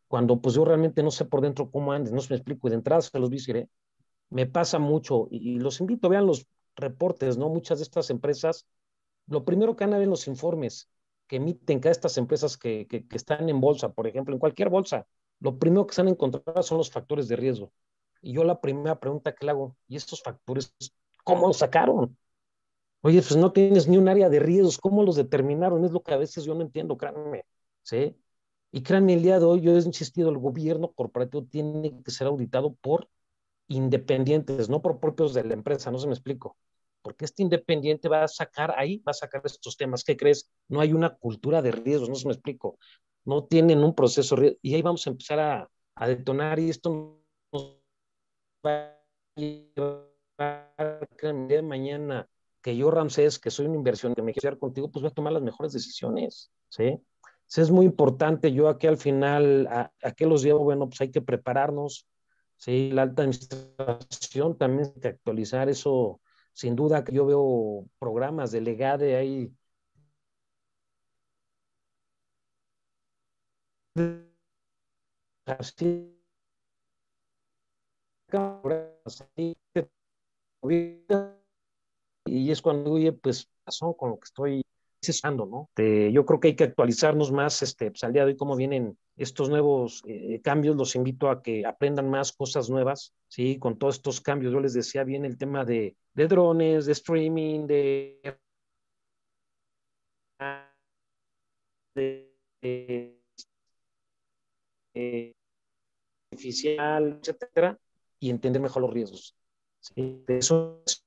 cuando 0.08 0.40
pues 0.40 0.56
yo 0.56 0.64
realmente 0.64 1.04
no 1.04 1.12
sé 1.12 1.26
por 1.26 1.42
dentro 1.42 1.70
cómo 1.70 1.92
andes, 1.92 2.14
no 2.14 2.22
se 2.22 2.30
me 2.30 2.38
explico, 2.38 2.68
y 2.68 2.70
de 2.70 2.78
entrada 2.78 3.02
se 3.02 3.20
los 3.20 3.30
diré, 3.30 3.68
me 4.30 4.46
pasa 4.46 4.80
mucho, 4.80 5.28
y, 5.32 5.60
los 5.60 5.82
invito, 5.82 6.08
vean 6.08 6.26
los 6.26 6.48
reportes, 6.78 7.38
¿no? 7.38 7.50
Muchas 7.50 7.80
de 7.80 7.84
estas 7.84 8.10
empresas, 8.10 8.66
lo 9.28 9.44
primero 9.44 9.76
que 9.76 9.84
van 9.84 9.96
a 9.96 9.98
ver 9.98 10.08
los 10.08 10.26
informes, 10.30 10.90
que 11.28 11.36
emiten 11.36 11.82
cada 11.82 11.92
estas 11.92 12.18
empresas 12.18 12.56
que, 12.56 12.88
que, 12.88 13.06
que, 13.06 13.18
están 13.18 13.50
en 13.50 13.60
bolsa, 13.60 13.90
por 13.92 14.08
ejemplo, 14.08 14.34
en 14.34 14.40
cualquier 14.40 14.70
bolsa, 14.70 15.06
lo 15.42 15.60
primero 15.60 15.86
que 15.88 15.94
se 15.94 16.00
han 16.00 16.08
encontrado 16.08 16.64
son 16.64 16.78
los 16.78 16.90
factores 16.90 17.28
de 17.28 17.36
riesgo. 17.36 17.74
Y 18.22 18.32
yo 18.32 18.46
la 18.46 18.62
primera 18.62 18.98
pregunta 18.98 19.36
que 19.36 19.46
le 19.46 19.52
hago, 19.52 19.76
¿y 19.90 19.98
estos 19.98 20.24
factores 20.24 20.74
cómo 21.26 21.48
los 21.48 21.58
sacaron? 21.58 22.16
Oye, 23.06 23.22
pues 23.22 23.38
no 23.38 23.52
tienes 23.52 23.88
ni 23.88 23.98
un 23.98 24.10
área 24.10 24.30
de 24.30 24.40
riesgos, 24.40 24.78
¿cómo 24.80 25.04
los 25.04 25.16
determinaron? 25.16 25.86
Es 25.86 25.92
lo 25.92 26.02
que 26.02 26.14
a 26.14 26.18
veces 26.18 26.44
yo 26.44 26.56
no 26.56 26.62
entiendo, 26.62 26.98
créanme, 26.98 27.46
¿sí? 27.84 28.16
Y 28.72 28.82
créanme, 28.84 29.14
el 29.14 29.22
día 29.24 29.40
de 29.40 29.46
hoy 29.46 29.62
yo 29.62 29.72
he 29.78 29.82
insistido, 29.82 30.30
el 30.30 30.38
gobierno 30.40 30.92
corporativo 30.92 31.46
tiene 31.46 32.02
que 32.04 32.12
ser 32.12 32.28
auditado 32.28 32.74
por 32.76 33.10
independientes, 33.68 34.70
no 34.70 34.82
por 34.82 35.00
propios 35.00 35.34
de 35.36 35.44
la 35.44 35.54
empresa, 35.54 35.92
no 35.92 36.00
se 36.00 36.08
me 36.08 36.14
explico 36.14 36.58
porque 37.06 37.26
este 37.26 37.44
independiente 37.44 38.10
va 38.10 38.24
a 38.24 38.28
sacar 38.28 38.74
ahí, 38.76 38.98
va 38.98 39.12
a 39.12 39.14
sacar 39.14 39.44
estos 39.46 39.78
temas. 39.78 40.04
¿Qué 40.04 40.18
crees? 40.18 40.52
No 40.68 40.82
hay 40.82 40.92
una 40.92 41.16
cultura 41.16 41.62
de 41.62 41.72
riesgos, 41.72 42.10
no 42.10 42.16
se 42.16 42.26
me 42.26 42.34
explico. 42.34 42.80
No 43.26 43.44
tienen 43.44 43.84
un 43.84 43.94
proceso 43.94 44.36
y 44.60 44.74
ahí 44.74 44.82
vamos 44.82 45.06
a 45.06 45.12
empezar 45.12 45.40
a, 45.40 45.70
detonar 46.08 46.58
y 46.58 46.72
esto 46.72 47.22
nos 47.54 47.80
va 48.66 48.88
a 48.88 49.40
llevar 49.40 50.10
el 51.22 51.48
día 51.48 51.58
de 51.58 51.62
mañana 51.62 52.28
que 52.66 52.76
yo, 52.76 52.90
Ramsés, 52.90 53.38
que 53.38 53.52
soy 53.52 53.68
una 53.68 53.76
inversión, 53.76 54.16
que 54.16 54.24
me 54.24 54.34
quiero 54.34 54.58
contigo, 54.58 54.90
pues 54.90 55.04
voy 55.04 55.12
a 55.12 55.14
tomar 55.14 55.34
las 55.34 55.44
mejores 55.44 55.72
decisiones, 55.72 56.52
¿sí? 56.68 57.00
es 57.56 57.70
muy 57.70 57.86
importante, 57.86 58.52
yo 58.52 58.70
aquí 58.70 58.88
al 58.88 58.98
final, 58.98 59.68
¿a, 59.68 59.92
a 60.02 60.12
qué 60.14 60.26
los 60.26 60.42
llevo? 60.42 60.64
Bueno, 60.64 60.90
pues 60.90 61.00
hay 61.02 61.12
que 61.12 61.22
prepararnos, 61.22 62.08
¿sí? 62.58 62.90
La 62.92 63.04
alta 63.04 63.22
administración 63.22 64.58
también 64.58 64.92
hay 64.96 65.00
que 65.00 65.08
actualizar 65.10 65.70
eso, 65.70 66.22
sin 66.54 66.76
duda 66.76 67.04
que 67.04 67.14
yo 67.14 67.28
veo 67.28 67.86
programas 68.00 68.52
de 68.52 68.62
legade 68.62 69.16
ahí. 69.16 69.54
Así, 75.46 76.16
y 82.26 82.52
es 82.52 82.62
cuando, 82.62 82.92
oye, 82.92 83.14
pues 83.14 83.50
pasó 83.64 83.94
con 83.96 84.12
lo 84.12 84.20
que 84.20 84.26
estoy 84.26 84.62
cesando, 85.02 85.46
¿no? 85.46 85.70
Eh, 85.78 86.12
yo 86.12 86.26
creo 86.26 86.40
que 86.40 86.48
hay 86.50 86.56
que 86.56 86.64
actualizarnos 86.64 87.32
más, 87.32 87.62
este, 87.62 87.92
pues, 87.92 88.04
al 88.04 88.14
día 88.14 88.24
de 88.24 88.32
hoy, 88.32 88.38
cómo 88.38 88.56
vienen 88.56 88.98
estos 89.16 89.50
nuevos 89.50 90.02
eh, 90.08 90.42
cambios, 90.42 90.76
los 90.76 90.96
invito 90.96 91.30
a 91.30 91.42
que 91.44 91.66
aprendan 91.66 92.10
más 92.10 92.32
cosas 92.32 92.70
nuevas, 92.70 93.14
¿sí? 93.28 93.60
Con 93.60 93.78
todos 93.78 93.96
estos 93.96 94.20
cambios, 94.22 94.52
yo 94.52 94.60
les 94.60 94.74
decía 94.74 95.04
bien 95.04 95.24
el 95.26 95.38
tema 95.38 95.64
de, 95.64 95.96
de 96.14 96.28
drones, 96.28 96.88
de 96.88 96.92
streaming, 96.94 97.68
de, 97.68 98.20
de, 101.94 102.36
de, 102.62 103.22
de 104.94 105.36
artificial, 106.32 107.20
etcétera, 107.22 107.78
y 108.20 108.30
entender 108.32 108.62
mejor 108.62 108.82
los 108.82 108.94
riesgos. 108.94 109.36
¿sí? 109.80 110.24
De 110.26 110.38
eso 110.40 110.82
es 110.86 111.06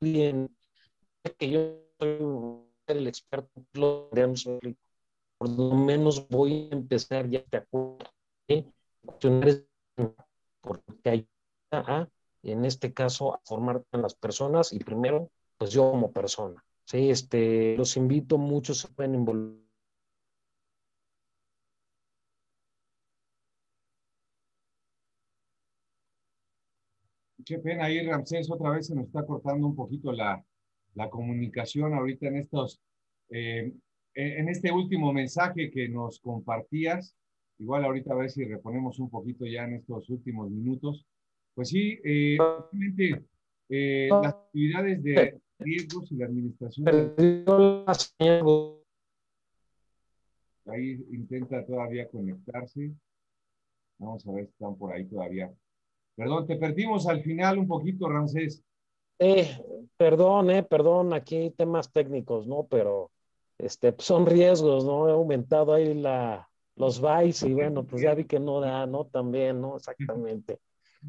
que 0.00 1.50
yo 1.50 1.80
soy 1.98 2.66
el 2.86 3.06
experto, 3.06 3.62
por 5.38 5.48
lo 5.50 5.74
menos 5.74 6.28
voy 6.28 6.68
a 6.70 6.74
empezar 6.74 7.28
ya 7.28 7.44
de 7.50 7.58
acuerdo, 7.58 7.98
porque 10.62 11.10
ayuda 11.10 11.28
a 11.72 12.08
en 12.44 12.64
este 12.64 12.92
caso, 12.92 13.34
a 13.34 13.40
formar 13.44 13.82
a 13.92 13.98
las 13.98 14.14
personas 14.14 14.72
y 14.72 14.78
primero, 14.78 15.30
pues 15.56 15.70
yo 15.70 15.90
como 15.90 16.12
persona. 16.12 16.62
Sí, 16.84 17.10
este, 17.10 17.76
los 17.76 17.96
invito, 17.96 18.36
muchos 18.36 18.78
se 18.78 18.88
pueden 18.88 19.14
involucrar 19.14 19.63
Qué 27.44 27.58
pena 27.58 27.84
ahí, 27.84 28.06
Ramsés, 28.06 28.50
otra 28.50 28.70
vez 28.70 28.86
se 28.86 28.94
nos 28.94 29.06
está 29.06 29.24
cortando 29.26 29.66
un 29.66 29.74
poquito 29.74 30.12
la, 30.12 30.42
la 30.94 31.10
comunicación 31.10 31.94
ahorita 31.94 32.28
en 32.28 32.36
estos, 32.36 32.80
eh, 33.30 33.72
en 34.14 34.48
este 34.48 34.72
último 34.72 35.12
mensaje 35.12 35.70
que 35.70 35.88
nos 35.88 36.20
compartías. 36.20 37.14
Igual 37.58 37.84
ahorita 37.84 38.12
a 38.12 38.16
ver 38.16 38.30
si 38.30 38.44
reponemos 38.44 38.98
un 38.98 39.10
poquito 39.10 39.46
ya 39.46 39.64
en 39.64 39.74
estos 39.74 40.08
últimos 40.10 40.50
minutos. 40.50 41.06
Pues 41.54 41.68
sí, 41.68 41.98
eh, 42.04 42.36
eh 43.68 44.08
las 44.10 44.34
actividades 44.34 45.02
de 45.02 45.40
riesgos 45.58 46.10
y 46.10 46.16
la 46.16 46.26
administración. 46.26 46.86
Ahí 50.66 51.04
intenta 51.12 51.64
todavía 51.66 52.08
conectarse. 52.08 52.90
Vamos 53.98 54.26
a 54.26 54.32
ver 54.32 54.46
si 54.46 54.52
están 54.52 54.76
por 54.76 54.92
ahí 54.92 55.04
todavía. 55.04 55.52
Perdón, 56.16 56.46
te 56.46 56.56
perdimos 56.56 57.06
al 57.08 57.22
final 57.22 57.58
un 57.58 57.66
poquito, 57.66 58.08
Ramsés. 58.08 58.62
Eh, 59.18 59.58
perdón, 59.96 60.50
eh, 60.50 60.62
perdón, 60.62 61.12
aquí 61.12 61.50
temas 61.56 61.92
técnicos, 61.92 62.46
¿no? 62.46 62.66
Pero 62.68 63.10
este, 63.58 63.94
son 63.98 64.26
riesgos, 64.26 64.84
¿no? 64.84 65.08
He 65.08 65.12
aumentado 65.12 65.72
ahí 65.74 65.94
la, 65.94 66.48
los 66.76 67.00
bytes 67.00 67.42
y 67.44 67.54
bueno, 67.54 67.84
pues 67.84 68.02
ya 68.02 68.14
vi 68.14 68.24
que 68.24 68.40
no 68.40 68.60
da, 68.60 68.86
¿no? 68.86 69.06
También, 69.06 69.60
¿no? 69.60 69.76
Exactamente. 69.76 70.58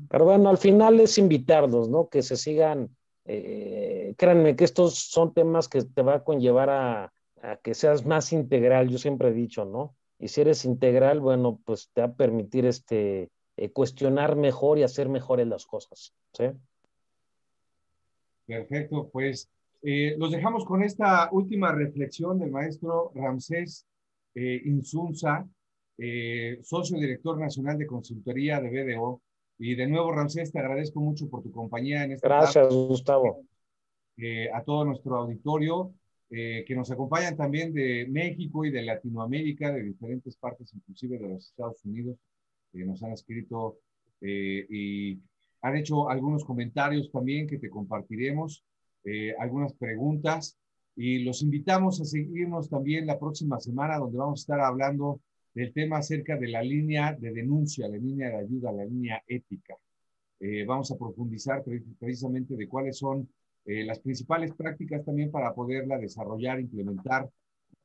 Pero 0.10 0.26
bueno, 0.26 0.50
al 0.50 0.58
final 0.58 1.00
es 1.00 1.18
invitarlos, 1.18 1.90
¿no? 1.90 2.10
Que 2.10 2.22
se 2.22 2.36
sigan, 2.36 2.96
eh, 3.26 4.14
créanme 4.18 4.56
que 4.56 4.66
estos 4.66 4.96
son 4.96 5.34
temas 5.34 5.68
que 5.68 5.84
te 5.84 6.02
va 6.02 6.16
a 6.16 6.24
conllevar 6.24 6.70
a, 6.70 7.14
a 7.42 7.58
que 7.58 7.74
seas 7.74 8.06
más 8.06 8.34
integral, 8.34 8.90
yo 8.90 8.98
siempre 8.98 9.30
he 9.30 9.34
dicho, 9.34 9.66
¿no? 9.66 9.96
Y 10.20 10.28
si 10.28 10.42
eres 10.42 10.66
integral, 10.66 11.20
bueno, 11.20 11.60
pues 11.66 11.90
te 11.94 12.02
va 12.02 12.08
a 12.08 12.14
permitir 12.14 12.66
este, 12.66 13.30
eh, 13.58 13.70
cuestionar 13.72 14.36
mejor 14.36 14.78
y 14.78 14.84
hacer 14.84 15.10
mejores 15.10 15.48
las 15.48 15.66
cosas. 15.66 16.14
¿sí? 16.34 16.46
Perfecto, 18.46 19.10
pues 19.12 19.50
eh, 19.82 20.16
los 20.18 20.32
dejamos 20.32 20.66
con 20.66 20.84
esta 20.84 21.30
última 21.32 21.72
reflexión 21.72 22.40
del 22.40 22.52
maestro 22.52 23.12
Ramsés 23.14 23.86
eh, 24.34 24.62
Insunza, 24.66 25.48
eh, 25.98 26.60
socio 26.64 26.98
director 26.98 27.40
nacional 27.40 27.78
de 27.78 27.86
consultoría 27.86 28.60
de 28.60 28.70
BDO. 28.70 29.22
Y 29.58 29.76
de 29.76 29.88
nuevo, 29.88 30.12
Ramsés, 30.12 30.52
te 30.52 30.60
agradezco 30.60 31.00
mucho 31.00 31.30
por 31.30 31.44
tu 31.44 31.52
compañía 31.52 32.04
en 32.04 32.14
esta 32.14 32.28
Gracias, 32.28 32.74
Gustavo. 32.74 33.44
a 34.54 34.64
todo 34.64 34.86
nuestro 34.86 35.16
auditorio, 35.16 35.94
que 36.30 36.76
nos 36.76 36.92
acompañan 36.92 37.38
también 37.38 37.72
de 37.72 38.08
México 38.10 38.66
y 38.66 38.72
de 38.72 38.82
Latinoamérica, 38.82 39.72
de 39.72 39.84
diferentes 39.84 40.36
partes, 40.36 40.74
inclusive 40.74 41.18
de 41.18 41.30
los 41.30 41.46
Estados 41.46 41.86
Unidos, 41.86 42.18
que 42.76 42.86
nos 42.86 43.02
han 43.04 43.12
escrito 43.12 43.78
y 44.22 45.20
han 45.62 45.76
hecho 45.76 46.10
algunos 46.10 46.46
comentarios 46.46 47.12
también 47.12 47.48
que 47.48 47.58
te 47.58 47.70
compartiremos, 47.70 48.64
algunas 49.40 49.74
preguntas. 49.74 50.58
Y 50.96 51.20
los 51.20 51.42
invitamos 51.42 52.00
a 52.02 52.06
seguirnos 52.06 52.70
también 52.70 53.06
la 53.06 53.20
próxima 53.20 53.60
semana, 53.60 53.98
donde 53.98 54.18
vamos 54.18 54.40
a 54.40 54.44
estar 54.44 54.60
hablando 54.62 55.20
del 55.56 55.72
tema 55.74 55.98
acerca 55.98 56.38
de 56.38 56.50
la 56.50 56.62
línea 56.62 57.14
de 57.14 57.32
denuncia, 57.32 57.88
la 57.88 57.98
línea 57.98 58.30
de 58.30 58.38
ayuda, 58.38 58.72
la 58.72 58.86
línea 58.86 59.24
ética. 59.26 59.76
Eh, 60.40 60.66
vamos 60.66 60.92
a 60.92 60.98
profundizar 60.98 61.64
precisamente 61.98 62.56
de 62.56 62.68
cuáles 62.68 62.98
son 62.98 63.28
eh, 63.64 63.86
las 63.86 64.00
principales 64.00 64.54
prácticas 64.54 65.04
también 65.06 65.32
para 65.32 65.54
poderla 65.54 65.98
desarrollar, 65.98 66.60
implementar 66.60 67.30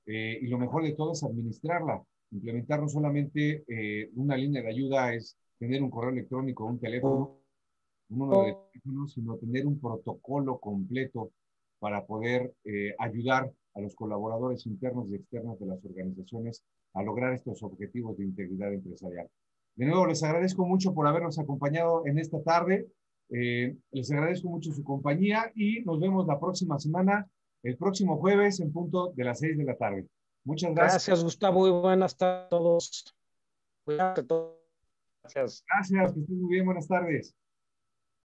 eh, 0.05 0.39
y 0.43 0.49
lo 0.49 0.59
mejor 0.59 0.83
de 0.83 0.93
todo 0.93 1.13
es 1.13 1.23
administrarla. 1.23 2.03
Implementar 2.33 2.81
no 2.81 2.89
solamente 2.89 3.65
una 4.15 4.37
línea 4.37 4.63
de 4.63 4.69
ayuda 4.69 5.13
es 5.15 5.37
tener 5.59 5.83
un 5.83 5.91
correo 5.91 6.11
electrónico, 6.11 6.65
un 6.65 6.79
teléfono, 6.79 7.41
un 8.09 8.19
número 8.19 8.43
de 8.45 8.57
teléfono, 8.73 9.09
sino 9.09 9.37
tener 9.37 9.67
un 9.67 9.81
protocolo 9.81 10.59
completo 10.59 11.33
para 11.81 12.07
poder 12.07 12.55
eh, 12.65 12.95
ayudar 12.99 13.51
a 13.75 13.81
los 13.81 13.95
colaboradores 13.97 14.67
internos 14.67 15.09
y 15.09 15.17
externos 15.17 15.59
de 15.59 15.67
las 15.67 15.85
organizaciones 15.85 16.63
a 16.95 17.03
lograr 17.03 17.33
estos 17.35 17.63
objetivos 17.63 18.17
de 18.17 18.25
integridad 18.25 18.73
empresarial. 18.73 19.29
De 19.77 19.87
nuevo, 19.87 20.07
les 20.07 20.23
agradezco 20.23 20.67
mucho 20.67 20.93
por 20.93 21.07
habernos 21.07 21.39
acompañado 21.39 22.07
en 22.07 22.19
esta 22.19 22.43
tarde. 22.43 22.87
Eh, 23.31 23.77
les 23.93 24.11
agradezco 24.11 24.49
mucho 24.49 24.73
su 24.73 24.85
compañía 24.85 25.51
y 25.55 25.81
nos 25.83 26.01
vemos 26.01 26.27
la 26.27 26.39
próxima 26.39 26.79
semana, 26.79 27.29
el 27.63 27.77
próximo 27.77 28.19
jueves 28.19 28.61
en 28.61 28.73
punto 28.73 29.13
de 29.15 29.25
las 29.25 29.39
seis 29.39 29.57
de 29.57 29.65
la 29.65 29.77
tarde. 29.77 30.07
Muchas 30.45 30.75
gracias. 30.75 31.07
Gracias, 31.07 31.25
Gustavo, 31.25 31.67
y 31.67 31.71
buenas 31.71 32.17
tardes 32.17 32.47
a 32.47 32.49
todos. 32.49 33.15
Gracias. 33.87 35.65
Gracias, 35.69 36.13
que 36.13 36.21
estén 36.21 36.41
muy 36.41 36.55
bien. 36.55 36.65
Buenas 36.65 36.89
tardes. 36.89 37.35